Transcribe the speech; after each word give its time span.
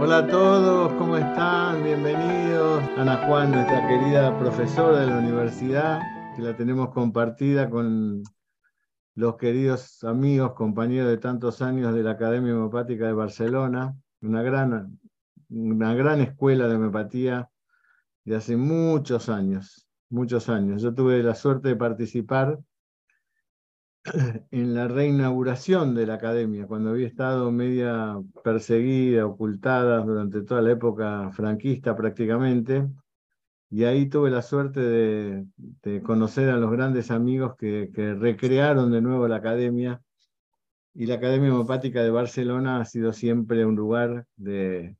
Hola 0.00 0.18
a 0.18 0.26
todos, 0.26 0.92
¿cómo 0.94 1.16
están? 1.16 1.84
Bienvenidos. 1.84 2.82
Ana 2.98 3.16
Juan, 3.26 3.52
nuestra 3.52 3.86
querida 3.86 4.36
profesora 4.40 5.00
de 5.00 5.06
la 5.06 5.18
universidad, 5.18 6.00
que 6.34 6.42
la 6.42 6.56
tenemos 6.56 6.90
compartida 6.90 7.70
con 7.70 8.24
los 9.14 9.36
queridos 9.36 10.02
amigos, 10.02 10.54
compañeros 10.54 11.08
de 11.08 11.18
tantos 11.18 11.62
años 11.62 11.94
de 11.94 12.02
la 12.02 12.10
Academia 12.10 12.54
Homeopática 12.54 13.06
de 13.06 13.12
Barcelona, 13.12 13.94
una 14.20 14.42
gran, 14.42 14.98
una 15.48 15.94
gran 15.94 16.20
escuela 16.20 16.66
de 16.66 16.74
homeopatía 16.74 17.48
de 18.24 18.34
hace 18.34 18.56
muchos 18.56 19.28
años, 19.28 19.86
muchos 20.10 20.48
años. 20.48 20.82
Yo 20.82 20.92
tuve 20.92 21.22
la 21.22 21.36
suerte 21.36 21.68
de 21.68 21.76
participar 21.76 22.58
en 24.50 24.74
la 24.74 24.86
reinauguración 24.86 25.94
de 25.94 26.06
la 26.06 26.14
academia, 26.14 26.66
cuando 26.66 26.90
había 26.90 27.06
estado 27.06 27.50
media 27.50 28.16
perseguida, 28.42 29.26
ocultada 29.26 30.00
durante 30.00 30.42
toda 30.42 30.60
la 30.60 30.72
época 30.72 31.30
franquista 31.32 31.96
prácticamente, 31.96 32.86
y 33.70 33.84
ahí 33.84 34.08
tuve 34.08 34.30
la 34.30 34.42
suerte 34.42 34.80
de, 34.80 36.02
conocer 36.02 36.50
a 36.50 36.56
los 36.58 36.70
grandes 36.70 37.10
amigos 37.10 37.56
que, 37.56 37.88
recrearon 38.18 38.92
de 38.92 39.00
nuevo 39.00 39.26
la 39.26 39.36
academia, 39.36 40.02
y 40.94 41.06
la 41.06 41.16
Academia 41.16 41.52
Homopática 41.52 42.02
de 42.02 42.10
Barcelona 42.10 42.80
ha 42.80 42.84
sido 42.84 43.12
siempre 43.12 43.64
un 43.66 43.74
lugar 43.74 44.26
de, 44.36 44.96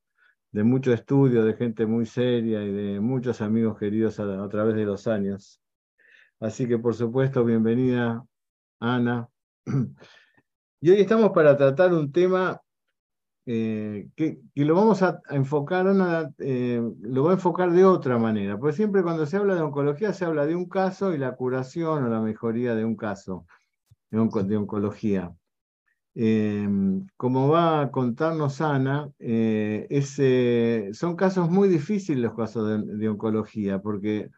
mucho 0.53 0.93
estudio, 0.93 1.45
de 1.45 1.55
gente 1.55 1.87
muy 1.87 2.07
seria 2.07 2.65
y 2.65 2.73
de 2.73 3.01
muchos 3.01 3.41
amigos 3.43 3.79
queridos 3.79 4.19
a 4.19 4.49
través 4.49 4.75
de 4.77 4.85
los 4.85 5.07
años. 5.07 5.61
Así 6.41 6.67
que, 6.67 6.79
por 6.79 6.95
supuesto, 6.95 7.45
bienvenida 7.45 8.25
Ana. 8.85 9.29
Y 10.81 10.91
hoy 10.91 11.01
estamos 11.01 11.31
para 11.33 11.57
tratar 11.57 11.95
un 11.95 12.13
tema 12.13 12.61
eh, 13.47 14.09
que, 14.17 14.39
lo 14.55 14.75
vamos 14.75 15.03
a, 15.03 15.23
enfocar, 15.31 15.89
Ana, 15.89 16.31
eh, 16.39 16.83
lo 17.01 17.23
voy 17.23 17.31
a 17.31 17.35
enfocar 17.35 17.73
de 17.73 17.87
otra 17.87 18.19
manera, 18.19 18.59
porque 18.59 18.77
siempre 18.77 19.03
cuando 19.03 19.25
se 19.25 19.39
habla 19.39 19.55
de 19.55 19.63
oncología 19.63 20.13
se 20.13 20.27
habla 20.27 20.45
de 20.45 20.55
un 20.55 20.69
caso 20.69 21.15
y 21.15 21.19
la 21.19 21.37
curación 21.37 22.05
o 22.05 22.09
la 22.09 22.21
mejoría 22.21 22.75
de 22.75 22.85
un 22.85 22.97
caso 22.97 23.47
de, 24.11 24.19
oncología. 24.57 25.35
Eh, 26.15 26.69
como 27.17 27.49
va 27.49 27.81
a 27.81 27.91
contarnos 27.91 28.61
Ana, 28.61 29.11
son 30.93 31.17
casos 31.17 31.51
muy 31.51 31.69
difíciles 31.69 32.23
los 32.23 32.35
casos 32.35 32.83
de 32.87 33.09
oncología, 33.09 33.81
porque 33.81 34.31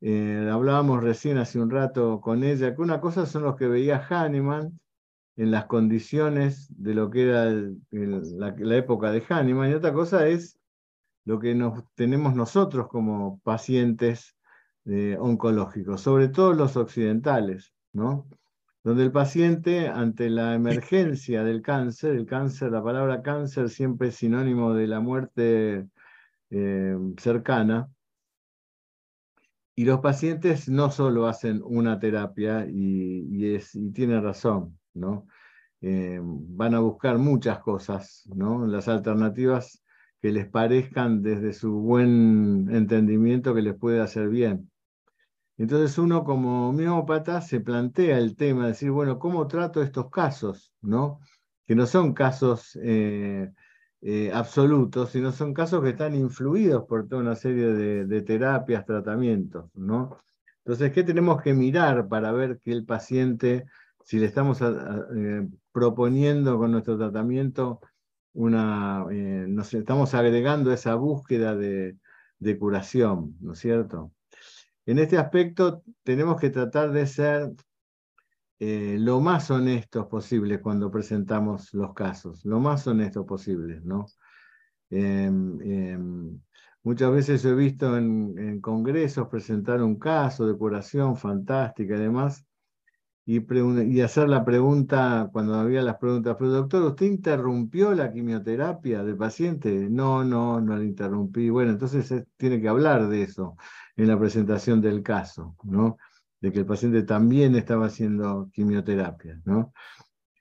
eh, 0.00 0.48
hablábamos 0.50 1.02
recién 1.02 1.38
hace 1.38 1.60
un 1.60 1.70
rato 1.70 2.20
con 2.20 2.42
ella, 2.44 2.74
que 2.74 2.80
una 2.80 3.00
cosa 3.00 3.26
son 3.26 3.42
los 3.42 3.56
que 3.56 3.66
veía 3.66 4.04
Hahnemann 4.08 4.80
en 5.36 5.50
las 5.50 5.66
condiciones 5.66 6.68
de 6.76 6.94
lo 6.94 7.10
que 7.10 7.22
era 7.28 7.44
la, 7.90 8.76
época 8.76 9.10
de 9.10 9.22
Hahnemann, 9.28 9.70
y 9.70 9.74
otra 9.74 9.92
cosa 9.92 10.26
es 10.26 10.58
lo 11.24 11.38
que 11.38 11.54
nos, 11.54 11.84
tenemos 11.94 12.34
nosotros 12.34 12.88
como 12.88 13.40
pacientes 13.40 14.36
eh, 14.86 15.16
oncológicos, 15.18 16.00
sobre 16.00 16.28
todo 16.28 16.54
los 16.54 16.76
occidentales, 16.76 17.74
¿no? 17.92 18.26
donde 18.82 19.04
el 19.04 19.12
paciente 19.12 19.88
ante 19.88 20.30
la 20.30 20.54
emergencia 20.54 21.44
del 21.44 21.62
cáncer, 21.62 22.12
el 22.12 22.26
cáncer, 22.26 22.72
la 22.72 22.82
palabra 22.82 23.22
cáncer 23.22 23.68
siempre 23.68 24.08
es 24.08 24.16
sinónimo 24.16 24.72
de 24.72 24.86
la 24.86 25.00
muerte 25.00 25.86
eh, 26.50 26.96
cercana, 27.18 27.88
y 29.80 29.84
los 29.86 30.00
pacientes 30.00 30.68
no 30.68 30.90
solo 30.90 31.26
hacen 31.26 31.62
una 31.64 31.98
terapia 31.98 32.66
y, 32.68 33.26
y 33.30 34.06
razón, 34.20 34.78
¿no? 34.92 35.26
Eh, 35.80 36.20
van 36.22 36.74
a 36.74 36.80
buscar 36.80 37.16
muchas 37.16 37.60
cosas, 37.60 38.28
¿no? 38.34 38.66
Las 38.66 38.88
alternativas 38.88 39.82
que 40.20 40.32
les 40.32 40.46
parezcan 40.46 41.22
desde 41.22 41.54
su 41.54 41.72
buen 41.72 42.68
entendimiento 42.70 43.54
que 43.54 43.62
les 43.62 43.74
puede 43.74 44.02
hacer 44.02 44.28
bien. 44.28 44.70
Entonces 45.56 45.96
uno 45.96 46.24
como 46.24 46.68
homeópata 46.68 47.40
se 47.40 47.60
plantea 47.60 48.18
el 48.18 48.36
tema 48.36 48.64
de 48.64 48.72
decir, 48.72 48.90
bueno, 48.90 49.18
¿cómo 49.18 49.46
trato 49.46 49.82
estos 49.82 50.10
casos? 50.10 50.74
¿no? 50.82 51.20
Que 51.66 51.74
no 51.74 51.86
son 51.86 52.12
casos 52.12 52.78
eh, 52.82 53.50
eh, 54.02 54.30
absolutos, 54.32 55.10
sino 55.10 55.30
son 55.32 55.52
casos 55.52 55.82
que 55.82 55.90
están 55.90 56.14
influidos 56.14 56.84
por 56.86 57.06
toda 57.06 57.20
una 57.22 57.36
serie 57.36 57.66
de, 57.66 58.22
terapias, 58.22 58.86
tratamientos, 58.86 59.70
¿no? 59.74 60.16
Entonces, 60.64 60.92
¿qué 60.92 61.02
tenemos 61.02 61.42
que 61.42 61.52
mirar 61.54 62.08
para 62.08 62.32
ver 62.32 62.60
que 62.60 62.72
el 62.72 62.84
paciente, 62.86 63.66
si 64.04 64.18
le 64.18 64.26
estamos 64.26 64.60
eh, 64.62 65.46
proponiendo 65.72 66.58
con 66.58 66.72
nuestro 66.72 66.96
tratamiento, 66.96 67.80
una, 68.32 69.04
eh, 69.10 69.46
nos 69.48 69.74
estamos 69.74 70.14
agregando 70.14 70.72
esa 70.72 70.94
búsqueda 70.94 71.56
de, 71.56 71.96
de 72.38 72.58
curación, 72.58 73.36
¿no 73.40 73.52
es 73.52 73.58
cierto? 73.58 74.12
En 74.86 74.98
este 74.98 75.18
aspecto 75.18 75.82
tenemos 76.04 76.40
que 76.40 76.50
tratar 76.50 76.92
de 76.92 77.06
ser 77.06 77.52
eh, 78.62 78.98
lo 78.98 79.20
más 79.22 79.50
honestos 79.50 80.06
posible 80.06 80.60
cuando 80.60 80.90
presentamos 80.90 81.72
los 81.72 81.94
casos, 81.94 82.44
lo 82.44 82.60
más 82.60 82.86
honestos 82.86 83.24
posible, 83.24 83.80
¿no? 83.82 84.04
Em, 84.90 85.58
em, 85.62 86.40
muchas 86.82 87.10
veces 87.10 87.42
he 87.46 87.54
visto 87.54 87.96
en, 87.96 88.60
congresos 88.60 89.28
presentar 89.28 89.82
un 89.82 89.98
caso 89.98 90.46
de 90.46 90.58
curación 90.58 91.16
fantástica 91.16 91.96
y 91.96 92.00
demás, 92.00 92.44
y, 93.24 93.40
y, 93.96 94.00
hacer 94.02 94.28
la 94.28 94.44
pregunta, 94.44 95.30
cuando 95.32 95.54
había 95.54 95.82
las 95.82 95.96
preguntas, 95.96 96.36
pero 96.38 96.50
doctor, 96.50 96.82
¿usted 96.82 97.06
interrumpió 97.06 97.94
la 97.94 98.12
quimioterapia 98.12 99.02
del 99.04 99.16
paciente? 99.16 99.88
No, 99.88 100.24
no, 100.24 100.60
no 100.60 100.76
la 100.76 100.84
interrumpí. 100.84 101.48
Bueno, 101.48 101.70
entonces 101.72 102.26
tiene 102.36 102.60
que 102.60 102.68
hablar 102.68 103.08
de 103.08 103.22
eso 103.22 103.56
en 103.96 104.08
la 104.08 104.18
presentación 104.18 104.80
del 104.80 105.02
caso, 105.02 105.56
¿no? 105.62 105.96
De 106.40 106.52
que 106.52 106.60
el 106.60 106.66
paciente 106.66 107.02
también 107.02 107.54
estaba 107.54 107.86
haciendo 107.86 108.50
quimioterapia, 108.52 109.40
¿no? 109.44 109.72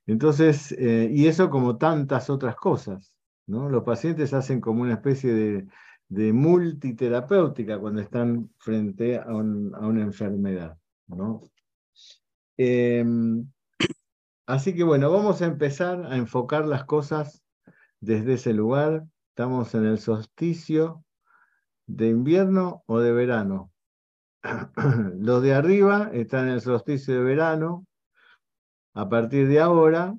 Entonces, 0.06 0.72
eh, 0.72 1.10
y 1.12 1.28
eso 1.28 1.50
como 1.50 1.78
tantas 1.78 2.30
otras 2.30 2.56
cosas, 2.56 3.14
¿no? 3.46 3.70
Los 3.70 3.84
pacientes 3.84 4.34
hacen 4.34 4.62
como 4.62 4.82
una 4.82 4.94
especie 4.94 5.34
de, 5.34 5.68
multiterapéutica 6.34 7.78
cuando 7.78 8.02
están 8.02 8.50
frente 8.58 9.20
a, 9.20 9.28
una 9.28 10.02
enfermedad, 10.02 10.78
¿no? 11.08 11.44
Em, 12.58 13.48
así 14.48 14.74
que 14.74 14.84
bueno, 14.84 15.12
vamos 15.12 15.42
a 15.42 15.46
empezar 15.46 16.06
a 16.08 16.18
enfocar 16.18 16.66
las 16.66 16.86
cosas 16.86 17.44
desde 18.00 18.34
ese 18.34 18.54
lugar. 18.54 19.06
Estamos 19.30 19.76
en 19.76 19.86
el 19.86 20.00
solsticio 20.00 21.04
de 21.86 22.08
invierno 22.10 22.84
o 22.88 23.00
de 23.00 23.12
verano. 23.12 23.72
Los 25.18 25.44
de 25.44 25.54
arriba 25.54 26.10
están 26.14 26.48
en 26.48 26.54
el 26.56 26.62
solsticio 26.62 27.14
de 27.14 27.22
verano. 27.22 27.86
A 28.94 29.08
partir 29.10 29.48
de 29.48 29.60
ahora, 29.60 30.16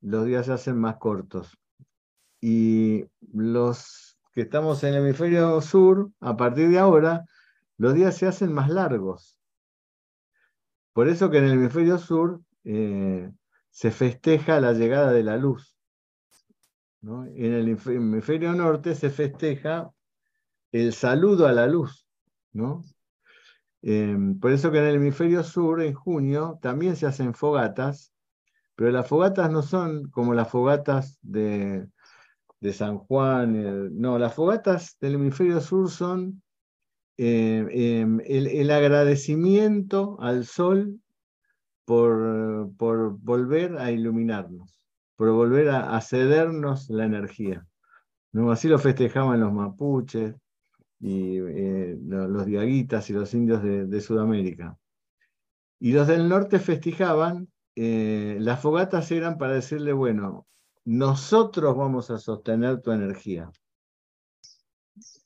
los 0.00 0.26
días 0.26 0.46
se 0.46 0.52
hacen 0.52 0.78
más 0.78 0.96
cortos. 0.96 1.56
Y 2.40 3.04
los 3.32 4.18
que 4.32 4.42
estamos 4.42 4.82
en 4.84 4.94
el 4.94 5.02
hemisferio 5.02 5.60
sur, 5.60 6.10
a 6.20 6.36
partir 6.36 6.68
de 6.68 6.78
ahora, 6.78 7.24
los 7.78 7.94
días 7.94 8.16
se 8.16 8.26
hacen 8.26 8.52
más 8.52 8.70
largos. 8.70 9.38
Por 10.92 11.08
eso 11.08 11.30
que 11.30 11.38
en 11.38 11.44
el 11.44 11.52
hemisferio 11.52 11.98
sur 11.98 12.40
eh, 12.64 13.30
se 13.70 13.90
festeja 13.90 14.60
la 14.60 14.72
llegada 14.72 15.12
de 15.12 15.22
la 15.22 15.36
luz. 15.36 15.76
En 17.02 17.52
el 17.52 17.68
hemisferio 17.68 18.52
norte 18.52 18.94
se 18.94 19.10
festeja 19.10 19.90
el 20.72 20.92
saludo 20.92 21.46
a 21.46 21.52
la 21.52 21.66
luz. 21.66 22.06
¿no? 22.52 22.82
Em, 23.88 24.40
por 24.40 24.50
eso 24.50 24.72
que 24.72 24.78
en 24.78 24.84
el 24.86 24.96
hemisferio 24.96 25.44
sur, 25.44 25.80
en 25.80 25.94
junio, 25.94 26.58
también 26.60 26.96
se 26.96 27.06
hacen 27.06 27.34
fogatas, 27.34 28.12
pero 28.74 28.90
las 28.90 29.06
fogatas 29.06 29.48
no 29.48 29.62
son 29.62 30.10
como 30.10 30.34
las 30.34 30.50
fogatas 30.50 31.20
de, 31.22 31.88
San 32.72 32.98
Juan. 32.98 33.96
no, 33.96 34.18
las 34.18 34.34
fogatas 34.34 34.96
del 35.00 35.14
hemisferio 35.14 35.60
sur 35.60 35.88
son 35.88 36.42
em, 37.16 37.68
em, 37.70 38.20
el, 38.24 38.70
agradecimiento 38.72 40.16
al 40.20 40.46
sol 40.46 40.98
por, 41.84 42.72
por 42.76 43.16
volver 43.20 43.78
a 43.78 43.92
iluminarnos, 43.92 44.80
por 45.14 45.30
volver 45.30 45.68
a, 45.68 46.00
cedernos 46.00 46.90
la 46.90 47.04
energía. 47.04 47.64
¿no? 48.32 48.50
Así 48.50 48.66
lo 48.66 48.80
festejaban 48.80 49.38
los 49.38 49.52
mapuches, 49.52 50.34
y 51.00 51.38
eh, 51.38 51.98
los 52.02 52.46
diaguitas 52.46 53.10
y 53.10 53.12
los 53.12 53.32
indios 53.34 53.62
de, 53.62 54.00
Sudamérica. 54.00 54.78
Y 55.78 55.92
los 55.92 56.06
del 56.06 56.28
norte 56.28 56.58
festejaban, 56.58 57.48
eh, 57.74 58.38
las 58.40 58.60
fogatas 58.60 59.10
eran 59.10 59.36
para 59.36 59.54
decirle, 59.54 59.92
bueno, 59.92 60.46
nosotros 60.84 61.76
vamos 61.76 62.10
a 62.10 62.18
sostener 62.18 62.80
tu 62.80 62.92
energía. 62.92 63.50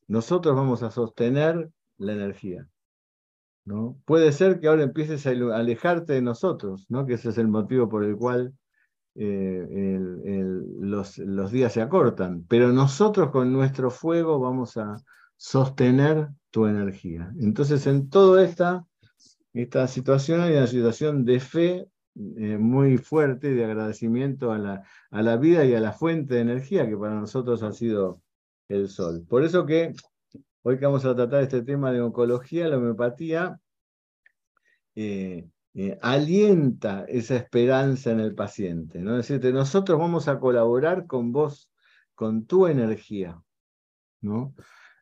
Nosotros 0.09 0.57
vamos 0.57 0.83
a 0.83 0.91
sostener 0.91 1.71
la 1.99 2.13
energía. 2.15 2.67
¿no? 3.65 3.97
Puede 4.05 4.33
ser 4.33 4.59
que 4.59 4.67
ahora 4.67 4.83
empieces 4.83 5.27
a 5.27 5.31
alejarte 5.31 6.15
de 6.15 6.23
nosotros, 6.23 6.87
¿no? 6.89 7.07
que 7.07 7.15
ese 7.15 7.29
es 7.29 7.39
el 7.39 7.47
motivo 7.47 7.89
por 7.89 8.03
el 8.05 8.17
cual 8.17 8.55
eh, 9.15 9.99
los, 10.81 11.19
los 11.19 11.53
días 11.53 11.73
se 11.73 11.83
acortan, 11.83 12.45
pero 12.49 12.73
nosotros 12.73 13.31
con 13.31 13.53
nuestro 13.53 13.91
fuego 13.91 14.41
vamos 14.41 14.77
a 14.77 14.97
sostener 15.41 16.29
tu 16.51 16.67
energía. 16.67 17.33
Entonces, 17.41 17.87
en 17.87 18.11
toda 18.11 18.45
esta, 18.45 18.87
esta 19.55 19.89
situación 19.89 20.43
hay 20.43 20.53
una 20.53 20.67
situación 20.67 21.25
de 21.25 21.41
fe 21.41 21.89
eh, 22.37 22.59
muy 22.59 22.99
fuerte, 22.99 23.55
de 23.55 23.65
agradecimiento 23.65 24.53
a 24.53 24.59
la, 24.59 24.85
a 25.11 25.23
la 25.23 25.39
vida 25.39 25.65
y 25.65 25.75
a 25.75 25.81
la 25.81 25.93
fuente 25.93 26.35
de 26.35 26.41
energía 26.43 26.87
que 26.87 26.97
para 26.97 27.15
nosotros 27.15 27.63
ha 27.63 27.73
sido 27.73 28.21
el 28.69 28.91
sol. 28.91 29.25
Por 29.27 29.43
eso 29.43 29.65
que 29.65 29.95
hoy 30.63 30.79
que 30.79 30.85
vamos 30.85 31.07
a 31.07 31.17
tratar 31.17 31.43
este 31.43 31.63
tema 31.63 31.91
de 31.91 32.03
oncología, 32.03 32.69
la 32.69 32.77
homeopatía 32.77 33.59
eh, 34.95 35.49
eh, 35.73 35.99
alienta 36.03 37.07
esa 37.09 37.37
esperanza 37.37 38.11
en 38.11 38.21
el 38.21 38.35
paciente, 38.35 38.99
¿no? 38.99 39.19
Es 39.19 39.29
decir, 39.29 39.55
nosotros 39.55 39.99
vamos 39.99 40.29
a 40.29 40.39
colaborar 40.39 41.07
con 41.07 41.33
vos, 41.33 41.71
con 42.15 42.45
tu 42.45 42.67
energía, 42.67 43.43
¿no? 44.21 44.55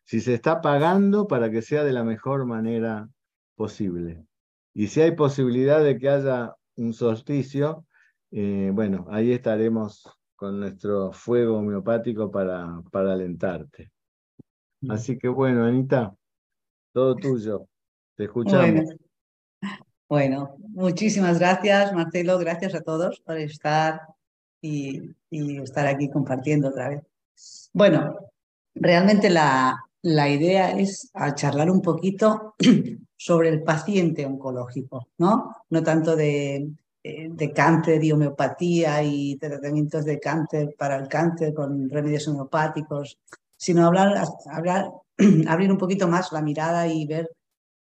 Si 0.08 0.22
se 0.22 0.32
está 0.32 0.62
pagando 0.62 1.26
para 1.26 1.50
que 1.50 1.60
sea 1.60 1.84
de 1.84 1.92
la 1.92 2.02
mejor 2.02 2.46
manera 2.46 3.10
posible. 3.56 4.24
Y 4.72 4.86
si 4.86 5.02
hay 5.02 5.10
posibilidad 5.10 5.84
de 5.84 5.98
que 5.98 6.08
haya 6.08 6.54
un 6.76 6.94
solsticio, 6.94 7.84
eh, 8.30 8.70
bueno, 8.72 9.06
ahí 9.10 9.32
estaremos 9.32 10.10
con 10.34 10.60
nuestro 10.60 11.12
fuego 11.12 11.58
homeopático 11.58 12.30
para, 12.30 12.80
para 12.90 13.12
alentarte. 13.12 13.92
Así 14.88 15.18
que 15.18 15.28
bueno, 15.28 15.66
Anita, 15.66 16.14
todo 16.94 17.14
tuyo. 17.14 17.68
Te 18.16 18.24
escuchamos. 18.24 18.86
Bueno, 20.08 20.56
muchísimas 20.60 21.38
gracias, 21.38 21.92
Marcelo. 21.92 22.38
Gracias 22.38 22.74
a 22.74 22.80
todos 22.80 23.20
por 23.20 23.36
estar 23.36 24.00
y, 24.62 25.14
estar 25.30 25.86
aquí 25.86 26.08
compartiendo 26.08 26.68
otra 26.68 26.88
vez. 26.88 27.02
Bueno, 27.74 28.16
realmente 28.74 29.28
la, 29.28 29.84
la 30.02 30.28
idea 30.28 30.70
es 30.72 31.10
charlar 31.34 31.70
un 31.70 31.82
poquito 31.82 32.54
sobre 33.16 33.48
el 33.48 33.62
paciente 33.62 34.24
oncológico, 34.24 35.08
¿no? 35.18 35.54
No 35.70 35.82
tanto 35.82 36.14
de, 36.14 36.70
eh, 37.02 37.28
de 37.30 37.52
cáncer 37.52 38.02
y 38.04 38.12
homeopatía 38.12 39.02
y 39.02 39.36
tratamientos 39.36 40.04
de 40.04 40.20
cáncer 40.20 40.74
para 40.78 40.96
el 40.96 41.08
cáncer 41.08 41.54
con 41.54 41.88
remedios 41.88 42.28
homeopáticos, 42.28 43.18
sino 43.56 43.86
hablar, 43.86 44.24
hablar, 44.50 44.90
abrir 45.48 45.72
un 45.72 45.78
poquito 45.78 46.06
más 46.06 46.32
la 46.32 46.42
mirada 46.42 46.86
y 46.86 47.06
ver 47.06 47.30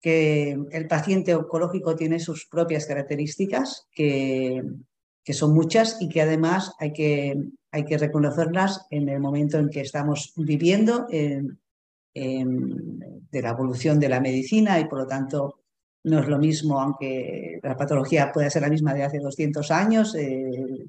que 0.01 0.59
el 0.73 0.89
paciente 0.89 1.35
oncológico 1.35 1.95
tiene 1.95 2.19
sus 2.19 2.47
propias 2.47 2.87
características, 2.87 3.87
que, 3.93 4.63
que 5.23 5.33
son 5.33 5.55
muchas 5.55 5.99
y 6.01 6.09
que 6.09 6.23
además 6.23 6.73
hay 6.81 6.93
que, 6.93 7.41
hay 7.71 7.85
que 7.85 7.99
reconocerlas 7.99 8.87
en 8.91 9.09
el 9.09 9.21
momento 9.21 9.59
en 9.59 9.69
que 9.69 9.83
estamos 9.83 10.33
viviendo 10.37 11.07
en, 11.11 11.62
de 12.15 13.43
la 13.43 13.51
evolución 13.51 13.99
de 13.99 14.09
la 14.09 14.21
medicina 14.21 14.79
y 14.79 14.87
por 14.87 15.01
lo 15.01 15.07
tanto 15.07 15.61
no 16.05 16.21
es 16.21 16.29
lo 16.29 16.39
mismo, 16.39 16.81
aunque 16.81 17.61
la 17.63 17.77
patología 17.77 18.33
pueda 18.33 18.51
ser 18.51 18.63
la 18.63 18.69
misma 18.69 18.93
de 18.93 19.05
hace 19.05 19.19
200 19.19 19.71
años, 19.71 20.15
eh, 20.17 20.87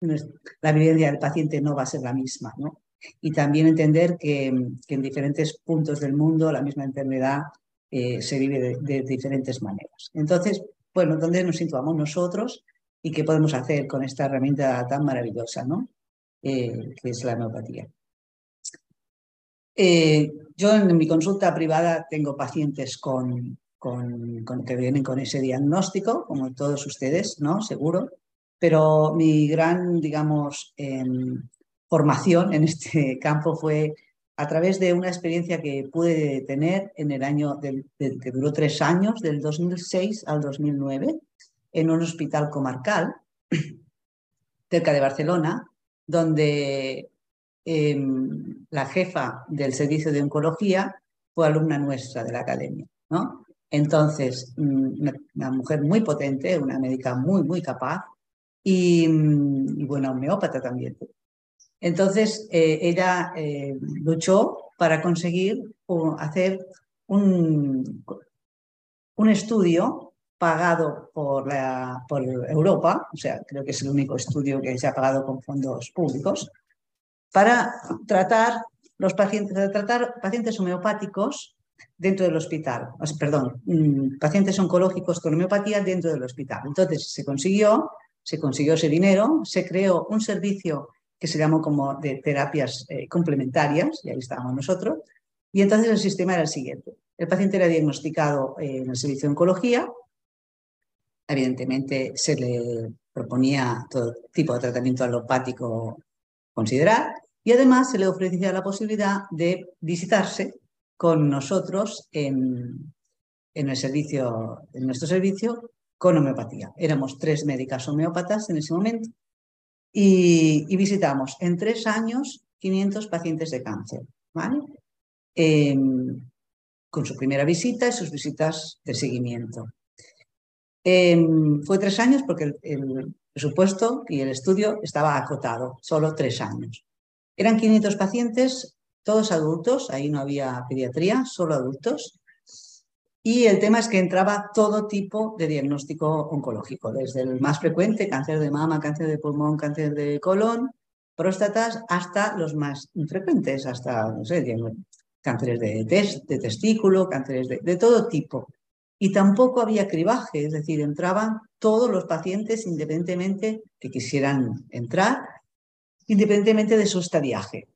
la 0.00 0.72
vivencia 0.72 1.10
del 1.10 1.18
paciente 1.18 1.60
no 1.60 1.74
va 1.74 1.82
a 1.82 1.86
ser 1.86 2.02
la 2.02 2.12
misma. 2.12 2.52
¿no? 2.58 2.82
Y 3.20 3.32
también 3.32 3.66
entender 3.66 4.16
que, 4.18 4.52
que 4.86 4.94
en 4.94 5.02
diferentes 5.02 5.58
puntos 5.58 6.00
del 6.00 6.12
mundo 6.12 6.52
la 6.52 6.62
misma 6.62 6.84
enfermedad 6.84 7.42
eh, 7.90 8.20
se 8.20 8.38
vive 8.38 8.76
de, 8.80 9.02
diferentes 9.02 9.62
maneras. 9.62 10.10
Entonces, 10.12 10.62
bueno, 10.92 11.16
¿dónde 11.16 11.42
nos 11.42 11.56
situamos 11.56 11.96
nosotros 11.96 12.64
y 13.02 13.10
qué 13.10 13.24
podemos 13.24 13.54
hacer 13.54 13.86
con 13.86 14.04
esta 14.04 14.26
herramienta 14.26 14.86
tan 14.86 15.04
maravillosa, 15.04 15.64
¿no? 15.64 15.88
Eh, 16.42 16.94
que 17.00 17.10
es 17.10 17.24
la 17.24 17.32
homeopatía? 17.32 17.88
Eh, 19.80 20.32
yo 20.56 20.74
en 20.74 20.96
mi 20.96 21.06
consulta 21.06 21.54
privada 21.54 22.04
tengo 22.10 22.36
pacientes 22.36 22.98
con, 22.98 23.56
con, 23.78 24.44
que 24.66 24.74
vienen 24.74 25.04
con 25.04 25.20
ese 25.20 25.40
diagnóstico, 25.40 26.24
como 26.26 26.52
todos 26.52 26.84
ustedes, 26.84 27.36
¿no? 27.38 27.62
Seguro. 27.62 28.10
Pero 28.58 29.14
mi 29.14 29.46
gran, 29.46 30.00
digamos, 30.00 30.74
em, 30.76 31.48
formación 31.88 32.54
en 32.54 32.64
este 32.64 33.18
campo 33.22 33.54
fue 33.54 33.94
a 34.36 34.48
través 34.48 34.80
de 34.80 34.92
una 34.92 35.06
experiencia 35.06 35.62
que 35.62 35.88
pude 35.92 36.40
tener 36.40 36.92
en 36.96 37.12
el 37.12 37.22
año 37.22 37.60
que 37.60 38.30
duró 38.32 38.52
tres 38.52 38.82
años, 38.82 39.20
del 39.20 39.40
2006 39.40 40.24
al 40.26 40.40
2009, 40.40 41.20
en 41.72 41.90
un 41.90 42.02
hospital 42.02 42.50
comarcal 42.50 43.14
cerca 44.70 44.92
de 44.92 45.00
Barcelona, 45.00 45.70
donde 46.04 47.10
em, 47.68 48.64
la 48.70 48.86
jefa 48.86 49.44
del 49.48 49.72
servicio 49.72 50.10
de 50.10 50.22
oncología 50.22 50.94
fue 51.34 51.46
alumna 51.46 51.78
nuestra 51.78 52.24
de 52.24 52.32
la 52.32 52.40
academia. 52.40 52.86
¿no? 53.10 53.44
Entonces, 53.70 54.54
mm, 54.56 55.08
una, 55.34 55.50
mujer 55.50 55.82
muy 55.82 56.00
potente, 56.00 56.58
una 56.58 56.78
médica 56.78 57.14
muy, 57.14 57.42
muy 57.42 57.60
capaz 57.60 58.04
y, 58.62 59.06
mm, 59.06 59.80
y 59.80 59.84
buena 59.84 60.10
homeópata 60.12 60.60
también. 60.60 60.96
Entonces, 61.80 62.48
eh, 62.50 62.78
ella 62.82 63.32
eh, 63.36 63.76
luchó 63.80 64.58
para 64.78 65.00
conseguir 65.00 65.62
hacer 66.18 66.66
un, 67.06 68.04
un 69.16 69.28
estudio 69.28 70.14
pagado 70.38 71.10
por, 71.12 71.48
la, 71.48 72.04
por 72.08 72.22
Europa, 72.24 73.08
o 73.12 73.16
sea, 73.16 73.42
creo 73.46 73.64
que 73.64 73.72
es 73.72 73.82
el 73.82 73.90
único 73.90 74.16
estudio 74.16 74.60
que 74.60 74.78
se 74.78 74.86
ha 74.86 74.94
pagado 74.94 75.24
con 75.24 75.42
fondos 75.42 75.90
públicos, 75.94 76.50
para 77.32 77.74
tratar 78.06 78.62
los 78.98 79.14
pacientes, 79.14 79.54
tratar 79.72 80.14
pacientes 80.20 80.58
homeopáticos 80.58 81.56
dentro 81.96 82.26
del 82.26 82.36
hospital, 82.36 82.88
perdón, 83.18 83.60
mm, 83.64 84.18
pacientes 84.18 84.58
oncológicos 84.58 85.20
con 85.20 85.34
homeopatía 85.34 85.80
dentro 85.80 86.10
del 86.10 86.22
hospital. 86.22 86.62
Entonces 86.66 87.10
se 87.12 87.24
consiguió, 87.24 87.90
se 88.22 88.38
consiguió 88.38 88.74
ese 88.74 88.88
dinero, 88.88 89.42
se 89.44 89.66
creó 89.66 90.06
un 90.10 90.20
servicio 90.20 90.88
que 91.18 91.26
se 91.26 91.38
llamó 91.38 91.60
como 91.60 91.94
de 91.96 92.20
terapias 92.22 92.86
eh, 92.88 93.08
complementarias, 93.08 94.00
y 94.04 94.10
ahí 94.10 94.18
estábamos 94.18 94.54
nosotros. 94.54 94.98
Y 95.52 95.62
entonces 95.62 95.90
el 95.90 95.98
sistema 95.98 96.34
era 96.34 96.42
el 96.42 96.48
siguiente. 96.48 96.92
El 97.16 97.26
paciente 97.26 97.56
era 97.56 97.66
diagnosticado 97.66 98.56
eh, 98.60 98.78
en 98.78 98.90
el 98.90 98.96
servicio 98.96 99.28
de 99.28 99.30
oncología, 99.30 99.88
evidentemente 101.28 102.12
se 102.14 102.36
le 102.36 102.92
proponía 103.12 103.86
todo 103.90 104.14
tipo 104.32 104.54
de 104.54 104.60
tratamiento 104.60 105.04
alopático 105.04 105.98
considerar 106.54 107.12
y 107.44 107.52
además 107.52 107.90
se 107.90 107.98
le 107.98 108.06
ofrecía 108.06 108.52
la 108.52 108.62
posibilidad 108.62 109.22
de 109.30 109.66
visitarse 109.80 110.54
con 110.96 111.28
nosotros 111.30 112.08
en, 112.12 112.92
el 113.54 113.76
servicio, 113.76 114.62
en 114.72 114.86
nuestro 114.86 115.08
servicio 115.08 115.70
con 115.96 116.16
homeopatía. 116.16 116.72
Éramos 116.76 117.18
tres 117.18 117.44
médicas 117.44 117.88
homeópatas 117.88 118.50
en 118.50 118.58
ese 118.58 118.74
momento 118.74 119.10
y, 119.92 120.76
visitamos 120.76 121.36
en 121.40 121.56
tres 121.56 121.86
años 121.86 122.44
500 122.58 123.06
pacientes 123.06 123.50
de 123.50 123.62
cáncer, 123.62 124.00
¿vale? 124.34 124.60
Em, 125.34 126.20
con 126.90 127.06
su 127.06 127.16
primera 127.16 127.44
visita 127.44 127.88
y 127.88 127.92
sus 127.92 128.10
visitas 128.10 128.80
de 128.84 128.94
seguimiento. 128.94 129.66
Em, 130.84 131.62
fue 131.62 131.78
tres 131.78 131.98
años 132.00 132.22
porque 132.26 132.52
el, 132.62 133.14
presupuesto 133.32 134.04
y 134.08 134.20
el 134.20 134.30
estudio 134.30 134.80
estaba 134.82 135.16
acotado, 135.16 135.78
solo 135.80 136.14
tres 136.14 136.40
años. 136.40 136.84
Eran 137.38 137.56
500 137.56 137.94
pacientes, 137.94 138.76
todos 139.04 139.30
adultos, 139.30 139.90
ahí 139.90 140.10
no 140.10 140.18
había 140.18 140.64
pediatría, 140.68 141.24
solo 141.24 141.54
adultos, 141.54 142.18
y 143.22 143.44
el 143.44 143.60
tema 143.60 143.78
es 143.78 143.86
que 143.86 144.00
entraba 144.00 144.50
todo 144.52 144.88
tipo 144.88 145.36
de 145.38 145.46
diagnóstico 145.46 146.08
oncológico, 146.30 146.92
desde 146.92 147.22
el 147.22 147.40
más 147.40 147.60
frecuente, 147.60 148.08
cáncer 148.08 148.40
de 148.40 148.50
mama, 148.50 148.80
cáncer 148.80 149.06
de 149.06 149.18
pulmón, 149.18 149.56
cáncer 149.56 149.94
de 149.94 150.18
colon, 150.18 150.70
próstatas, 151.14 151.80
hasta 151.88 152.36
los 152.36 152.56
más 152.56 152.88
infrecuentes, 152.94 153.66
hasta, 153.66 154.10
no 154.10 154.24
sé, 154.24 154.56
cánceres 155.20 155.60
de, 155.60 155.84
testículo, 156.40 157.08
cánceres 157.08 157.48
de 157.48 157.76
todo 157.76 158.08
tipo. 158.08 158.48
Y 158.98 159.12
tampoco 159.12 159.60
había 159.60 159.86
cribaje, 159.86 160.46
es 160.46 160.52
decir, 160.52 160.80
entraban 160.80 161.38
todos 161.60 161.88
los 161.88 162.04
pacientes 162.06 162.66
independientemente 162.66 163.62
que 163.78 163.90
quisieran 163.90 164.66
entrar, 164.70 165.20
independientemente 166.08 166.76
de 166.76 166.86
su 166.86 166.98
estadiaje 166.98 167.68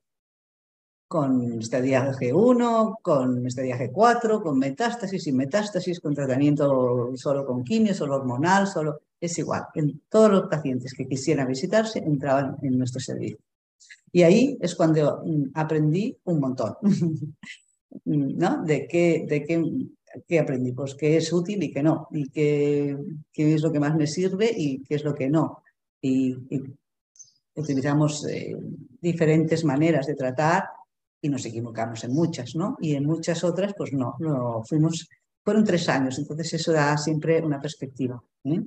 con 1.12 1.60
estadiaje 1.60 2.32
1, 2.32 3.00
con 3.02 3.46
estadiaje 3.46 3.92
4, 3.92 4.42
con 4.42 4.58
metástasis, 4.58 5.24
sin 5.24 5.36
metástasis, 5.36 6.00
con 6.00 6.14
tratamiento 6.14 7.12
solo 7.16 7.44
con 7.44 7.62
quimio, 7.62 7.92
solo 7.92 8.16
hormonal, 8.16 8.66
solo... 8.66 9.00
Es 9.20 9.38
igual, 9.38 9.64
en 9.74 10.00
todos 10.08 10.30
los 10.30 10.48
pacientes 10.48 10.94
que 10.94 11.06
quisieran 11.06 11.46
visitarse 11.46 11.98
entraban 11.98 12.56
en 12.62 12.78
nuestro 12.78 12.98
servicio. 12.98 13.36
Y 14.10 14.22
ahí 14.22 14.56
es 14.58 14.74
cuando 14.74 15.22
mm, 15.22 15.50
aprendí 15.52 16.16
un 16.24 16.40
montón, 16.40 16.76
¿no? 18.06 18.64
De 18.64 18.88
qué, 18.88 19.26
de 19.28 19.44
qué, 19.44 19.62
qué 20.26 20.40
aprendí, 20.40 20.72
pues 20.72 20.94
qué 20.94 21.18
es 21.18 21.30
útil 21.30 21.62
y 21.62 21.70
qué 21.70 21.82
no, 21.82 22.08
y 22.10 22.30
qué, 22.30 22.96
qué 23.30 23.52
es 23.52 23.60
lo 23.60 23.70
que 23.70 23.80
más 23.80 23.94
me 23.94 24.06
sirve 24.06 24.50
y 24.56 24.82
qué 24.82 24.94
es 24.94 25.04
lo 25.04 25.14
que 25.14 25.28
no. 25.28 25.62
y, 26.00 26.34
utilizamos 27.54 28.26
eh, 28.26 28.56
diferentes 29.00 29.64
maneras 29.64 30.06
de 30.06 30.14
tratar 30.14 30.64
y 31.20 31.28
nos 31.28 31.44
equivocamos 31.46 32.02
en 32.04 32.12
muchas, 32.12 32.54
¿no? 32.56 32.76
Y 32.80 32.94
en 32.94 33.06
muchas 33.06 33.44
otras, 33.44 33.74
pues 33.76 33.92
no, 33.92 34.16
no 34.18 34.62
fuimos, 34.64 35.08
fueron 35.44 35.64
tres 35.64 35.88
años, 35.88 36.18
entonces 36.18 36.52
eso 36.54 36.72
da 36.72 36.96
siempre 36.96 37.40
una 37.40 37.60
perspectiva. 37.60 38.22
¿eh? 38.44 38.60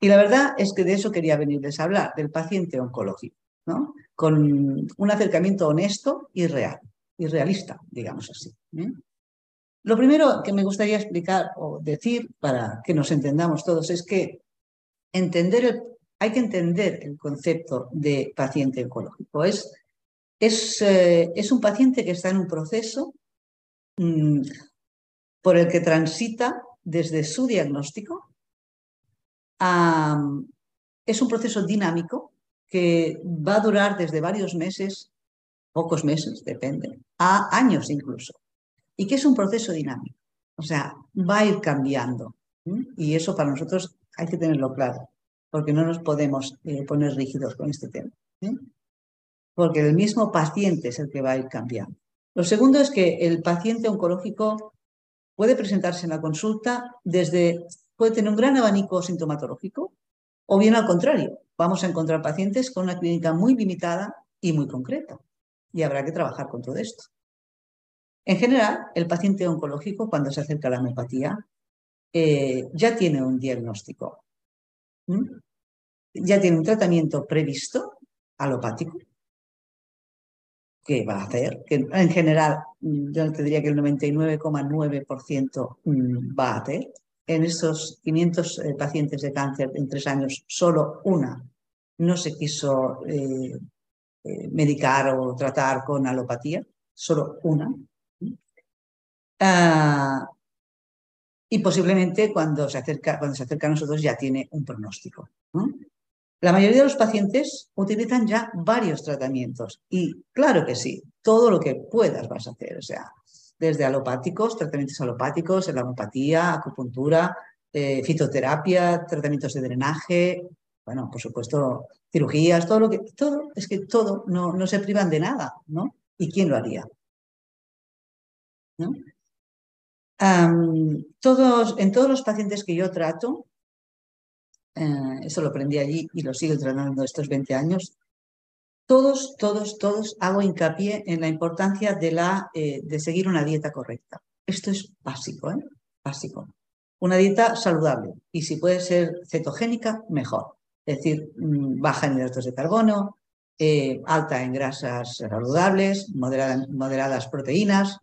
Y 0.00 0.08
la 0.08 0.16
verdad 0.16 0.54
es 0.58 0.72
que 0.72 0.84
de 0.84 0.94
eso 0.94 1.10
quería 1.10 1.36
venirles 1.36 1.80
a 1.80 1.84
hablar, 1.84 2.12
del 2.16 2.30
paciente 2.30 2.78
oncológico, 2.78 3.36
¿no? 3.66 3.94
Con 4.14 4.88
un 4.96 5.10
acercamiento 5.10 5.68
honesto 5.68 6.28
y 6.34 6.46
real, 6.46 6.78
y 7.16 7.26
realista, 7.26 7.80
digamos 7.90 8.30
así. 8.30 8.50
¿eh? 8.76 8.92
Lo 9.84 9.96
primero 9.96 10.42
que 10.42 10.52
me 10.52 10.64
gustaría 10.64 10.98
explicar 10.98 11.52
o 11.56 11.78
decir 11.80 12.28
para 12.38 12.82
que 12.84 12.92
nos 12.92 13.10
entendamos 13.10 13.64
todos 13.64 13.88
es 13.90 14.02
que 14.02 14.42
entender 15.12 15.82
hay 16.18 16.32
que 16.32 16.40
entender 16.40 17.00
el 17.02 17.16
concepto 17.16 17.88
de 17.92 18.32
paciente 18.34 18.84
oncológico. 18.84 19.44
Es 19.44 19.70
eh, 20.40 21.32
es, 21.34 21.50
un 21.50 21.60
paciente 21.60 22.04
que 22.04 22.12
está 22.12 22.30
en 22.30 22.38
un 22.38 22.46
proceso 22.46 23.12
mm, 23.96 24.42
por 25.42 25.56
el 25.56 25.68
que 25.68 25.80
transita 25.80 26.62
desde 26.82 27.24
su 27.24 27.46
diagnóstico. 27.46 28.30
es 31.06 31.22
un 31.22 31.28
proceso 31.28 31.64
dinámico 31.66 32.32
que 32.68 33.20
va 33.24 33.56
a 33.56 33.60
durar 33.60 33.96
desde 33.96 34.20
varios 34.20 34.54
meses, 34.54 35.10
pocos 35.72 36.04
meses, 36.04 36.44
depende, 36.44 37.00
a 37.18 37.48
años 37.56 37.90
incluso. 37.90 38.34
Y 38.96 39.06
que 39.06 39.16
es 39.16 39.24
un 39.24 39.34
proceso 39.34 39.72
dinámico. 39.72 40.16
O 40.56 40.62
sea, 40.62 40.94
va 41.14 41.38
a 41.38 41.46
ir 41.46 41.60
cambiando. 41.60 42.34
Y 42.96 43.14
eso 43.14 43.34
para 43.34 43.50
nosotros 43.50 43.96
hay 44.16 44.26
que 44.26 44.36
tenerlo 44.36 44.74
claro, 44.74 45.08
porque 45.50 45.72
no 45.72 45.84
nos 45.84 45.98
podemos 46.00 46.56
eh, 46.64 46.84
poner 46.84 47.14
rígidos 47.14 47.56
con 47.56 47.70
este 47.70 47.88
tema 47.88 48.10
porque 49.58 49.80
el 49.80 49.96
mismo 49.96 50.30
paciente 50.30 50.86
es 50.86 51.00
el 51.00 51.10
que 51.10 51.20
va 51.20 51.32
a 51.32 51.36
ir 51.36 51.48
cambiando. 51.48 51.96
Lo 52.36 52.44
segundo 52.44 52.78
es 52.78 52.92
que 52.92 53.26
el 53.26 53.42
paciente 53.42 53.88
oncológico 53.88 54.72
puede 55.34 55.56
presentarse 55.56 56.06
en 56.06 56.10
la 56.10 56.20
consulta 56.20 56.94
desde, 57.02 57.66
puede 57.96 58.12
tener 58.12 58.30
un 58.30 58.36
gran 58.36 58.56
abanico 58.56 59.02
sintomatológico, 59.02 59.94
o 60.46 60.58
bien 60.58 60.76
al 60.76 60.86
contrario, 60.86 61.40
vamos 61.56 61.82
a 61.82 61.88
encontrar 61.88 62.22
pacientes 62.22 62.70
con 62.70 62.84
una 62.84 63.00
clínica 63.00 63.32
muy 63.32 63.56
limitada 63.56 64.14
y 64.40 64.52
muy 64.52 64.68
concreta, 64.68 65.18
y 65.72 65.82
habrá 65.82 66.04
que 66.04 66.12
trabajar 66.12 66.46
con 66.46 66.62
todo 66.62 66.76
esto. 66.76 67.06
En 68.24 68.36
general, 68.36 68.86
el 68.94 69.08
paciente 69.08 69.48
oncológico, 69.48 70.08
cuando 70.08 70.30
se 70.30 70.40
acerca 70.40 70.68
a 70.68 70.70
la 70.70 70.78
homeopatía, 70.78 71.36
eh, 72.12 72.68
ya 72.74 72.94
tiene 72.94 73.24
un 73.24 73.40
diagnóstico, 73.40 74.22
ya 76.14 76.40
tiene 76.40 76.58
un 76.58 76.64
tratamiento 76.64 77.26
previsto 77.26 77.98
alopático, 78.38 78.98
que 80.84 81.04
va 81.04 81.20
a 81.20 81.24
hacer, 81.24 81.64
que 81.66 81.86
en 81.90 82.10
general 82.10 82.58
mm, 82.80 83.12
yo 83.12 83.32
te 83.32 83.42
diría 83.42 83.62
que 83.62 83.68
el 83.68 83.76
99,9% 83.76 85.78
mm, 85.84 86.38
va 86.38 86.52
a 86.52 86.60
hacer. 86.60 86.92
En 87.26 87.44
esos 87.44 88.00
500 88.02 88.58
eh, 88.60 88.74
pacientes 88.74 89.20
de 89.20 89.32
cáncer 89.32 89.70
en 89.74 89.86
tres 89.86 90.06
años, 90.06 90.44
solo 90.46 91.02
una 91.04 91.44
no 91.98 92.16
se 92.16 92.36
quiso 92.36 93.04
eh, 93.06 93.58
eh, 94.24 94.48
medicar 94.50 95.18
o 95.18 95.34
tratar 95.34 95.84
con 95.84 96.06
alopatía, 96.06 96.64
solo 96.94 97.38
una. 97.42 97.74
Y 101.48 101.60
posiblemente 101.60 102.32
cuando 102.32 102.68
se, 102.68 102.78
acerca, 102.78 103.18
cuando 103.18 103.34
se 103.34 103.44
acerca 103.44 103.66
a 103.66 103.70
nosotros 103.70 104.02
ya 104.02 104.16
tiene 104.16 104.48
un 104.50 104.64
pronóstico. 104.64 105.28
La 106.40 106.52
mayoría 106.52 106.78
de 106.78 106.84
los 106.84 106.96
pacientes 106.96 107.70
utilizan 107.74 108.26
ya 108.26 108.50
varios 108.54 109.02
tratamientos 109.02 109.80
y 109.88 110.14
claro 110.32 110.64
que 110.64 110.76
sí, 110.76 111.02
todo 111.22 111.50
lo 111.50 111.58
que 111.58 111.74
puedas 111.90 112.28
vas 112.28 112.46
a 112.46 112.50
hacer, 112.50 112.76
o 112.76 112.82
sea, 112.82 113.10
desde 113.58 113.84
alopáticos, 113.84 114.56
tratamientos 114.56 115.00
alopáticos, 115.00 115.72
la 115.74 115.82
homopatía, 115.82 116.54
acupuntura, 116.54 117.36
eh, 117.72 118.02
fitoterapia, 118.04 119.04
tratamientos 119.04 119.52
de 119.54 119.60
drenaje, 119.62 120.48
bueno, 120.84 121.10
por 121.10 121.20
supuesto, 121.20 121.86
cirugías, 122.10 122.66
todo 122.66 122.80
lo 122.80 122.90
que, 122.90 123.00
todo, 123.16 123.50
es 123.54 123.66
que 123.68 123.80
todo, 123.80 124.24
no, 124.28 124.52
no 124.52 124.66
se 124.66 124.78
privan 124.80 125.10
de 125.10 125.20
nada, 125.20 125.54
¿no? 125.66 125.96
¿Y 126.16 126.30
quién 126.30 126.48
lo 126.48 126.56
haría? 126.56 126.86
Todos, 131.20 131.76
en 131.78 131.92
todos 131.92 132.08
los 132.08 132.22
pacientes 132.22 132.64
que 132.64 132.74
yo 132.74 132.90
trato, 132.90 133.46
eh, 134.74 135.20
eso 135.22 135.40
lo 135.42 135.48
aprendí 135.48 135.78
allí 135.78 136.08
y 136.12 136.22
lo 136.22 136.34
sigo 136.34 136.56
tratando 136.58 137.02
estos 137.02 137.28
20 137.28 137.54
años, 137.54 137.96
todos, 138.86 139.36
todos, 139.36 139.78
todos 139.78 140.16
hago 140.20 140.40
hincapié 140.40 141.04
en 141.06 141.20
la 141.20 141.28
importancia 141.28 141.94
de, 141.94 142.12
la, 142.12 142.50
eh, 142.54 142.80
de 142.82 143.00
seguir 143.00 143.28
una 143.28 143.44
dieta 143.44 143.70
correcta. 143.70 144.22
Esto 144.46 144.70
es 144.70 144.92
básico, 145.02 145.50
¿eh? 145.50 145.62
Básico. 146.02 146.48
Una 147.00 147.16
dieta 147.16 147.54
saludable 147.54 148.14
y 148.32 148.42
si 148.42 148.56
puede 148.56 148.80
ser 148.80 149.20
cetogénica, 149.28 150.02
mejor. 150.08 150.56
Es 150.86 150.96
decir, 150.96 151.32
mm, 151.36 151.80
baja 151.80 152.06
en 152.06 152.14
hidratos 152.14 152.46
de 152.46 152.54
carbono, 152.54 153.18
alta 154.06 154.42
en 154.42 154.52
grasas 154.52 155.16
saludables, 155.16 156.08
moderadas 156.14 157.28
proteínas. 157.28 157.98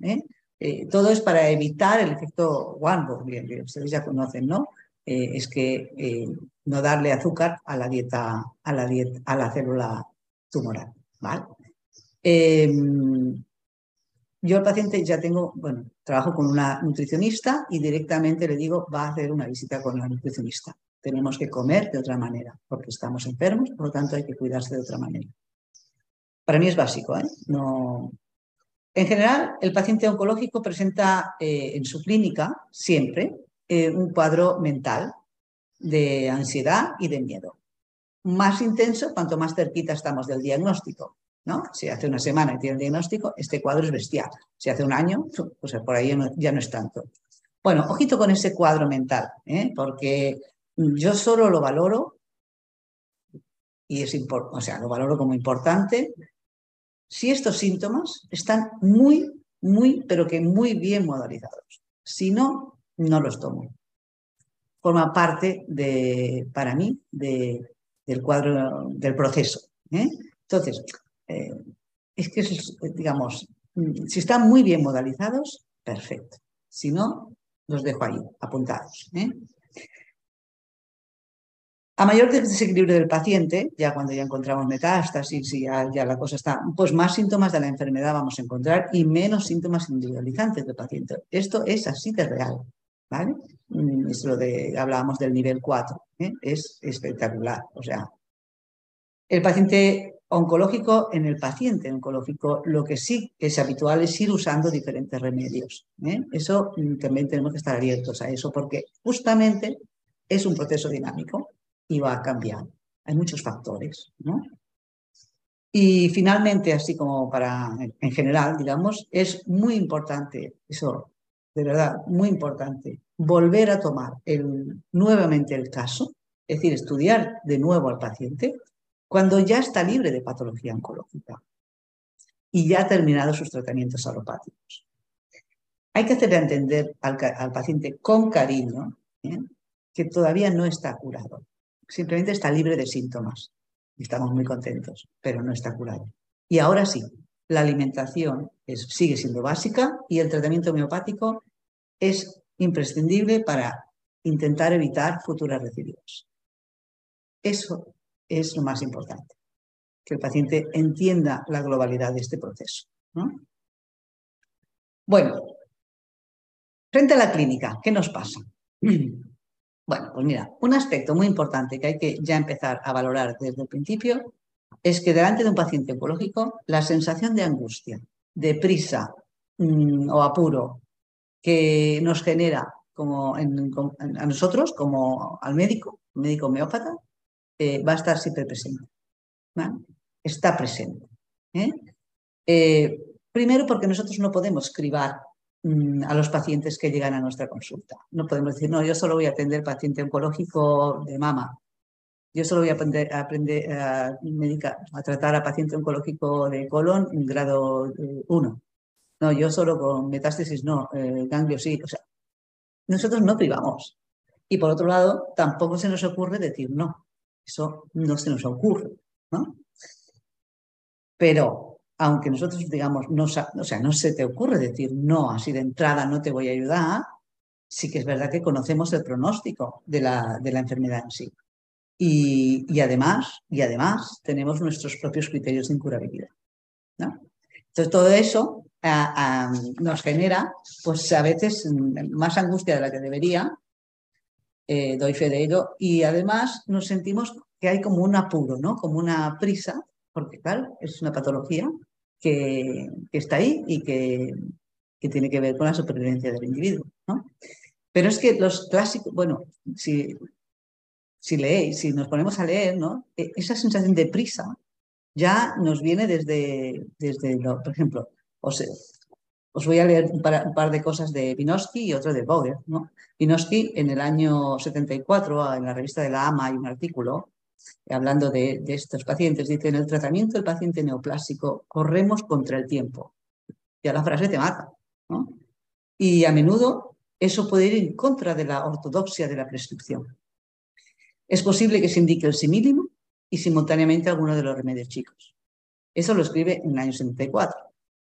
Todo 0.90 1.10
es 1.12 1.22
para 1.22 1.50
evitar 1.50 2.00
el 2.00 2.12
efecto 2.12 2.78
Warburg, 2.80 3.26
que 3.26 3.62
ustedes 3.64 3.92
ya 3.92 4.04
conocen, 4.04 4.48
¿no? 4.48 4.70
es 5.06 5.48
que 5.48 6.28
no 6.66 6.82
darle 6.82 7.12
azúcar 7.12 7.60
a 7.66 7.78
la 7.78 7.88
dieta, 7.88 8.44
a 8.64 8.74
la, 8.74 8.88
dieta, 8.88 9.22
a 9.26 9.36
la 9.36 9.52
célula 9.52 10.08
tumoral. 10.50 10.94
¿vale? 11.20 11.44
Em, 12.24 13.44
yo 14.42 14.58
al 14.58 14.64
paciente 14.64 15.04
ya 15.04 15.20
tengo, 15.20 15.54
bueno, 15.56 15.86
trabajo 16.04 16.34
con 16.34 16.48
una 16.48 16.82
nutricionista 16.82 17.68
y 17.70 17.80
directamente 17.80 18.48
le 18.48 18.56
digo, 18.56 18.88
va 18.94 19.04
a 19.04 19.12
hacer 19.12 19.32
una 19.32 19.48
visita 19.48 19.82
con 19.82 20.00
la 20.00 20.08
nutricionista. 20.08 20.76
Tenemos 21.02 21.38
que 21.38 21.50
comer 21.50 21.92
de 21.92 22.00
otra 22.00 22.18
manera, 22.18 22.58
porque 22.68 22.90
estamos 22.90 23.26
enfermos, 23.28 23.70
por 23.72 23.88
lo 23.88 23.92
tanto 23.92 24.16
hay 24.16 24.26
que 24.26 24.36
cuidarse 24.36 24.76
de 24.76 24.82
otra 24.82 24.98
manera. 24.98 25.30
Para 26.44 26.60
mí 26.60 26.68
es 26.68 26.76
básico, 26.76 27.18
¿eh? 27.18 27.26
No... 27.48 28.12
En 28.98 29.08
general, 29.08 29.58
el 29.60 29.74
paciente 29.74 30.08
oncológico 30.08 30.62
presenta 30.62 31.36
eh, 31.38 31.74
en 31.75 31.84
su 31.84 32.02
clínica 32.02 32.56
siempre 32.72 33.36
eh, 33.68 33.90
un 33.90 34.12
cuadro 34.12 34.60
mental 34.62 35.14
de 35.78 36.30
ansiedad 36.30 36.94
y 36.98 37.10
de 37.10 37.20
miedo. 37.20 37.58
Más 38.24 38.62
intenso 38.62 39.14
cuanto 39.14 39.38
más 39.38 39.54
cerquita 39.54 39.92
estamos 39.92 40.28
del 40.28 40.42
diagnóstico. 40.42 41.18
¿no? 41.44 41.64
Si 41.74 41.90
hace 41.90 42.08
una 42.08 42.20
semana 42.20 42.54
y 42.54 42.60
tiene 42.60 42.75
el 42.75 42.80
diagnóstico, 42.80 43.34
este 43.36 43.62
cuadro 43.62 43.84
es 43.84 43.92
bestial. 43.92 44.30
Si 44.58 44.70
hace 44.70 44.84
un 44.84 44.94
año, 44.94 45.28
pues 45.60 45.74
por 45.86 45.96
ahí 45.96 46.18
ya 46.38 46.54
no 46.54 46.60
es 46.60 46.70
tanto. 46.70 47.04
Bueno, 47.62 47.86
ojito 47.90 48.18
con 48.18 48.32
ese 48.32 48.54
cuadro 48.54 48.88
mental, 48.88 49.30
¿eh? 49.46 49.74
porque 49.75 50.40
yo 50.75 51.14
solo 51.14 51.50
lo 51.50 51.60
valoro, 51.60 52.18
y 53.88 54.04
es 54.04 54.16
o 54.30 54.62
sea, 54.62 54.80
lo 54.80 54.88
valoro 54.88 55.18
como 55.18 55.34
importante, 55.34 56.14
si 57.08 57.32
estos 57.32 57.58
síntomas 57.58 58.28
están 58.32 58.72
muy, 58.82 59.32
muy, 59.62 60.04
pero 60.08 60.28
que 60.28 60.42
muy 60.42 60.74
bien 60.74 61.06
modalizados. 61.06 61.82
Si 62.04 62.32
no, 62.32 62.78
no 62.98 63.20
los 63.20 63.40
tomo 63.40 63.70
forma 64.86 65.12
parte 65.12 65.66
de, 65.68 66.48
para 66.54 66.76
mí, 66.76 66.96
de, 67.10 67.60
del 68.06 68.22
cuadro, 68.22 68.92
del 68.92 69.16
proceso. 69.16 69.60
¿eh? 69.90 70.08
Entonces, 70.44 70.86
eh, 71.28 71.50
es 72.16 72.30
que, 72.30 72.44
digamos, 72.94 73.48
si 74.06 74.20
están 74.20 74.48
muy 74.48 74.62
bien 74.62 74.84
modalizados, 74.84 75.66
perfecto. 75.84 76.38
Si 76.70 76.92
no, 76.92 77.32
los 77.66 77.82
dejo 77.82 78.04
ahí, 78.04 78.20
apuntados. 78.40 79.10
¿eh? 79.16 79.28
A 81.98 82.06
mayor 82.06 82.30
desequilibrio 82.30 82.96
del 82.96 83.08
paciente, 83.08 83.72
ya 83.78 83.94
cuando 83.94 84.12
ya 84.12 84.24
encontramos 84.24 84.68
metástasis 84.68 85.54
y 85.54 85.64
ya, 85.64 85.90
ya, 85.94 86.06
la 86.06 86.18
cosa 86.18 86.36
está, 86.36 86.62
pues 86.75 86.92
más 86.92 87.16
síntomas 87.16 87.54
de 87.54 87.62
la 87.62 87.68
enfermedad 87.68 88.14
vamos 88.14 88.38
a 88.38 88.42
encontrar 88.42 88.90
y 88.92 89.06
menos 89.06 89.46
síntomas 89.46 89.90
individualizantes 89.90 90.66
del 90.66 90.75
paciente. 90.75 91.16
Esto 91.32 91.64
es 91.66 91.88
así 91.88 92.12
de 92.12 92.28
real. 92.28 92.60
¿vale? 93.10 93.36
Mm, 93.70 94.10
es 94.10 94.24
lo 94.25 94.38
de, 94.38 94.78
hablábamos 94.78 95.18
del 95.18 95.34
nivel 95.34 95.62
4, 95.62 96.02
¿eh? 96.20 96.34
es 96.42 96.80
espectacular. 96.82 97.62
O 97.74 97.84
sea, 97.84 98.10
el 99.28 99.42
paciente 99.42 100.20
oncológico, 100.28 101.10
en 101.14 101.25
el 101.25 101.38
paciente 101.38 101.92
oncológico, 101.92 102.62
lo 102.66 102.84
que 102.84 102.98
sí 102.98 103.32
es 103.38 103.58
habitual 103.60 104.02
es 104.02 104.20
ir 104.22 104.32
usando 104.32 104.70
diferentes 104.70 105.22
remedios. 105.22 105.86
¿eh? 106.04 106.22
Eso 106.32 106.72
mm, 106.75 106.98
también 106.98 107.28
tenemos 107.28 107.52
que 107.52 107.58
estar 107.58 107.75
abiertos 107.75 108.22
a 108.22 108.30
eso, 108.30 108.52
porque 108.52 108.86
justamente 109.04 109.78
es 110.28 110.46
un 110.46 110.56
proceso 110.56 110.90
dinámico 110.90 111.50
y 111.88 112.00
va 112.00 112.13
a 112.13 112.22
cambiar. 112.22 112.65
Hay 113.06 113.15
muchos 113.15 113.42
factores, 113.42 114.12
¿no? 114.20 114.42
Y 115.72 116.10
finalmente, 116.10 116.74
así 116.74 116.96
como 116.96 117.30
para 117.30 117.75
en 118.00 118.12
general, 118.12 118.58
digamos, 118.58 119.08
es 119.12 119.46
muy 119.48 119.75
importante 119.75 120.56
eso 120.68 121.12
de 121.54 121.63
verdad, 121.63 122.06
muy 122.08 122.27
importante, 122.27 123.00
volver 123.18 123.72
a 123.72 123.80
tomar 123.80 124.13
nuevamente 124.92 125.56
el 125.56 125.70
caso 125.70 126.12
es 126.48 126.58
decir, 126.58 126.74
estudiar 126.74 127.42
de 127.44 127.58
nuevo 127.58 127.89
al 127.89 127.98
paciente 127.98 128.56
cuando 129.08 129.39
ya 129.39 129.60
está 129.60 129.84
libre 129.84 130.12
de 130.12 130.22
patología 130.22 130.74
oncológica 130.74 131.42
y 132.51 132.68
ya 132.68 132.82
ha 132.82 132.88
terminado 132.88 133.34
sus 133.34 133.50
tratamientos 133.50 134.06
alopáticos. 134.06 134.86
Hay 135.94 136.06
que 136.06 136.13
hacerle 136.13 136.38
entender 136.38 136.96
al, 137.01 137.51
paciente 137.51 137.98
con 137.98 138.30
cariño 138.30 138.98
¿eh? 139.24 139.39
que 139.94 140.06
todavía 140.06 140.50
no 140.51 140.65
está 140.65 140.96
curado, 140.98 141.42
simplemente 141.88 142.32
está 142.32 142.51
libre 142.51 142.75
de 142.75 142.86
síntomas 142.86 143.51
y 143.98 144.04
estamos 144.04 144.32
muy 144.32 144.44
contentos, 144.44 145.08
pero 145.22 145.42
no 145.42 145.54
está 145.54 145.75
curado. 145.75 146.10
Y 146.48 146.60
ahora 146.60 146.86
sí, 146.86 147.04
la 147.48 147.62
alimentación 147.62 148.50
sigue 148.68 149.18
siendo 149.18 149.42
básica 149.42 150.00
y 150.10 150.20
el 150.20 150.30
tratamiento 150.30 150.72
homeopático 150.72 151.44
es 152.00 152.42
imprescindible 152.58 153.42
para 153.42 153.86
intentar 154.24 154.74
evitar 154.74 155.22
futuras 155.24 155.62
recidivas. 155.62 156.27
Eso 157.44 157.94
es 158.27 158.56
lo 158.56 158.63
más 158.63 158.82
importante, 158.82 159.36
que 160.04 160.15
el 160.15 160.20
paciente 160.20 160.68
entienda 160.74 161.44
la 161.48 161.62
globalidad 161.62 162.12
de 162.13 162.22
este 162.22 162.39
proceso. 162.39 162.86
Bueno, 165.06 165.42
frente 166.92 167.13
a 167.13 167.18
la 167.18 167.32
clínica, 167.32 167.77
¿qué 167.84 167.92
nos 167.92 168.10
pasa? 168.10 168.39
Bueno, 169.88 170.12
pues 170.13 170.25
mira, 170.25 170.51
un 170.62 170.74
aspecto 170.74 171.13
muy 171.13 171.27
importante 171.27 171.80
que 171.80 171.88
hay 171.88 171.98
que 172.00 172.18
ya 172.22 172.38
empezar 172.38 172.82
a 172.84 172.92
valorar 172.92 173.38
desde 173.39 173.62
el 173.62 173.68
principio 173.68 174.34
es 174.82 175.01
que 175.01 175.13
delante 175.13 175.44
de 175.44 175.50
un 175.50 175.56
paciente 175.56 175.94
oncológico 175.94 176.62
la 176.65 176.82
sensación 176.82 177.36
de 177.36 177.44
angustia, 177.44 178.00
de 178.34 178.56
prisa 178.56 179.13
mm, 179.58 180.10
o 180.10 180.24
apuro 180.24 180.82
que 181.42 182.00
nos 182.01 182.24
genera 182.24 182.74
como 182.94 183.36
a 183.36 184.25
nosotros, 184.25 184.74
como 184.74 185.38
al 185.42 185.54
médico, 185.54 186.00
médico 186.15 186.48
homeópata, 186.48 186.96
eh, 187.60 187.84
va 187.84 187.92
a 187.92 187.96
estar 187.96 188.18
siempre 188.18 188.46
presente. 188.46 188.86
Está 190.24 190.58
presente. 190.58 191.08
¿eh? 191.54 191.72
Eh, 192.48 193.00
primero 193.32 193.65
porque 193.65 193.88
nosotros 193.88 194.18
no 194.20 194.32
podemos 194.32 194.72
cribar 194.72 195.20
a 196.07 196.13
los 196.13 196.29
pacientes 196.29 196.77
que 196.77 196.91
llegan 196.91 197.13
a 197.13 197.22
nuestra 197.22 197.48
consulta. 197.48 197.98
No 198.12 198.27
podemos 198.27 198.53
decir, 198.53 198.69
no, 198.69 198.84
yo 198.84 198.93
solo 198.93 199.15
voy 199.15 199.25
a 199.25 199.29
atender 199.29 199.63
paciente 199.63 200.03
oncológico 200.03 201.03
de 201.05 201.17
mama. 201.17 201.57
Yo 202.34 202.43
solo 202.43 202.62
voy 202.62 202.69
a 202.69 202.74
aprender, 202.74 203.12
a, 203.13 203.22
aprender 203.22 203.72
a, 203.72 204.17
tratar 205.03 205.36
a 205.36 205.43
paciente 205.43 205.75
oncológico 205.75 206.50
de 206.50 206.67
colon 206.67 207.07
grado 207.25 207.91
1. 208.27 208.62
No, 209.22 209.31
yo 209.31 209.50
solo 209.50 209.79
con 209.79 210.10
metástasis 210.10 210.63
no, 210.63 210.89
ganglio 210.91 211.57
sí. 211.57 211.79
O 211.84 211.88
sea, 211.88 212.00
nosotros 212.88 213.22
no 213.22 213.38
privamos. 213.38 213.98
Y 214.48 214.57
por 214.57 214.69
otro 214.69 214.86
lado, 214.86 215.34
tampoco 215.36 215.77
se 215.77 215.89
nos 215.89 216.03
ocurre 216.03 216.38
decir 216.38 216.69
no. 216.69 217.07
Eso 217.43 217.86
no 217.93 218.17
se 218.17 218.29
nos 218.29 218.45
ocurre, 218.45 218.91
¿no? 219.31 219.55
Pero 221.17 221.75
aunque 221.98 222.30
nosotros 222.30 222.70
digamos, 222.70 223.06
no, 223.10 223.24
o 223.24 223.64
sea, 223.64 223.80
no 223.80 223.92
se 223.92 224.14
te 224.14 224.25
ocurre 224.25 224.58
decir 224.58 224.92
no, 224.94 225.32
así 225.32 225.52
de 225.52 225.60
entrada 225.60 226.06
no 226.06 226.22
te 226.22 226.32
voy 226.32 226.50
a 226.50 226.52
ayudar, 226.52 227.04
sí 227.68 227.90
que 227.90 228.00
es 228.00 228.06
verdad 228.06 228.30
que 228.30 228.42
conocemos 228.42 228.92
el 228.94 229.04
pronóstico 229.04 229.84
de 229.86 230.02
la, 230.02 230.40
enfermedad 230.44 231.04
en 231.04 231.12
sí. 231.12 231.34
Y, 231.98 232.80
además, 232.80 233.40
y 233.50 233.62
además 233.62 234.20
tenemos 234.22 234.60
nuestros 234.60 234.98
propios 234.98 235.30
criterios 235.30 235.70
de 235.70 235.75
incurabilidad. 235.75 236.30
¿no? 236.98 237.20
Entonces, 237.68 237.90
todo 237.90 238.10
eso 238.10 238.66
nos 239.80 240.02
genera, 240.02 240.54
pues 240.84 241.12
a 241.14 241.22
veces 241.22 241.66
más 242.12 242.38
angustia 242.38 242.75
de 242.75 242.82
la 242.82 242.92
que 242.92 243.00
debería, 243.00 243.58
eh, 244.68 244.98
doy 244.98 245.14
fe 245.14 245.30
de 245.30 245.44
ello, 245.44 245.70
y 245.80 246.04
además 246.04 246.64
nos 246.68 246.88
sentimos 246.88 247.36
que 247.60 247.70
hay 247.70 247.82
como 247.82 248.04
un 248.04 248.16
apuro, 248.16 248.58
¿no? 248.58 248.75
Como 248.75 249.00
una 249.00 249.38
prisa, 249.40 249.82
porque 250.14 250.40
claro, 250.40 250.78
es 250.82 251.02
una 251.02 251.12
patología 251.12 251.70
que, 252.25 252.89
está 253.12 253.36
ahí 253.36 253.63
y 253.67 253.84
que, 253.84 254.34
tiene 255.12 255.30
que 255.30 255.39
ver 255.39 255.56
con 255.56 255.67
la 255.67 255.73
supervivencia 255.76 256.32
del 256.32 256.45
individuo, 256.45 256.88
¿no? 257.08 257.30
Pero 257.91 258.10
es 258.10 258.17
que 258.17 258.39
los 258.39 258.67
clásicos, 258.69 259.13
bueno, 259.13 259.45
si, 259.76 260.15
si 261.19 261.38
leéis, 261.38 261.78
si 261.78 261.93
nos 261.93 262.08
ponemos 262.08 262.39
a 262.39 262.45
leer, 262.45 262.76
¿no? 262.76 263.06
E, 263.15 263.32
esa 263.36 263.56
sensación 263.56 263.93
de 263.93 264.08
prisa 264.08 264.58
ya 265.13 265.58
nos 265.62 265.84
viene 265.84 266.08
desde, 266.08 266.88
desde 266.97 267.38
lo, 267.38 267.62
por 267.62 267.71
ejemplo, 267.71 268.10
os, 268.41 268.63
os 269.52 269.65
voy 269.67 269.78
a 269.78 269.86
leer 269.86 270.06
un 270.12 270.23
par, 270.23 270.71
de 270.71 270.82
cosas 270.82 271.13
de 271.13 271.36
Vinosky 271.36 271.86
y 271.86 271.93
otro 271.93 272.12
de 272.12 272.23
Boger. 272.23 272.58
¿no? 272.65 272.89
en 273.19 273.89
el 273.91 274.02
año 274.02 274.58
74, 274.58 275.54
en 275.54 275.65
la 275.65 275.73
revista 275.76 276.02
de 276.02 276.10
la 276.10 276.28
AMA, 276.28 276.47
hay 276.47 276.56
un 276.56 276.65
artículo 276.65 277.30
hablando 277.89 278.30
de, 278.30 278.63
estos 278.67 279.04
pacientes. 279.04 279.47
Dice, 279.47 279.67
en 279.69 279.75
el 279.75 279.86
tratamiento 279.86 280.34
del 280.34 280.43
paciente 280.43 280.84
neoplásico 280.84 281.65
corremos 281.67 282.23
contra 282.23 282.58
el 282.58 282.67
tiempo. 282.67 283.13
Ya 283.84 283.93
la 283.93 284.04
frase 284.04 284.28
te 284.28 284.38
mata. 284.38 284.71
Y 285.97 286.25
a 286.25 286.32
menudo 286.32 286.95
eso 287.19 287.47
puede 287.47 287.67
ir 287.67 287.73
en 287.75 287.95
contra 287.95 288.36
de 288.36 288.45
la 288.45 288.65
ortodoxia 288.65 289.28
de 289.28 289.36
la 289.36 289.47
prescripción. 289.47 290.17
Es 291.28 291.41
posible 291.41 291.82
que 291.82 291.89
se 291.89 291.99
indique 291.99 292.28
el 292.28 292.34
simílimo 292.34 292.89
y 293.30 293.38
simultáneamente 293.38 294.10
alguno 294.10 294.36
de 294.36 294.43
los 294.43 294.56
remedios 294.56 294.89
chicos. 294.89 295.36
Eso 295.93 296.13
lo 296.13 296.21
escribe 296.21 296.62
en 296.63 296.71
el 296.71 296.78
año 296.78 296.91
74. 296.91 297.58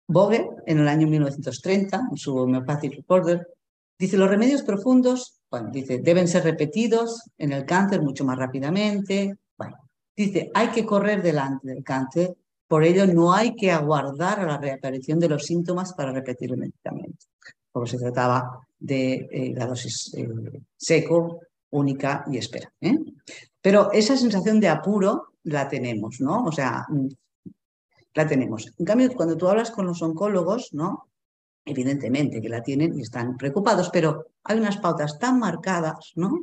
Boger, 0.08 0.48
en 0.66 0.78
el 0.78 0.88
año 0.88 1.06
1930, 1.06 2.08
en 2.10 2.16
su 2.16 2.36
Homeopathic 2.36 2.96
Recorder, 2.96 3.46
dice 3.98 4.16
los 4.16 4.28
remedios 4.28 4.62
profundos, 4.62 5.40
bueno, 5.50 5.70
dice, 5.70 5.98
deben 5.98 6.26
ser 6.26 6.44
repetidos 6.44 7.22
en 7.38 7.52
el 7.52 7.64
cáncer 7.64 8.02
mucho 8.02 8.24
más 8.24 8.38
rápidamente. 8.38 9.36
Dice, 10.16 10.50
hay 10.54 10.68
que 10.68 10.86
correr 10.86 11.22
delante 11.22 11.68
del 11.68 11.82
cáncer, 11.82 12.36
por 12.66 12.84
ello 12.84 13.06
no 13.06 13.32
hay 13.32 13.54
que 13.54 13.70
aguardar 13.70 14.40
a 14.40 14.46
la 14.46 14.58
reaparición 14.58 15.18
de 15.18 15.28
los 15.28 15.44
síntomas 15.44 15.92
para 15.92 16.12
repetir 16.12 16.50
el 16.50 16.58
medicamento, 16.58 17.26
como 17.70 17.86
se 17.86 17.98
trataba 17.98 18.66
de 18.78 19.28
eh, 19.30 19.52
la 19.54 19.66
dosis 19.66 20.14
eh, 20.14 20.28
seco, 20.76 21.40
única 21.70 22.24
y 22.30 22.38
espera. 22.38 22.72
¿eh? 22.80 22.98
Pero 23.60 23.92
esa 23.92 24.16
sensación 24.16 24.60
de 24.60 24.68
apuro 24.68 25.34
la 25.44 25.68
tenemos, 25.68 26.20
¿no? 26.20 26.44
O 26.44 26.52
sea, 26.52 26.86
la 28.14 28.26
tenemos. 28.26 28.72
En 28.78 28.84
cambio, 28.84 29.12
cuando 29.14 29.36
tú 29.36 29.48
hablas 29.48 29.70
con 29.70 29.86
los 29.86 30.00
oncólogos, 30.02 30.70
¿no? 30.72 31.08
Evidentemente 31.64 32.40
que 32.40 32.48
la 32.48 32.62
tienen 32.62 32.98
y 32.98 33.02
están 33.02 33.36
preocupados, 33.36 33.90
pero 33.90 34.26
hay 34.44 34.58
unas 34.58 34.76
pautas 34.78 35.18
tan 35.18 35.38
marcadas, 35.38 36.12
¿no? 36.14 36.40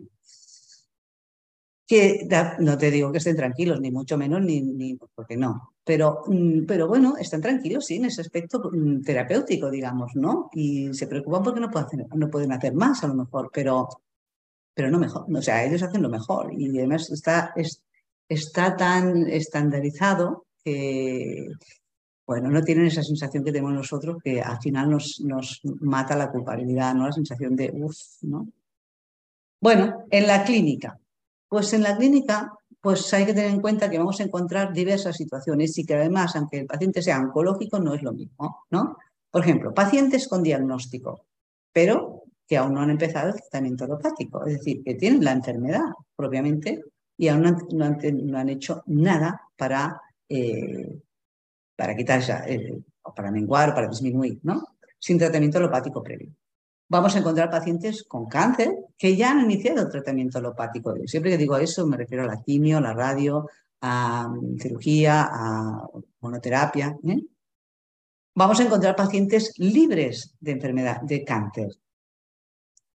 Que 1.91 2.25
no 2.60 2.77
te 2.77 2.89
digo 2.89 3.12
que 3.12 3.17
estén 3.17 3.36
tranquilos, 3.36 3.82
ni 3.82 3.91
mucho 3.91 4.17
menos, 4.17 4.39
ni, 4.41 4.62
ni 4.62 4.95
porque 4.95 5.36
no. 5.36 5.73
Pero, 5.84 6.21
mm, 6.25 6.65
pero 6.65 6.88
bueno, 6.88 7.17
están 7.17 7.41
tranquilos, 7.41 7.86
sí, 7.86 7.97
en 7.97 8.06
ese 8.06 8.21
aspecto 8.21 8.62
mm, 8.71 9.01
terapéutico, 9.01 9.69
digamos, 9.69 10.15
¿no? 10.15 10.49
Y 10.54 10.93
se 10.93 11.08
preocupan 11.08 11.43
porque 11.43 11.60
no 11.60 12.30
pueden 12.30 12.54
hacer, 12.54 12.73
más, 12.75 13.04
a 13.04 13.08
lo 13.08 13.15
mejor, 13.15 13.51
pero, 13.54 13.89
pero 14.73 14.89
no 14.89 14.99
mejor. 14.99 15.25
O 15.36 15.41
sea, 15.41 15.65
ellos 15.65 15.84
hacen 15.84 16.01
lo 16.01 16.08
mejor. 16.08 16.54
Y 16.58 16.69
además 16.77 17.12
está, 17.12 17.54
está 18.30 18.77
tan 18.77 19.27
estandarizado 19.27 20.45
que, 20.63 21.45
bueno, 22.25 22.49
no 22.49 22.62
tienen 22.63 22.86
esa 22.86 23.04
sensación 23.04 23.43
que 23.43 23.51
tenemos 23.51 23.73
nosotros 23.73 24.23
que 24.23 24.41
al 24.41 24.62
final 24.62 24.91
nos, 24.91 25.19
nos 25.25 25.60
mata 25.82 26.15
la 26.15 26.32
culpabilidad, 26.32 26.95
¿no? 26.95 27.08
La 27.08 27.12
sensación 27.12 27.54
de 27.54 27.69
uff, 27.73 27.97
¿no? 28.21 28.47
Bueno, 29.60 30.06
en 30.10 30.25
la 30.25 30.45
clínica. 30.45 31.01
Pues 31.52 31.74
en 31.74 31.84
la 31.84 31.98
clínica, 31.98 32.54
pues 32.80 33.14
hay 33.14 33.26
que 33.26 33.34
tener 33.34 33.52
en 33.52 33.60
cuenta 33.60 33.90
que 33.90 33.98
vamos 33.98 34.22
a 34.22 34.24
encontrar 34.24 34.72
diversas 34.72 35.18
situaciones 35.18 35.78
y 35.78 35.86
que 35.86 35.96
además, 35.96 36.34
aunque 36.38 36.60
el 36.60 36.66
paciente 36.66 37.02
sea 37.02 37.20
oncológico, 37.20 37.78
no 37.78 37.94
es 37.94 38.02
lo 38.02 38.14
mismo, 38.14 38.64
¿no? 38.70 38.96
Por 39.30 39.42
ejemplo, 39.42 39.74
pacientes 39.74 40.30
con 40.30 40.44
diagnóstico, 40.44 41.26
pero 41.74 42.24
que 42.48 42.56
aún 42.56 42.74
no 42.74 42.80
han 42.80 42.92
empezado 42.92 43.34
el 43.34 43.36
tratamiento 43.36 43.84
alopático, 43.84 44.46
es 44.46 44.60
decir, 44.60 44.82
que 44.82 44.96
tienen 44.96 45.26
la 45.26 45.34
enfermedad 45.34 45.82
propiamente 46.16 46.86
y 47.18 47.28
aún 47.28 47.42
no 47.74 48.38
han, 48.38 48.50
hecho 48.50 48.84
nada 48.86 49.42
para 49.58 50.00
eh, 50.30 51.02
para 51.76 51.98
quitar 51.98 52.22
o 53.02 53.14
para 53.14 53.30
menguar 53.30 53.76
para 53.76 53.90
disminuir, 53.90 54.40
¿no? 54.44 54.64
Sin 54.98 55.18
tratamiento 55.18 55.58
alopático 55.58 56.02
previo. 56.02 56.34
Vamos 56.88 57.14
a 57.14 57.20
encontrar 57.20 57.50
pacientes 57.50 58.06
con 58.06 58.28
cáncer 58.28 58.74
que 59.02 59.16
ya 59.16 59.32
han 59.32 59.42
iniciado 59.42 59.82
el 59.82 59.90
tratamiento 59.90 60.38
alopático. 60.38 60.94
Siempre 61.08 61.32
que 61.32 61.38
digo 61.40 61.58
eso 61.58 61.88
me 61.88 61.98
refiero 61.98 62.24
a 62.24 62.28
la 62.28 62.40
quimio, 62.40 62.78
a 62.78 62.82
la 62.82 62.94
radio, 62.94 63.50
a 63.82 64.30
mm, 64.30 64.60
cirugía, 64.60 65.28
a 65.28 65.88
monoterapia. 66.20 66.96
¿eh? 67.08 67.20
Vamos 68.36 68.60
a 68.60 68.64
encontrar 68.64 68.96
pacientes 68.96 69.54
libres 69.58 70.36
de 70.40 70.52
enfermedad, 70.52 71.02
de 71.02 71.24
cáncer, 71.24 71.70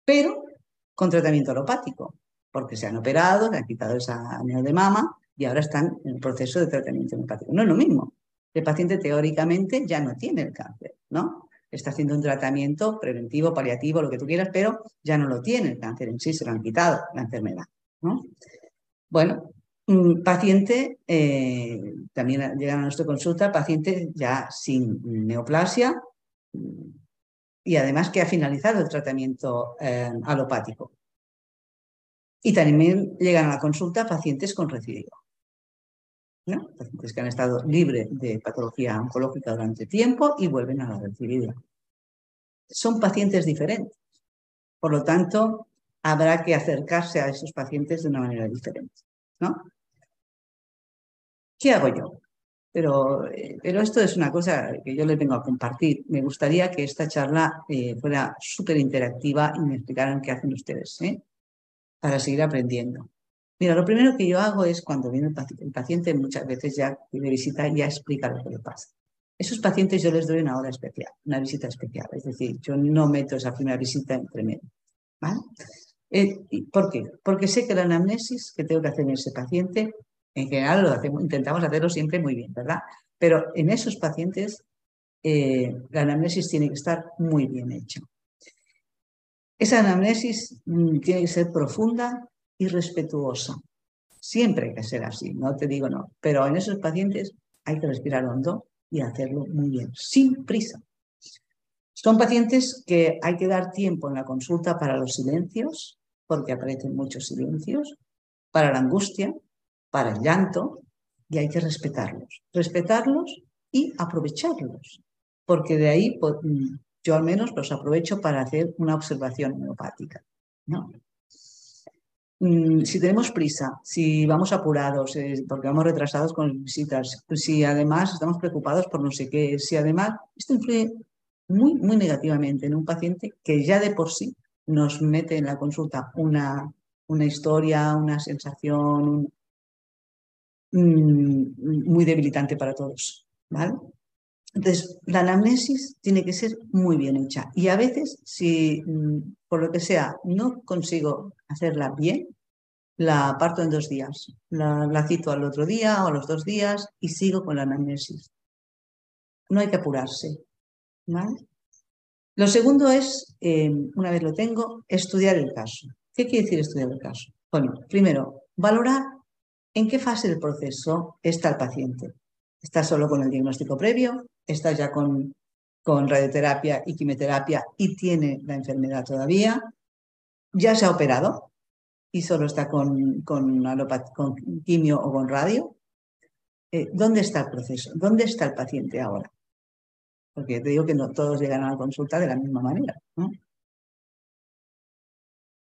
pero 0.05 0.45
con 0.93 1.09
tratamiento 1.09 1.53
alopático, 1.53 2.17
porque 2.51 2.75
se 2.75 2.89
han 2.89 2.97
operado, 2.97 3.53
se 3.53 3.59
han 3.59 3.67
quitado 3.67 3.97
esa 3.97 4.39
anillo 4.39 4.65
de 4.65 4.73
mama 4.73 5.17
y 5.37 5.45
ahora 5.45 5.61
están 5.61 6.01
en 6.05 6.17
el 6.17 6.21
proceso 6.21 6.59
de 6.59 6.67
tratamiento 6.67 7.15
homeopático. 7.15 7.53
No 7.53 7.63
es 7.63 7.69
lo 7.69 7.77
mismo. 7.77 8.15
El 8.53 8.65
paciente 8.65 8.99
teóricamente 8.99 9.87
ya 9.87 10.01
no 10.01 10.17
tiene 10.17 10.43
el 10.43 10.53
cáncer, 10.53 10.97
¿no? 11.11 11.49
Está 11.73 11.91
haciendo 11.91 12.15
un 12.15 12.23
tratamiento 12.23 13.01
preventivo, 13.01 13.55
paliativo, 13.55 14.03
lo 14.03 14.11
que 14.11 14.19
tú 14.19 14.27
quieras, 14.27 14.51
pero 14.53 14.85
ya 15.03 15.17
no 15.17 15.27
lo 15.27 15.41
tiene 15.41 15.71
el 15.71 15.79
cáncer 15.79 16.09
en 16.09 16.21
sí, 16.21 16.35
se 16.35 16.45
lo 16.45 16.53
han 16.53 16.63
quitado 16.63 17.01
la 17.15 17.23
enfermedad, 17.23 17.65
¿no? 18.03 18.23
Bueno, 19.09 19.51
un 19.87 20.23
paciente, 20.23 20.99
eh, 21.07 21.81
también 22.13 22.57
llegan 22.59 22.81
a 22.81 22.83
nuestra 22.83 23.07
consulta, 23.07 23.51
paciente 23.51 24.11
ya 24.15 24.49
sin 24.51 25.01
neoplasia 25.03 26.01
y 27.65 27.77
además 27.77 28.11
que 28.11 28.21
ha 28.21 28.27
finalizado 28.27 28.81
el 28.81 28.89
tratamiento 28.89 29.77
eh, 29.81 30.11
alopático. 30.25 30.93
Y 32.43 32.53
también 32.53 33.17
llegan 33.19 33.47
a 33.47 33.55
la 33.55 33.59
consulta 33.59 34.07
pacientes 34.07 34.55
con 34.55 34.69
recidivo. 36.47 36.69
Pacientes 36.77 37.13
que 37.13 37.21
han 37.21 37.27
estado 37.27 37.65
libres 37.65 38.09
de 38.11 38.41
patología 38.41 39.01
oncológica 39.01 39.53
durante 39.53 39.87
tiempo 39.87 40.35
y 40.39 40.49
vuelven 40.49 40.81
a 40.81 40.91
la 40.91 41.01
recidiva. 41.01 41.55
Son 42.69 42.99
pacientes 42.99 43.45
diferentes. 43.45 43.97
Por 44.81 44.93
lo 44.93 45.05
tanto, 45.05 45.69
habrá 46.03 46.43
que 46.45 46.55
acercarse 46.55 47.21
a 47.21 47.29
esos 47.29 47.53
pacientes 47.53 48.03
de 48.03 48.09
una 48.09 48.21
manera 48.21 48.49
diferente. 48.49 48.95
¿no? 49.41 49.63
¿Qué 51.59 51.73
hago 51.73 51.89
yo? 51.89 52.21
Pero, 52.73 53.29
eh, 53.31 53.59
pero 53.63 53.83
esto 53.83 54.01
es 54.01 54.17
una 54.17 54.33
cosa 54.33 54.73
que 54.85 54.97
yo 54.97 55.05
les 55.05 55.19
vengo 55.19 55.35
a 55.35 55.43
compartir. 55.43 56.05
Me 56.09 56.23
gustaría 56.23 56.71
que 56.71 56.85
esta 56.85 57.07
charla 57.07 57.65
eh, 57.69 57.95
fuera 58.01 58.35
súper 58.41 58.79
interactiva 58.79 59.53
y 59.55 59.61
me 59.61 59.77
explicaran 59.77 60.23
qué 60.23 60.33
hacen 60.33 60.53
ustedes 60.53 61.01
¿eh? 61.03 61.23
para 62.01 62.19
seguir 62.19 62.43
aprendiendo. 62.43 63.11
Mira, 63.63 63.77
lo 63.77 63.85
primero 63.85 64.17
que 64.17 64.27
yo 64.27 64.41
hago 64.41 64.65
es 64.65 64.83
cuando 64.83 65.09
viene 65.09 65.29
el 65.29 65.35
paciente, 65.35 65.65
el 65.65 65.71
paciente 65.71 66.15
muchas 66.15 66.45
veces 66.45 66.75
ya 66.75 66.99
de 67.13 67.31
visita 67.31 67.73
ya 67.73 67.85
explica 67.85 68.29
lo 68.29 68.43
que 68.43 68.51
le 68.51 68.59
pasa. 68.59 68.89
Esos 69.39 69.61
pacientes 69.61 70.03
yo 70.03 70.11
les 70.11 70.27
doy 70.27 70.41
una 70.41 70.59
hora 70.59 70.69
especial, 70.69 71.13
una 71.27 71.39
visita 71.39 71.69
especial. 71.69 72.09
Es 72.11 72.25
decir, 72.25 72.59
yo 72.61 72.75
no 72.77 73.07
meto 73.07 73.37
esa 73.37 73.55
primera 73.55 73.77
visita 73.77 74.15
entre 74.15 74.43
medio. 74.43 74.69
¿vale? 75.21 75.39
Eh, 76.11 76.41
¿Por 76.73 76.91
qué? 76.91 77.05
Porque 77.23 77.47
sé 77.47 77.65
que 77.65 77.77
la 77.77 77.83
anamnesis 77.83 78.53
que 78.53 78.65
tengo 78.65 78.83
que 78.83 78.89
hacer 78.89 79.05
en 79.05 79.13
ese 79.13 79.31
paciente, 79.31 79.95
en 80.35 80.49
general 80.49 80.83
lo 80.83 80.91
hacemos, 80.91 81.23
intentamos 81.23 81.63
hacerlo 81.63 81.89
siempre 81.89 82.19
muy 82.19 82.35
bien, 82.35 82.53
¿verdad? 82.53 82.81
Pero 83.17 83.55
en 83.55 83.71
esos 83.71 83.95
pacientes 83.95 84.65
eh, 85.23 85.73
la 85.91 86.01
anamnesis 86.01 86.49
tiene 86.49 86.67
que 86.67 86.75
estar 86.75 87.13
muy 87.19 87.47
bien 87.47 87.71
hecha. 87.71 88.01
Esa 89.57 89.79
anamnesis 89.79 90.61
mm, 90.65 90.99
tiene 90.99 91.21
que 91.21 91.29
ser 91.29 91.53
profunda 91.53 92.29
y 92.63 92.69
respetuosa. 92.69 93.57
Siempre 94.21 94.69
hay 94.69 94.75
que 94.75 94.85
ser 94.85 95.05
así, 95.05 95.35
no 95.35 95.57
te 95.57 95.67
digo 95.67 95.89
no, 95.89 96.13
pero 96.21 96.47
en 96.47 96.57
esos 96.57 96.79
pacientes 96.79 97.33
hay 97.65 97.81
que 97.81 97.89
respirar 97.89 98.25
hondo 98.25 98.67
y 98.89 99.01
hacerlo 99.01 99.47
muy 99.47 99.69
bien, 99.69 99.91
sin 99.95 100.45
prisa. 100.45 100.81
Son 101.93 102.17
pacientes 102.17 102.85
que 102.87 103.19
hay 103.21 103.37
que 103.37 103.49
dar 103.49 103.73
tiempo 103.73 104.09
en 104.09 104.15
la 104.15 104.25
consulta 104.25 104.79
para 104.79 104.97
los 104.97 105.15
silencios, 105.15 105.99
porque 106.27 106.53
aparecen 106.53 106.95
muchos 106.95 107.27
silencios, 107.27 107.97
para 108.53 108.73
la 108.73 108.79
angustia, 108.79 109.35
para 109.91 110.13
el 110.13 110.21
llanto, 110.21 110.83
y 111.29 111.39
hay 111.39 111.49
que 111.49 111.61
respetarlos. 111.61 112.43
Respetarlos 112.53 113.43
y 113.73 113.93
aprovecharlos, 113.99 115.01
porque 115.45 115.77
de 115.77 115.89
ahí 115.89 116.19
pues, 116.19 116.35
mm, 116.43 116.77
yo 117.03 117.17
al 117.17 117.25
menos 117.25 117.53
los 117.57 117.73
aprovecho 117.73 118.21
para 118.21 118.43
hacer 118.43 118.73
una 118.79 118.95
observación 118.95 119.55
homeopática. 119.55 120.23
¿no? 120.67 120.93
Mm, 122.43 122.83
si 122.85 122.99
tenemos 122.99 123.31
prisa, 123.31 123.79
si 123.85 124.27
vamos 124.27 124.53
apurados, 124.53 125.15
eh, 125.15 125.45
porque 125.49 125.69
vamos 125.69 125.85
retrasados 125.85 126.33
con 126.33 126.49
las 126.49 126.65
visitas, 126.65 127.25
si 127.35 127.63
además 127.63 128.15
estamos 128.15 128.39
preocupados 128.39 128.89
por 128.89 129.01
no 129.01 129.13
sé 129.13 129.31
qué, 129.31 129.61
si 129.61 129.77
además 129.77 130.19
esto 130.35 130.55
influye 130.55 130.93
muy, 131.47 131.75
muy 131.75 131.97
negativamente 131.97 132.67
en 132.67 132.75
un 132.75 132.85
paciente 132.85 133.35
que 133.45 133.65
ya 133.65 133.79
de 133.79 133.95
por 133.95 134.11
sí 134.11 134.35
nos 134.67 135.01
mete 135.01 135.37
en 135.37 135.45
la 135.47 135.57
consulta 135.57 136.11
una, 136.17 136.69
una 137.07 137.25
historia, 137.25 137.95
una 137.95 138.19
sensación 138.19 139.33
mm, 140.73 141.45
muy 141.93 142.05
debilitante 142.05 142.57
para 142.57 142.75
todos. 142.75 143.25
¿vale? 143.51 143.75
Entonces, 144.55 144.99
la 145.07 145.21
anamnesis 145.21 145.97
tiene 146.01 146.25
que 146.25 146.33
ser 146.33 146.59
muy 146.73 146.97
bien 146.97 147.17
hecha. 147.17 147.51
Y 147.55 147.69
a 147.69 147.77
veces, 147.77 148.19
si 148.25 148.83
mm, 148.83 149.35
por 149.49 149.63
lo 149.63 149.71
que 149.71 149.81
sea 149.81 150.17
no 150.25 150.63
consigo 150.63 151.33
hacerla 151.49 151.93
bien, 151.97 152.29
la 152.97 153.37
parto 153.39 153.63
en 153.63 153.71
dos 153.71 153.89
días. 153.89 154.27
La, 154.51 155.07
cito 155.07 155.31
al 155.31 155.45
otro 155.45 155.65
día 155.67 156.05
o 156.05 156.09
a 156.09 156.11
los 156.13 156.27
dos 156.27 156.45
días 156.45 156.87
y 157.01 157.09
sigo 157.09 157.45
con 157.45 157.57
la 157.57 157.63
anamnesis. 157.63 158.31
No 159.49 159.61
hay 159.61 159.69
que 159.69 159.77
apurarse. 159.77 160.39
¿vale? 161.07 161.47
Lo 162.37 162.47
segundo 162.47 162.91
es, 162.91 163.35
eh, 163.41 163.71
una 163.97 164.11
vez 164.11 164.23
lo 164.23 164.33
tengo, 164.33 164.85
estudiar 164.89 165.37
el 165.37 165.53
caso. 165.53 165.89
¿Qué 166.15 166.27
quiere 166.27 166.45
decir 166.45 166.61
estudiar 166.61 166.91
el 166.91 166.99
caso? 166.99 167.33
Bueno, 167.51 167.73
primero, 167.89 168.43
valorar 168.57 169.03
en 169.75 169.89
qué 169.89 169.99
fase 169.99 170.29
del 170.29 170.39
proceso 170.39 171.17
está 171.23 171.51
el 171.51 171.57
paciente. 171.57 172.13
¿Está 172.63 172.85
solo 172.85 173.09
con 173.09 173.23
el 173.23 173.31
diagnóstico 173.31 173.77
previo? 173.77 174.27
¿Está 174.47 174.73
ya 174.73 174.91
con, 174.91 175.35
con 175.83 176.09
radioterapia 176.09 176.83
y 176.87 176.95
quimioterapia 176.95 177.65
y 177.77 177.97
tiene 177.97 178.41
la 178.45 178.55
enfermedad 178.55 179.05
todavía? 179.05 179.61
¿Ya 180.53 180.75
se 180.75 180.87
ha 180.87 180.91
operado 180.91 181.51
y 182.13 182.23
solo 182.23 182.47
está 182.47 182.69
con, 182.69 183.23
con, 183.23 183.65
quimio 184.65 185.01
o 185.01 185.13
con 185.13 185.29
radio? 185.29 185.77
Eh, 186.71 186.89
¿Dónde 186.93 187.21
está 187.21 187.41
el 187.41 187.51
proceso? 187.51 187.93
¿Dónde 187.95 188.25
está 188.25 188.47
el 188.47 188.55
paciente 188.55 189.01
ahora? 189.01 189.31
porque 190.35 190.61
te 190.61 190.71
digo 190.71 190.87
que 190.87 190.95
no 190.95 191.11
todos 191.11 191.41
llegan 191.41 191.63
a 191.65 191.71
la 191.71 191.77
consulta 191.77 192.19
de 192.19 192.27
la 192.27 192.37
misma 192.37 192.61
manera. 192.61 192.95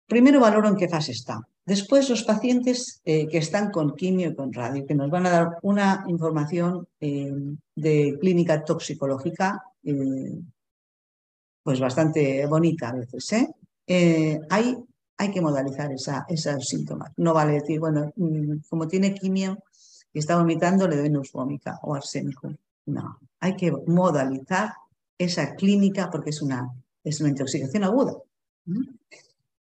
Primero 0.07 0.39
valoro 0.39 0.67
en 0.69 0.75
qué 0.75 0.88
fase 0.88 1.12
está. 1.12 1.39
Después 1.69 2.10
los 2.10 2.23
pacientes 2.23 2.99
eh, 3.05 3.27
que 3.27 3.38
están 3.38 3.69
con 3.69 3.95
quimio 3.95 4.32
y 4.32 4.36
con 4.36 4.51
radio, 4.51 4.88
que 4.88 4.95
nos 4.95 5.12
van 5.12 5.27
a 5.27 5.29
dar 5.29 5.58
una 5.62 6.03
información 6.08 6.88
eh, 6.99 7.32
de 7.75 8.17
clínica 8.19 8.65
toxicológica, 8.65 9.62
eh, 9.84 10.41
pues 11.62 11.79
bastante 11.79 12.43
bonita 12.47 12.89
a 12.89 12.93
veces. 12.95 13.45
hay, 14.49 14.77
hay 15.15 15.32
que 15.32 15.41
modalizar 15.41 15.91
esa, 15.91 16.25
esos 16.27 16.65
síntomas. 16.67 17.12
No 17.17 17.36
vale 17.36 17.53
decir, 17.53 17.79
bueno, 17.79 18.12
mm, 18.15 18.62
como 18.67 18.88
tiene 18.88 19.13
quimio 19.13 19.60
y 20.12 20.17
está 20.17 20.38
vomitando, 20.38 20.88
le 20.88 20.97
doy 20.97 21.12
neusfómica 21.12 21.77
o 21.84 21.93
arsénico. 21.93 22.51
No, 22.88 23.19
hay 23.41 23.55
que 23.55 23.71
modalizar 23.86 24.73
esa 25.19 25.53
clínica 25.53 26.10
porque 26.10 26.32
es 26.32 26.41
una, 26.41 26.67
es 27.03 27.19
una 27.21 27.29
intoxicación 27.29 27.84
aguda. 27.84 28.13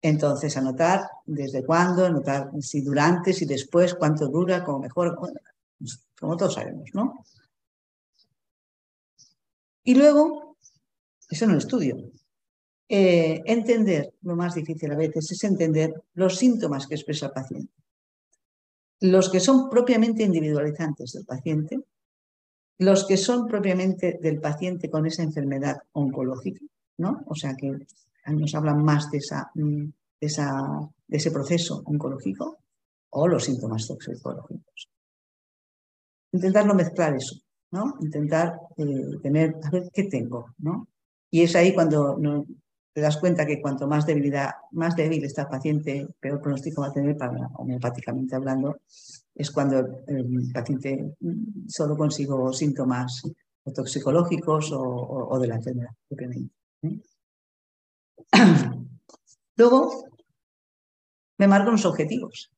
Entonces, 0.03 0.55
anotar 0.57 1.09
desde 1.25 1.65
cuándo, 1.65 2.05
anotar 2.05 2.51
si 2.59 2.81
durante, 2.81 3.33
si 3.33 3.45
después, 3.45 3.95
cuánto 3.95 4.27
dura, 4.27 4.63
como 4.63 4.79
mejor, 4.79 5.17
como 6.19 6.37
todos 6.37 6.53
sabemos, 6.53 6.89
¿no? 6.93 7.25
Y 9.83 9.95
luego, 9.95 10.57
eso 11.29 11.47
no 11.47 11.53
lo 11.53 11.57
estudio. 11.57 12.11
Eh, 12.87 13.41
entender, 13.45 14.13
lo 14.21 14.35
más 14.35 14.53
difícil 14.53 14.91
a 14.91 14.97
veces 14.97 15.31
es 15.31 15.43
entender 15.43 16.03
los 16.13 16.37
síntomas 16.37 16.85
que 16.85 16.95
expresa 16.95 17.27
el 17.27 17.31
paciente. 17.31 17.73
Los 18.99 19.31
que 19.31 19.39
son 19.39 19.69
propiamente 19.69 20.23
individualizantes 20.23 21.13
del 21.13 21.25
paciente 21.25 21.79
los 22.79 23.05
que 23.05 23.17
son 23.17 23.47
propiamente 23.47 24.19
del 24.21 24.39
paciente 24.39 24.89
con 24.89 25.05
esa 25.05 25.23
enfermedad 25.23 25.77
oncológica, 25.93 26.65
¿no? 26.97 27.23
O 27.27 27.35
sea 27.35 27.55
que 27.55 27.71
nos 28.31 28.55
hablan 28.55 28.83
más 28.83 29.07
mm, 29.55 29.85
de, 30.19 30.27
ese 31.09 31.31
proceso 31.31 31.83
oncológico 31.85 32.59
o 33.09 33.27
los 33.27 33.43
síntomas 33.43 33.87
toxicológicos. 33.87 34.89
Intentar 36.31 36.65
no 36.65 36.73
mezclar 36.73 37.15
eso, 37.15 37.35
¿no? 37.71 37.95
Intentar 38.01 38.59
eh, 38.77 39.19
tener, 39.21 39.55
¿qué 39.93 40.03
tengo? 40.05 40.47
¿no? 40.57 40.87
Y 41.29 41.41
es 41.41 41.55
ahí 41.55 41.73
cuando 41.73 42.17
te 42.93 43.01
das 43.01 43.17
cuenta 43.17 43.45
que 43.45 43.61
cuanto 43.61 43.87
más 43.87 44.05
debilidad, 44.05 44.51
más 44.71 44.95
débil 44.95 45.23
está 45.23 45.43
el 45.43 45.47
paciente, 45.47 46.07
peor 46.19 46.41
pronóstico 46.41 46.81
va 46.81 46.87
a 46.87 46.93
tener 46.93 47.17
para, 47.17 47.47
homeopáticamente 47.55 48.35
hablando, 48.35 48.77
es 49.35 49.49
cuando 49.51 50.03
el 50.07 50.51
paciente 50.53 51.15
solo 51.67 51.97
consigo 51.97 52.53
síntomas 52.53 53.23
toxicológicos 53.73 54.71
o, 54.73 55.39
de 55.39 55.47
la 55.47 55.55
enfermedad. 55.55 55.91
¿eh? 56.83 56.99
Luego, 59.55 60.05
me 61.37 61.47
marco 61.47 61.69
unos 61.69 61.85
objetivos. 61.85 62.51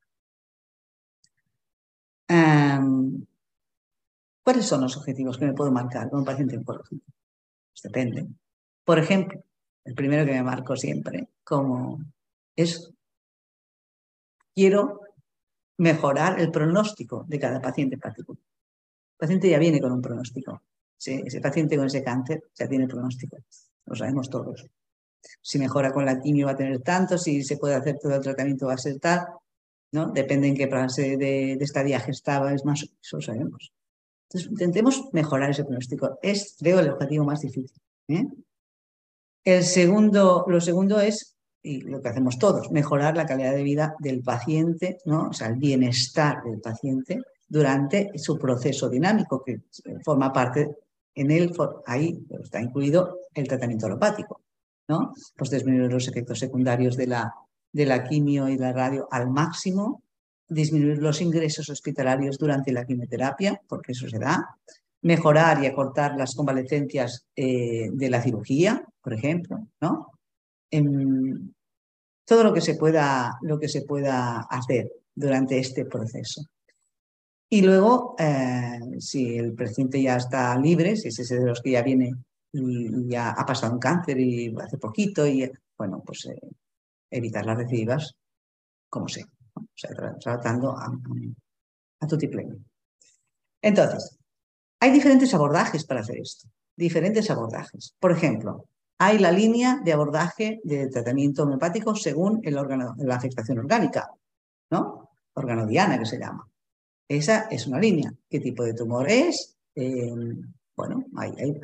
¿Cuáles 4.46 4.68
son 4.68 4.82
los 4.82 4.96
objetivos 4.96 5.38
que 5.40 5.46
me 5.46 5.54
puedo 5.54 5.72
marcar 5.72 6.08
con 6.10 6.20
un 6.20 6.26
paciente 6.26 6.56
oncológico? 6.56 7.04
Pues 7.72 7.82
depende. 7.82 8.28
Por 8.84 9.00
ejemplo, 9.00 9.44
el 9.84 9.96
primero 9.96 10.24
que 10.24 10.34
me 10.34 10.44
marco 10.44 10.76
siempre, 10.76 11.30
como 11.44 12.00
es, 12.56 12.92
quiero 14.54 15.02
mejorar 15.78 16.40
el 16.40 16.52
pronóstico 16.52 17.26
de 17.28 17.40
cada 17.40 17.60
paciente 17.60 17.96
en 17.96 18.02
particular. 18.02 18.40
El 18.40 19.18
paciente 19.18 19.50
ya 19.50 19.58
viene 19.58 19.82
con 19.82 19.92
un 19.92 20.02
pronóstico. 20.02 20.62
Ese 20.98 21.42
paciente 21.42 21.76
con 21.76 21.88
ese 21.88 22.04
cáncer 22.04 22.44
ya 22.54 22.68
tiene 22.68 22.88
pronóstico, 22.88 23.38
lo 23.86 23.96
sabemos 23.96 24.30
todos. 24.30 24.66
Si 25.42 25.60
mejora 25.60 25.92
con 25.92 26.06
la 26.06 26.20
quimio 26.20 26.48
va 26.48 26.54
a 26.54 26.58
tener 26.58 26.82
tanto, 26.82 27.18
si 27.18 27.44
se 27.44 27.58
puede 27.58 27.76
hacer 27.76 27.98
todo 28.00 28.16
el 28.16 28.22
tratamiento 28.22 28.68
va 28.68 28.74
a 28.74 28.78
ser 28.78 29.00
tal. 29.00 29.26
¿no? 29.92 30.08
Depende 30.08 30.48
en 30.48 30.56
qué 30.56 30.68
fase 30.68 31.18
de, 31.18 31.54
esta 31.54 31.84
viaje 31.84 32.12
estaba, 32.12 32.54
es 32.54 32.66
más, 32.66 32.84
eso 32.84 33.18
lo 33.18 33.22
sabemos. 33.22 33.72
Entonces, 34.30 34.52
intentemos 34.52 35.10
mejorar 35.14 35.52
ese 35.52 35.64
pronóstico. 35.64 36.20
Es, 36.22 36.56
creo, 36.60 36.80
el 36.80 36.90
objetivo 36.90 37.24
más 37.24 37.42
difícil. 37.42 37.80
¿eh? 38.08 38.26
El 39.44 39.64
segundo, 39.64 40.46
lo 40.48 40.60
segundo 40.60 41.00
es, 41.00 41.36
y 41.62 41.82
lo 41.82 42.02
que 42.02 42.10
hacemos 42.10 42.38
todos, 42.38 42.72
mejorar 42.72 43.16
la 43.16 43.26
calidad 43.26 43.54
de 43.54 43.64
vida 43.64 43.96
del 44.00 44.22
paciente, 44.22 44.98
¿no? 45.06 45.30
o 45.30 45.34
sea, 45.34 45.48
el 45.48 45.56
bienestar 45.56 46.44
del 46.44 46.60
paciente 46.60 47.22
durante 47.48 48.12
su 48.18 48.38
proceso 48.38 48.90
dinámico, 48.90 49.44
que 49.44 49.62
forma 50.04 50.34
parte, 50.34 50.76
en 51.14 51.32
él, 51.32 51.54
ahí 51.86 52.26
está 52.44 52.62
incluido 52.62 53.20
el 53.34 53.48
tratamiento 53.48 53.86
alopático, 53.86 54.42
¿no? 54.88 55.14
Pues 55.36 55.50
disminuir 55.50 55.92
los 55.92 56.08
efectos 56.08 56.40
secundarios 56.40 56.96
de 56.98 57.08
la, 57.08 57.34
de 57.72 57.86
la 57.86 58.04
quimio 58.04 58.48
y 58.48 58.58
la 58.58 58.72
radio 58.72 59.08
al 59.12 59.30
máximo, 59.30 60.04
disminuir 60.48 61.00
los 61.00 61.22
ingresos 61.22 61.70
hospitalarios 61.70 62.38
durante 62.38 62.72
la 62.72 62.86
quimioterapia, 62.86 63.62
porque 63.68 63.94
eso 63.94 64.08
se 64.08 64.20
da, 64.20 64.58
mejorar 65.02 65.64
y 65.64 65.68
acortar 65.68 66.16
las 66.16 66.36
convalecencias 66.36 67.26
eh, 67.36 67.90
de 67.92 68.10
la 68.10 68.22
cirugía, 68.22 68.84
por 69.02 69.14
ejemplo, 69.14 69.68
¿no? 69.82 70.12
todo 72.26 72.44
lo 72.44 72.54
que, 72.54 72.60
se 72.60 72.76
pueda, 72.76 73.38
lo 73.42 73.60
que 73.60 73.70
se 73.70 73.84
pueda 73.84 74.42
hacer 74.42 74.92
durante 75.14 75.58
este 75.60 75.86
proceso. 75.86 76.42
Y 77.50 77.62
luego, 77.62 78.16
eh, 78.18 78.80
si 79.00 79.38
el 79.38 79.54
paciente 79.54 80.02
ya 80.02 80.18
está 80.18 80.58
libre, 80.58 80.96
si 80.96 81.10
es 81.10 81.20
ese 81.20 81.40
de 81.40 81.46
los 81.46 81.62
que 81.62 81.72
ya 81.72 81.84
viene 81.84 82.14
y, 82.56 83.10
ya 83.10 83.32
ha 83.32 83.46
pasado 83.46 83.74
un 83.74 83.80
cáncer 83.80 84.20
y 84.20 84.54
hace 84.62 84.78
poquito, 84.78 85.26
y 85.28 85.50
bueno, 85.78 86.02
pues 86.06 86.26
eh, 86.26 86.40
evitar 87.10 87.46
las 87.46 87.58
recidivas 87.58 88.16
como 88.90 89.08
sea, 89.08 89.26
tratando 90.22 90.72
a, 90.72 90.92
a, 92.00 92.08
tu 92.08 92.18
Entonces, 93.62 94.18
hay 94.80 94.92
diferentes 94.92 95.34
abordajes 95.34 95.86
para 95.86 96.02
hacer 96.02 96.18
esto, 96.18 96.48
diferentes 96.76 97.30
abordajes. 97.30 97.94
Por 98.00 98.12
ejemplo, 98.12 98.66
hay 98.98 99.20
la 99.20 99.32
línea 99.32 99.82
de 99.84 99.94
abordaje 99.94 100.62
de 100.64 100.88
tratamiento 100.88 101.44
homeopático 101.44 101.96
según 101.96 102.40
el 102.44 102.58
órgano, 102.58 102.96
la 102.98 103.16
afectación 103.16 103.60
orgánica, 103.60 104.10
¿no? 104.72 105.10
Organodiana 105.34 106.00
que 106.00 106.06
se 106.06 106.20
llama. 106.20 106.48
Esa 107.08 107.48
es 107.52 107.68
una 107.68 107.80
línea. 107.80 108.14
¿Qué 108.30 108.40
tipo 108.40 108.64
de 108.64 108.74
tumor 108.74 109.10
es? 109.10 109.58
Eh, 109.76 110.14
bueno, 110.76 111.06
hay, 111.18 111.32
hay, 111.38 111.60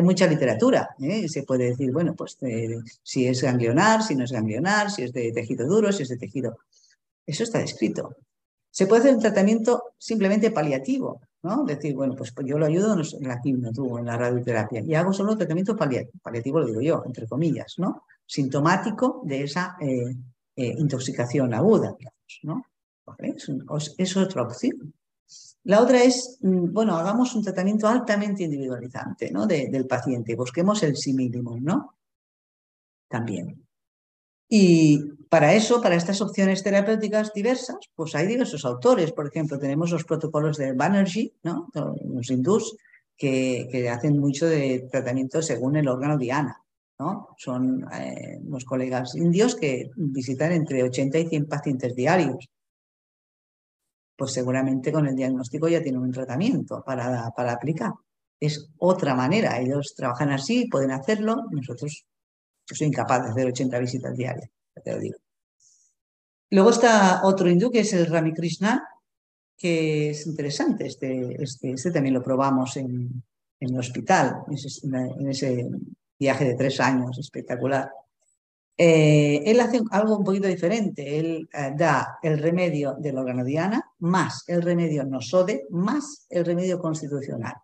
mucha 0.00 0.26
literatura. 0.26 0.90
¿eh? 1.00 1.28
Se 1.28 1.42
puede 1.42 1.70
decir, 1.70 1.92
bueno, 1.92 2.14
pues 2.14 2.38
eh, 2.42 2.78
si 3.02 3.26
es 3.26 3.42
ganglionar, 3.42 4.02
si 4.02 4.14
no 4.14 4.24
es 4.24 4.32
ganglionar, 4.32 4.90
si 4.90 5.02
es 5.02 5.12
de 5.12 5.32
tejido 5.32 5.66
duro, 5.66 5.92
si 5.92 6.04
es 6.04 6.08
de 6.08 6.16
tejido. 6.16 6.58
Eso 7.26 7.42
está 7.42 7.58
descrito. 7.58 8.16
Se 8.70 8.86
puede 8.86 9.02
hacer 9.02 9.14
un 9.14 9.20
tratamiento 9.20 9.94
simplemente 9.98 10.50
paliativo, 10.50 11.20
¿no? 11.42 11.64
Decir, 11.64 11.94
bueno, 11.94 12.14
pues 12.16 12.32
yo 12.44 12.56
lo 12.56 12.64
ayudo 12.64 12.94
en 12.94 13.28
la 13.28 13.40
quimio, 13.40 13.70
en 13.98 14.06
la 14.06 14.16
radioterapia, 14.16 14.80
y 14.80 14.94
hago 14.94 15.12
solo 15.12 15.32
un 15.32 15.38
tratamiento 15.38 15.76
paliativo, 15.76 16.18
paliativo 16.22 16.60
lo 16.60 16.66
digo 16.66 16.80
yo, 16.80 17.02
entre 17.04 17.26
comillas, 17.26 17.74
¿no? 17.76 18.04
Sintomático 18.24 19.20
de 19.24 19.42
esa 19.42 19.76
intoxicación 20.56 21.52
aguda, 21.52 21.94
digamos, 21.98 22.40
¿no? 22.44 22.64
Es, 23.18 24.16
otra 24.16 24.42
opción. 24.42 24.94
La 25.64 25.80
otra 25.80 26.02
es, 26.02 26.38
mm, 26.40 26.72
bueno, 26.72 26.96
hagamos 26.96 27.34
un 27.34 27.42
tratamiento 27.42 27.86
altamente 27.88 28.42
individualizante 28.42 29.30
¿no? 29.30 29.46
del 29.46 29.86
paciente, 29.86 30.34
busquemos 30.34 30.82
el 30.82 30.96
sí 30.96 31.12
mínimo, 31.12 31.56
¿no? 31.60 31.94
También. 33.08 33.64
Y 34.48 34.98
para 35.28 35.54
eso, 35.54 35.80
para 35.80 35.94
estas 35.94 36.20
opciones 36.20 36.62
terapéuticas 36.62 37.32
diversas, 37.32 37.78
pues 37.94 38.14
hay 38.14 38.26
diversos 38.26 38.64
autores. 38.64 39.12
Por 39.12 39.28
ejemplo, 39.28 39.58
tenemos 39.58 39.90
los 39.90 40.04
protocolos 40.04 40.58
de 40.58 40.72
Banerjee, 40.72 41.32
¿no? 41.42 41.68
los 41.74 42.30
hindús, 42.30 42.76
que, 43.16 43.88
hacen 43.90 44.18
mucho 44.18 44.46
de 44.46 44.88
tratamiento 44.90 45.40
según 45.40 45.76
el 45.76 45.88
órgano 45.88 46.18
diana. 46.18 46.62
¿no? 46.98 47.28
Son 47.38 47.86
eh, 47.94 48.40
unos 48.44 48.64
colegas 48.64 49.14
indios 49.14 49.54
que 49.54 49.90
visitan 49.96 50.52
entre 50.52 50.82
80 50.82 51.18
y 51.18 51.28
100 51.28 51.46
pacientes 51.46 51.94
diarios 51.94 52.50
pues 54.22 54.34
seguramente 54.34 54.92
con 54.92 55.04
el 55.08 55.16
diagnóstico 55.16 55.66
ya 55.66 55.82
tienen 55.82 56.00
un 56.00 56.12
tratamiento 56.12 56.80
para, 56.86 57.32
para 57.34 57.54
aplicar. 57.54 57.90
Es 58.38 58.70
otra 58.78 59.16
manera, 59.16 59.58
ellos 59.58 59.94
trabajan 59.96 60.30
así, 60.30 60.68
pueden 60.68 60.92
hacerlo, 60.92 61.48
nosotros, 61.50 62.04
yo 62.64 62.76
soy 62.76 62.86
incapaz 62.86 63.24
de 63.24 63.30
hacer 63.30 63.48
80 63.48 63.78
visitas 63.80 64.16
diarias, 64.16 64.48
te 64.84 64.92
lo 64.92 65.00
digo. 65.00 65.18
Luego 66.50 66.70
está 66.70 67.22
otro 67.24 67.50
hindú 67.50 67.72
que 67.72 67.80
es 67.80 67.92
el 67.94 68.06
Ramikrishna, 68.06 68.86
que 69.58 70.10
es 70.10 70.24
interesante, 70.24 70.86
este, 70.86 71.42
este, 71.42 71.72
este 71.72 71.90
también 71.90 72.14
lo 72.14 72.22
probamos 72.22 72.76
en, 72.76 73.24
en 73.58 73.70
el 73.70 73.76
hospital, 73.76 74.44
en 74.48 75.28
ese 75.30 75.68
viaje 76.16 76.44
de 76.44 76.54
tres 76.54 76.78
años 76.78 77.18
espectacular. 77.18 77.90
Eh, 78.76 79.42
él 79.44 79.60
hace 79.60 79.80
algo 79.90 80.16
un 80.16 80.24
poquito 80.24 80.48
diferente. 80.48 81.18
Él 81.18 81.48
eh, 81.52 81.72
da 81.76 82.18
el 82.22 82.38
remedio 82.38 82.94
de 82.98 83.12
la 83.12 83.20
organodiana 83.20 83.82
más 83.98 84.44
el 84.46 84.62
remedio 84.62 85.04
nosode 85.04 85.66
más 85.70 86.26
el 86.30 86.44
remedio 86.44 86.78
constitucional. 86.78 87.54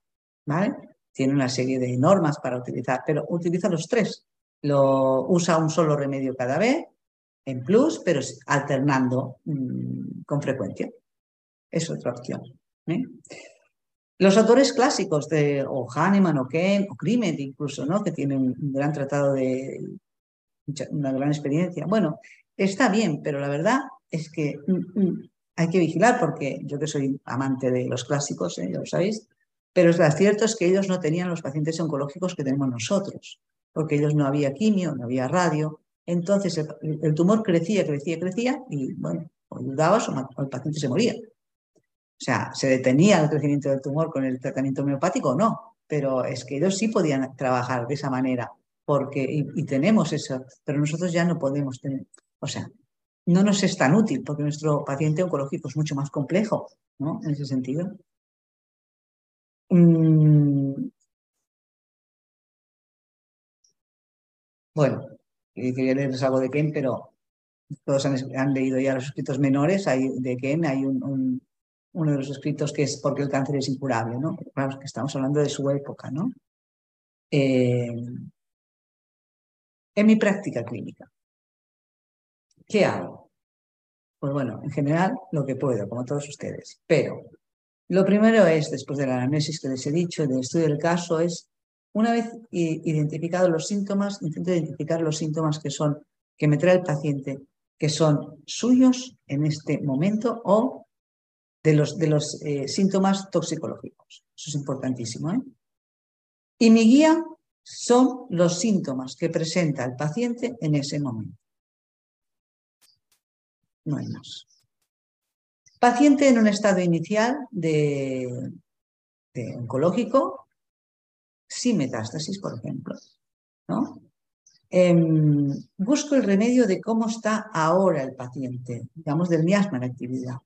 ¿vale? 0.46 0.74
Tiene 1.12 1.34
una 1.34 1.48
serie 1.48 1.78
de 1.78 1.96
normas 1.96 2.38
para 2.38 2.58
utilizar, 2.58 3.02
pero 3.06 3.24
utiliza 3.28 3.68
los 3.68 3.86
tres. 3.86 4.24
Lo, 4.62 5.26
usa 5.28 5.58
un 5.58 5.70
solo 5.70 5.96
remedio 5.96 6.34
cada 6.34 6.58
vez, 6.58 6.84
en 7.44 7.62
plus, 7.62 8.00
pero 8.04 8.20
alternando 8.46 9.36
mm, 9.44 10.22
con 10.26 10.42
frecuencia. 10.42 10.90
Es 11.70 11.88
otra 11.90 12.12
opción. 12.12 12.42
¿eh? 12.86 13.02
Los 14.18 14.36
autores 14.36 14.72
clásicos 14.72 15.28
de 15.28 15.64
o 15.68 15.86
Hahnemann 15.88 16.38
o 16.38 16.48
Ken 16.48 16.86
o 16.90 16.96
Krimet 16.96 17.38
incluso, 17.38 17.86
¿no? 17.86 18.02
que 18.02 18.12
tienen 18.12 18.38
un 18.38 18.72
gran 18.72 18.92
tratado 18.92 19.34
de 19.34 19.78
una 20.90 21.12
gran 21.12 21.28
experiencia. 21.28 21.86
Bueno, 21.86 22.20
está 22.56 22.88
bien, 22.88 23.22
pero 23.22 23.40
la 23.40 23.48
verdad 23.48 23.80
es 24.10 24.30
que 24.30 24.56
mm, 24.66 25.00
mm, 25.00 25.30
hay 25.56 25.68
que 25.68 25.78
vigilar 25.78 26.18
porque 26.20 26.60
yo 26.64 26.78
que 26.78 26.86
soy 26.86 27.20
amante 27.24 27.70
de 27.70 27.86
los 27.86 28.04
clásicos, 28.04 28.58
¿eh? 28.58 28.70
ya 28.72 28.78
lo 28.78 28.86
sabéis, 28.86 29.26
pero 29.72 29.92
lo 29.92 30.10
cierto 30.10 30.44
es 30.44 30.56
que 30.56 30.66
ellos 30.66 30.88
no 30.88 31.00
tenían 31.00 31.28
los 31.28 31.42
pacientes 31.42 31.78
oncológicos 31.80 32.34
que 32.34 32.44
tenemos 32.44 32.68
nosotros, 32.68 33.40
porque 33.72 33.96
ellos 33.96 34.14
no 34.14 34.26
había 34.26 34.54
quimio, 34.54 34.94
no 34.94 35.04
había 35.04 35.28
radio, 35.28 35.80
entonces 36.06 36.58
el, 36.82 37.14
tumor 37.14 37.42
crecía, 37.42 37.86
crecía, 37.86 38.18
crecía 38.18 38.62
y 38.70 38.94
bueno, 38.94 39.30
o 39.48 39.58
ayudabas 39.58 40.08
o, 40.08 40.28
el 40.40 40.48
paciente 40.48 40.80
se 40.80 40.88
moría. 40.88 41.14
O 41.14 42.20
sea, 42.20 42.50
se 42.54 42.68
detenía 42.68 43.20
el 43.20 43.28
crecimiento 43.28 43.68
del 43.68 43.80
tumor 43.80 44.10
con 44.10 44.24
el 44.24 44.40
tratamiento 44.40 44.82
homeopático 44.82 45.34
no, 45.34 45.76
pero 45.86 46.24
es 46.24 46.44
que 46.44 46.56
ellos 46.56 46.76
sí 46.76 46.88
podían 46.88 47.36
trabajar 47.36 47.86
de 47.86 47.94
esa 47.94 48.10
manera 48.10 48.50
porque, 48.88 49.22
y, 49.28 49.66
tenemos 49.66 50.14
eso, 50.14 50.46
pero 50.64 50.78
nosotros 50.78 51.12
ya 51.12 51.22
no 51.22 51.38
podemos 51.38 51.78
tener, 51.78 52.06
o 52.40 52.46
sea, 52.46 52.70
no 53.26 53.42
nos 53.42 53.62
es 53.62 53.76
tan 53.76 53.94
útil 53.94 54.22
porque 54.24 54.42
nuestro 54.42 54.82
paciente 54.82 55.22
oncológico 55.22 55.68
es 55.68 55.76
mucho 55.76 55.94
más 55.94 56.08
complejo, 56.08 56.68
¿no? 56.98 57.20
En 57.22 57.32
ese 57.32 57.44
sentido. 57.44 57.92
Mm. 59.68 60.88
Bueno, 64.74 65.06
quería 65.54 65.94
leerles 65.94 66.22
algo 66.22 66.40
de 66.40 66.48
Ken, 66.48 66.70
pero 66.72 67.10
todos 67.84 68.06
han, 68.06 68.54
leído 68.54 68.80
ya 68.80 68.94
los 68.94 69.04
escritos 69.04 69.38
menores 69.38 69.86
hay, 69.86 70.08
de 70.18 70.36
Ken. 70.38 70.64
Hay 70.64 70.86
un, 70.86 71.42
uno 71.92 72.10
de 72.10 72.16
los 72.16 72.30
escritos 72.30 72.72
que 72.72 72.84
es 72.84 72.98
porque 73.02 73.20
el 73.20 73.28
cáncer 73.28 73.56
es 73.56 73.68
incurable, 73.68 74.18
¿no? 74.18 74.34
Claro, 74.54 74.78
que 74.78 74.86
estamos 74.86 75.14
hablando 75.14 75.40
de 75.40 75.50
su 75.50 75.68
época, 75.68 76.10
¿no? 76.10 76.30
Eh, 77.30 77.92
en 79.98 80.06
mi 80.06 80.16
práctica 80.16 80.64
clínica. 80.64 81.10
¿Qué 82.66 82.84
hago? 82.84 83.30
Pues 84.20 84.32
bueno, 84.32 84.60
en 84.62 84.70
general 84.70 85.14
lo 85.32 85.44
que 85.44 85.56
puedo, 85.56 85.88
como 85.88 86.04
todos 86.04 86.28
ustedes. 86.28 86.80
Pero 86.86 87.22
lo 87.88 88.04
primero 88.04 88.46
es, 88.46 88.70
después 88.70 88.98
del 88.98 89.10
análisis 89.10 89.60
que 89.60 89.68
les 89.68 89.84
he 89.86 89.90
dicho, 89.90 90.26
del 90.26 90.40
estudio 90.40 90.68
del 90.68 90.78
caso, 90.78 91.18
es 91.18 91.48
una 91.94 92.12
vez 92.12 92.30
identificados 92.50 93.50
los 93.50 93.66
síntomas, 93.66 94.22
intento 94.22 94.52
identificar 94.52 95.00
los 95.00 95.16
síntomas 95.16 95.58
que 95.58 95.70
son, 95.70 96.00
que 96.36 96.46
me 96.46 96.58
trae 96.58 96.76
el 96.76 96.82
paciente, 96.82 97.40
que 97.76 97.88
son 97.88 98.42
suyos 98.46 99.16
en 99.26 99.46
este 99.46 99.80
momento 99.80 100.42
o 100.44 100.86
de 101.64 101.74
los, 101.74 101.98
de 101.98 102.06
los 102.06 102.40
eh, 102.42 102.68
síntomas 102.68 103.30
toxicológicos. 103.30 104.24
Eso 104.36 104.50
es 104.50 104.54
importantísimo. 104.54 105.32
¿eh? 105.32 105.40
Y 106.60 106.70
mi 106.70 106.84
guía 106.84 107.24
son 107.70 108.26
los 108.30 108.58
síntomas 108.58 109.14
que 109.14 109.28
presenta 109.28 109.84
el 109.84 109.94
paciente 109.94 110.56
en 110.58 110.74
ese 110.74 110.98
momento. 110.98 111.36
No 113.84 113.98
hay 113.98 114.06
más. 114.06 114.46
Paciente 115.78 116.28
en 116.28 116.38
un 116.38 116.46
estado 116.46 116.80
inicial 116.80 117.36
de, 117.50 118.26
oncológico, 119.58 120.48
sin 121.46 121.76
metástasis, 121.76 122.40
por 122.40 122.58
ejemplo. 122.58 122.96
¿no? 123.68 124.00
Em, 124.70 125.52
busco 125.76 126.14
el 126.14 126.22
remedio 126.22 126.66
de 126.66 126.80
cómo 126.80 127.06
está 127.06 127.50
ahora 127.52 128.02
el 128.02 128.14
paciente, 128.14 128.88
digamos 128.94 129.28
del 129.28 129.44
miasma 129.44 129.76
en 129.76 129.84
actividad. 129.84 130.36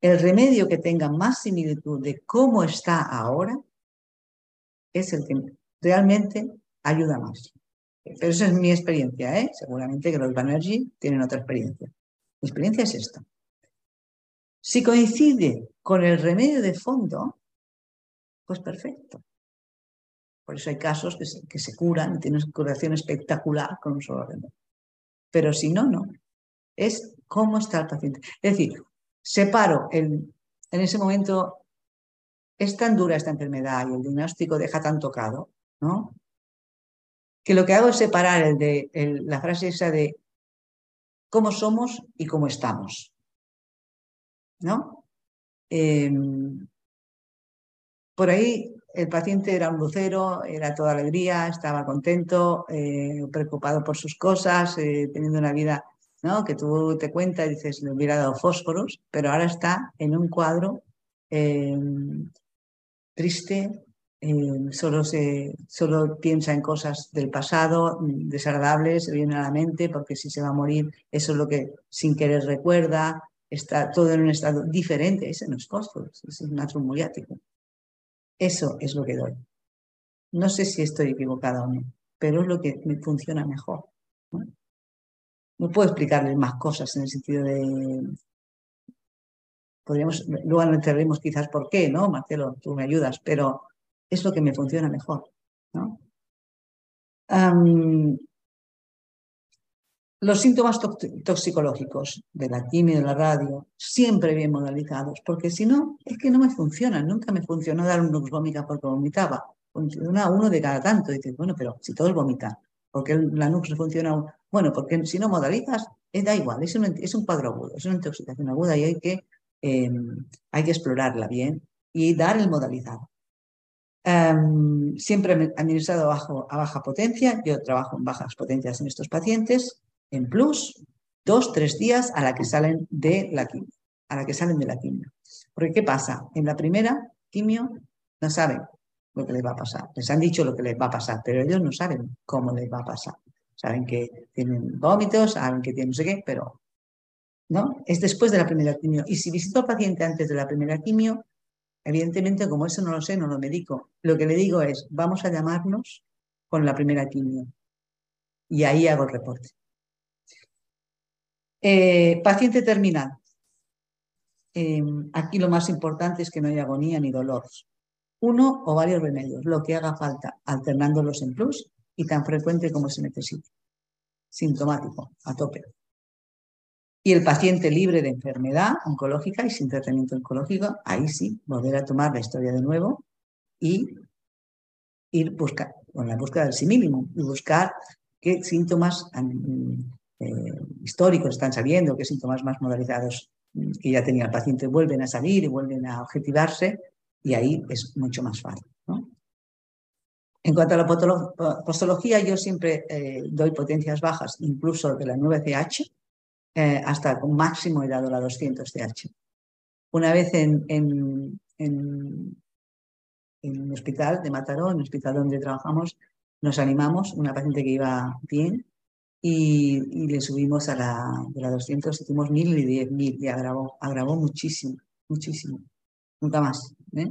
El 0.00 0.18
remedio 0.18 0.66
que 0.66 0.78
tenga 0.78 1.08
más 1.08 1.42
similitud 1.42 2.02
de 2.02 2.20
cómo 2.26 2.64
está 2.64 3.00
ahora 3.00 3.56
es 4.92 5.12
el 5.12 5.24
que 5.24 5.56
realmente 5.80 6.50
ayuda 6.84 7.18
más. 7.18 7.52
Pero 8.04 8.28
esa 8.28 8.46
es 8.46 8.52
mi 8.52 8.70
experiencia, 8.70 9.40
¿eh? 9.40 9.50
Seguramente 9.52 10.12
que 10.12 10.18
los 10.18 10.32
Banerjee 10.32 10.86
tienen 10.98 11.22
otra 11.22 11.38
experiencia. 11.38 11.88
Mi 12.40 12.48
experiencia 12.48 12.84
es 12.84 12.94
esta. 12.94 13.24
Si 14.60 14.82
coincide 14.82 15.68
con 15.82 16.04
el 16.04 16.18
remedio 16.18 16.62
de 16.62 16.74
fondo, 16.74 17.38
pues 18.44 18.60
perfecto. 18.60 19.22
Por 20.44 20.56
eso 20.56 20.70
hay 20.70 20.78
casos 20.78 21.16
que 21.16 21.58
se, 21.58 21.74
curan 21.74 22.16
y 22.16 22.18
tienen 22.18 22.40
curación 22.52 22.92
espectacular 22.92 23.78
con 23.82 23.94
un 23.94 24.02
solo 24.02 24.26
remedio. 24.26 24.52
Pero 25.30 25.52
si 25.52 25.72
no, 25.72 25.84
no. 25.84 26.04
Es 26.76 27.14
cómo 27.26 27.58
está 27.58 27.80
el 27.80 27.86
paciente. 27.86 28.20
Es 28.42 28.52
decir, 28.52 28.82
separo 29.22 29.88
el, 29.90 30.34
en 30.70 30.80
ese 30.80 30.98
momento, 30.98 31.58
es 32.58 32.76
tan 32.76 32.96
dura 32.96 33.16
esta 33.16 33.30
enfermedad 33.30 33.88
y 33.88 33.94
el 33.94 34.02
diagnóstico 34.02 34.58
deja 34.58 34.80
tan 34.80 34.98
tocado, 34.98 35.48
¿no? 35.80 36.14
Que 37.44 37.54
lo 37.54 37.64
que 37.66 37.74
hago 37.74 37.88
es 37.88 37.96
separar 37.96 38.42
el 38.42 39.26
la 39.26 39.40
frase 39.40 39.68
esa 39.68 39.90
de 39.90 40.16
cómo 41.28 41.52
somos 41.52 42.02
y 42.16 42.26
cómo 42.26 42.46
estamos. 42.46 43.12
¿No? 44.60 45.04
Em, 45.68 46.66
por 48.14 48.30
ahí 48.30 48.74
el 48.94 49.08
paciente 49.08 49.54
era 49.56 49.70
un 49.70 49.78
lucero, 49.78 50.44
era 50.44 50.74
toda 50.74 50.92
alegría, 50.92 51.48
estaba 51.48 51.84
contento, 51.84 52.64
eh, 52.68 53.20
preocupado 53.32 53.82
por 53.82 53.96
sus 53.96 54.14
cosas, 54.14 54.78
eh, 54.78 55.10
teniendo 55.12 55.40
una 55.40 55.52
vida 55.52 55.84
¿no? 56.22 56.44
que 56.44 56.54
tú 56.54 56.96
te 56.96 57.10
cuentas 57.10 57.46
y 57.46 57.50
dices, 57.50 57.82
le 57.82 57.90
hubiera 57.90 58.16
dado 58.16 58.36
fósforos, 58.36 59.00
pero 59.10 59.30
ahora 59.30 59.46
está 59.46 59.92
en 59.98 60.16
un 60.16 60.28
cuadro 60.28 60.84
eh, 64.26 64.72
solo, 64.72 65.04
se, 65.04 65.54
solo 65.68 66.18
piensa 66.18 66.54
en 66.54 66.62
cosas 66.62 67.10
del 67.12 67.28
pasado, 67.28 67.98
desagradables, 68.00 69.04
se 69.04 69.12
viene 69.12 69.34
a 69.36 69.42
la 69.42 69.50
mente, 69.50 69.90
porque 69.90 70.16
si 70.16 70.30
se 70.30 70.40
va 70.40 70.48
a 70.48 70.52
morir, 70.54 70.90
eso 71.10 71.32
es 71.32 71.38
lo 71.38 71.46
que 71.46 71.74
sin 71.90 72.16
querer 72.16 72.42
recuerda, 72.44 73.22
está 73.50 73.90
todo 73.90 74.10
en 74.12 74.22
un 74.22 74.30
estado 74.30 74.64
diferente, 74.64 75.28
ese 75.28 75.46
no 75.46 75.56
es 75.56 75.68
fósforos, 75.68 76.22
es 76.24 76.40
un 76.40 76.86
muriático. 76.86 77.38
Eso 78.38 78.78
es 78.80 78.94
lo 78.94 79.04
que 79.04 79.16
doy. 79.16 79.34
No 80.32 80.48
sé 80.48 80.64
si 80.64 80.80
estoy 80.80 81.10
equivocada 81.10 81.62
o 81.62 81.66
no, 81.66 81.84
pero 82.18 82.40
es 82.40 82.48
lo 82.48 82.62
que 82.62 82.80
me 82.86 82.96
funciona 82.96 83.44
mejor. 83.44 83.84
¿no? 84.30 85.70
puedo 85.70 85.90
explicarles 85.90 86.36
más 86.36 86.54
cosas 86.54 86.96
en 86.96 87.02
el 87.02 87.08
sentido 87.08 87.44
de... 87.44 88.16
Podríamos, 89.84 90.26
luego 90.26 90.62
entenderemos 90.62 91.20
quizás 91.20 91.48
por 91.48 91.68
qué, 91.68 91.90
¿no? 91.90 92.08
Marcelo, 92.08 92.56
tú 92.62 92.74
me 92.74 92.84
ayudas, 92.84 93.20
pero 93.22 93.64
es 94.14 94.24
lo 94.24 94.32
que 94.32 94.40
me 94.40 94.54
funciona 94.54 94.88
mejor. 94.88 95.30
Los 100.20 100.40
síntomas 100.40 100.80
toxicológicos 101.22 102.24
de 102.32 102.48
la 102.48 102.66
quimio 102.66 102.94
y 102.94 102.96
de 102.96 103.04
la 103.04 103.14
radio, 103.14 103.66
siempre 103.76 104.34
bien 104.34 104.52
modalizados, 104.52 105.20
porque 105.22 105.50
si 105.50 105.66
no, 105.66 105.98
es 106.02 106.16
que 106.16 106.30
no 106.30 106.38
me 106.38 106.48
funcionan. 106.48 107.06
Nunca 107.06 107.30
me 107.30 107.42
funcionó 107.42 107.84
dar 107.84 108.00
un 108.00 108.10
nux 108.10 108.30
vómica 108.30 108.66
porque 108.66 108.86
vomitaba. 108.86 109.44
Funciona 109.70 110.30
uno 110.30 110.48
de 110.48 110.62
cada 110.62 110.80
tanto. 110.80 111.12
Dices, 111.12 111.36
bueno, 111.36 111.54
pero 111.54 111.76
si 111.82 111.92
todos 111.92 112.14
vomitan, 112.14 112.56
¿por 112.90 113.04
qué 113.04 113.16
la 113.32 113.50
nux 113.50 113.74
funciona? 113.76 114.24
Bueno, 114.50 114.72
porque 114.72 115.04
si 115.04 115.18
no 115.18 115.28
modalizas, 115.28 115.86
es, 116.10 116.24
da 116.24 116.34
igual, 116.34 116.62
es 116.62 116.74
un, 116.74 116.84
es 116.86 117.14
un 117.14 117.26
cuadro 117.26 117.50
agudo, 117.50 117.76
es 117.76 117.84
una 117.84 117.96
intoxicación 117.96 118.48
aguda 118.48 118.76
y 118.78 118.84
hay 118.84 118.98
que, 119.00 119.26
em, 119.60 120.24
hay 120.52 120.64
que 120.64 120.70
explorarla 120.70 121.28
bien 121.28 121.60
y 121.92 122.14
dar 122.14 122.38
el 122.38 122.48
modalizado. 122.48 123.10
Em, 124.06 124.98
siempre 124.98 125.54
administrado 125.56 126.08
bajo, 126.08 126.46
a 126.50 126.58
baja 126.58 126.82
potencia, 126.82 127.40
yo 127.42 127.62
trabajo 127.62 127.96
en 127.96 128.04
bajas 128.04 128.34
potencias 128.34 128.82
en 128.82 128.86
estos 128.86 129.08
pacientes, 129.08 129.80
en 130.10 130.28
plus 130.28 130.84
dos, 131.24 131.52
tres 131.52 131.78
días 131.78 132.12
a 132.14 132.22
la 132.22 132.34
que 132.34 132.44
salen 132.44 132.86
de 132.90 133.30
la 133.32 133.46
quimio, 133.46 133.72
a 134.08 134.16
la 134.16 134.26
que 134.26 134.34
salen 134.34 134.58
de 134.58 134.66
la 134.66 134.76
quimio. 134.76 135.10
Porque 135.54 135.72
¿qué 135.72 135.82
pasa? 135.82 136.28
En 136.34 136.44
la 136.44 136.54
primera 136.54 137.12
quimio 137.30 137.70
no 138.20 138.28
saben 138.28 138.60
lo 139.14 139.26
que 139.26 139.32
les 139.32 139.42
va 139.42 139.52
a 139.52 139.56
pasar. 139.56 139.88
Les 139.96 140.10
han 140.10 140.20
dicho 140.20 140.44
lo 140.44 140.54
que 140.54 140.62
les 140.62 140.76
va 140.78 140.86
a 140.86 140.90
pasar, 140.90 141.22
pero 141.24 141.40
ellos 141.40 141.62
no 141.62 141.72
saben 141.72 142.18
cómo 142.26 142.52
les 142.54 142.70
va 142.70 142.80
a 142.80 142.84
pasar. 142.84 143.14
Saben 143.54 143.86
que 143.86 144.28
tienen 144.34 144.78
vómitos, 144.78 145.32
saben 145.32 145.62
que 145.62 145.72
tienen 145.72 145.90
no 145.90 145.94
sé 145.94 146.04
qué, 146.04 146.22
pero 146.26 146.60
¿no? 147.48 147.82
Es 147.86 148.00
después 148.00 148.30
de 148.32 148.38
la 148.38 148.46
primera 148.46 148.74
quimio. 148.74 149.04
Y 149.06 149.16
si 149.16 149.30
visito 149.30 149.60
al 149.60 149.66
paciente 149.66 150.04
antes 150.04 150.28
de 150.28 150.34
la 150.34 150.46
primera 150.46 150.76
quimio, 150.78 151.24
evidentemente 151.84 152.48
como 152.48 152.66
eso 152.66 152.82
no 152.82 152.90
lo 152.90 153.00
sé, 153.00 153.16
no 153.16 153.26
lo 153.26 153.38
medico. 153.38 153.90
Lo 154.02 154.16
que 154.16 154.26
le 154.26 154.34
digo 154.34 154.62
es, 154.62 154.86
vamos 154.90 155.24
a 155.24 155.30
llamarnos 155.30 156.02
con 156.48 156.64
la 156.64 156.74
primera 156.74 157.08
quimio. 157.08 157.46
Y 158.48 158.64
ahí 158.64 158.88
hago 158.88 159.04
el 159.04 159.10
reporte. 159.10 159.50
Eh, 161.60 162.20
paciente 162.22 162.62
terminal. 162.62 163.18
Em, 164.52 165.10
aquí 165.12 165.38
lo 165.38 165.48
más 165.48 165.68
importante 165.68 166.22
es 166.22 166.30
que 166.30 166.40
no 166.40 166.48
haya 166.48 166.62
agonía 166.62 167.00
ni 167.00 167.10
dolor. 167.10 167.44
Uno 168.20 168.62
o 168.66 168.74
varios 168.74 169.02
remedios, 169.02 169.44
lo 169.44 169.62
que 169.62 169.74
haga 169.74 169.96
falta, 169.96 170.40
alternándolos 170.44 171.22
en 171.22 171.34
plus 171.34 171.70
y 171.96 172.06
tan 172.06 172.24
frecuente 172.24 172.70
como 172.70 172.88
se 172.88 173.02
necesite. 173.02 173.48
Sintomático, 174.28 175.12
a 175.24 175.34
tope. 175.34 175.62
Y 177.06 177.12
el 177.12 177.22
paciente 177.22 177.70
libre 177.70 178.00
de 178.00 178.08
enfermedad 178.08 178.72
oncológica 178.86 179.44
y 179.44 179.50
sin 179.50 179.68
tratamiento 179.68 180.16
oncológico, 180.16 180.78
ahí 180.86 181.06
sí, 181.06 181.38
volver 181.44 181.76
a 181.76 181.84
tomar 181.84 182.14
la 182.14 182.20
historia 182.20 182.50
de 182.50 182.62
nuevo 182.62 183.04
y 183.60 183.94
ir 185.10 185.30
buscar, 185.32 185.74
con 185.92 186.08
la 186.08 186.16
búsqueda 186.16 186.44
del 186.44 186.54
sí 186.54 186.64
mínimo 186.64 187.06
y 187.14 187.22
buscar 187.22 187.74
qué 188.18 188.42
síntomas 188.42 189.10
eh, 190.18 190.32
históricos 190.82 191.34
están 191.34 191.52
saliendo, 191.52 191.94
qué 191.94 192.06
síntomas 192.06 192.42
más 192.42 192.56
modalizados 192.62 193.30
que 193.52 193.90
ya 193.90 194.02
tenía 194.02 194.24
el 194.24 194.30
paciente 194.30 194.66
vuelven 194.66 195.02
a 195.02 195.06
salir 195.06 195.44
y 195.44 195.48
vuelven 195.48 195.86
a 195.86 196.02
objetivarse 196.02 196.80
y 197.22 197.34
ahí 197.34 197.62
es 197.68 197.96
mucho 197.96 198.22
más 198.22 198.40
fácil. 198.40 198.66
En 200.42 200.54
cuanto 200.54 200.74
a 200.74 200.78
la 200.78 200.86
postología, 200.86 202.20
yo 202.20 202.36
siempre 202.36 202.84
eh, 202.88 203.24
doy 203.30 203.50
potencias 203.52 204.00
bajas, 204.00 204.36
incluso 204.40 204.94
de 204.94 205.06
la 205.06 205.16
9CH, 205.16 205.90
eh, 206.54 206.80
hasta 206.84 207.18
con 207.18 207.34
máximo 207.34 207.82
he 207.82 207.88
dado 207.88 208.08
la 208.08 208.20
200 208.20 208.70
CH. 208.70 209.10
Una 209.92 210.12
vez 210.12 210.32
en, 210.34 210.64
en, 210.68 211.40
un 213.42 213.72
hospital 213.72 214.22
de 214.22 214.30
Mataró, 214.30 214.70
en 214.70 214.78
el 214.78 214.82
hospital 214.82 215.14
donde 215.14 215.38
trabajamos, 215.38 215.96
nos 216.42 216.58
animamos, 216.58 217.12
una 217.14 217.34
paciente 217.34 217.62
que 217.62 217.70
iba 217.70 218.18
bien, 218.22 218.64
y, 219.20 220.06
le 220.06 220.20
subimos 220.20 220.68
a 220.68 220.76
la, 220.76 221.24
de 221.30 221.40
la 221.40 221.50
200, 221.50 222.00
hicimos 222.00 222.30
1000 222.30 222.58
y 222.58 222.86
10.000 222.86 223.16
y 223.18 223.28
agravó, 223.28 223.76
agravó 223.80 224.16
muchísimo, 224.16 224.76
muchísimo. 225.08 225.60
Nunca 226.20 226.40
más. 226.40 226.74
¿eh? 226.92 227.08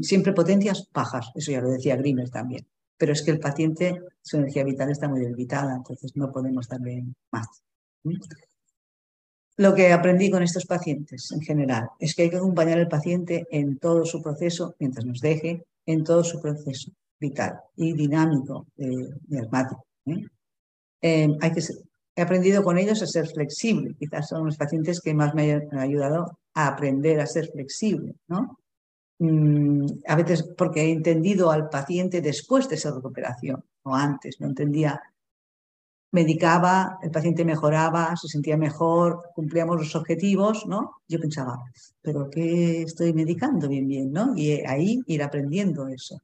Siempre 0.00 0.32
potencias 0.32 0.88
bajas, 0.92 1.30
eso 1.34 1.52
ya 1.52 1.60
lo 1.60 1.70
decía 1.70 1.96
Grimmer 1.96 2.30
también. 2.30 2.66
Pero 2.96 3.12
es 3.12 3.22
que 3.22 3.32
el 3.32 3.40
paciente, 3.40 4.00
su 4.22 4.36
energía 4.38 4.64
vital 4.64 4.90
está 4.90 5.08
muy 5.08 5.20
debilitada, 5.20 5.74
entonces 5.74 6.16
no 6.16 6.32
podemos 6.32 6.68
darle 6.68 7.04
más. 7.30 7.62
Lo 9.56 9.74
que 9.74 9.92
aprendí 9.92 10.30
con 10.30 10.42
estos 10.42 10.66
pacientes 10.66 11.30
en 11.30 11.40
general 11.40 11.88
es 12.00 12.14
que 12.14 12.22
hay 12.22 12.30
que 12.30 12.36
acompañar 12.36 12.78
al 12.78 12.88
paciente 12.88 13.46
en 13.50 13.78
todo 13.78 14.04
su 14.04 14.20
proceso, 14.20 14.74
mientras 14.80 15.06
nos 15.06 15.20
deje, 15.20 15.64
en 15.86 16.02
todo 16.02 16.24
su 16.24 16.40
proceso 16.40 16.90
vital 17.20 17.60
y 17.76 17.92
dinámico, 17.92 18.66
eh. 18.76 19.08
Em, 21.00 21.38
que 21.38 21.60
he 22.16 22.22
aprendido 22.22 22.62
con 22.62 22.78
ellos 22.78 23.02
a 23.02 23.06
ser 23.06 23.26
flexible. 23.28 23.94
Quizás 23.98 24.28
son 24.28 24.46
los 24.46 24.56
pacientes 24.56 25.00
que 25.00 25.14
más 25.14 25.34
me 25.34 25.52
han 25.52 25.78
ayudado 25.78 26.38
a 26.54 26.68
aprender 26.68 27.20
a 27.20 27.26
ser 27.26 27.50
flexible, 27.50 28.14
¿no? 28.28 28.58
Mm, 29.18 29.86
a 30.06 30.16
veces 30.16 30.42
porque 30.56 30.82
he 30.82 30.92
entendido 30.92 31.50
al 31.50 31.68
paciente 31.68 32.20
después 32.20 32.68
de 32.68 32.76
esa 32.76 32.90
recuperación, 32.92 33.62
o 33.82 33.94
antes, 33.94 34.40
no 34.40 34.48
entendía. 34.48 35.00
Medicaba, 36.14 37.00
el 37.02 37.10
paciente 37.10 37.44
mejoraba, 37.44 38.14
se 38.16 38.28
sentía 38.28 38.56
mejor, 38.56 39.32
cumplíamos 39.34 39.78
los 39.78 39.96
objetivos, 39.96 40.64
¿no? 40.64 41.02
Yo 41.08 41.18
pensaba, 41.18 41.58
¿pero 42.00 42.30
qué 42.30 42.82
estoy 42.82 43.12
medicando 43.12 43.68
bien, 43.68 43.88
bien, 43.88 44.12
¿no? 44.12 44.32
Y 44.36 44.52
ahí 44.64 45.00
ir 45.08 45.24
aprendiendo 45.24 45.88
eso. 45.88 46.22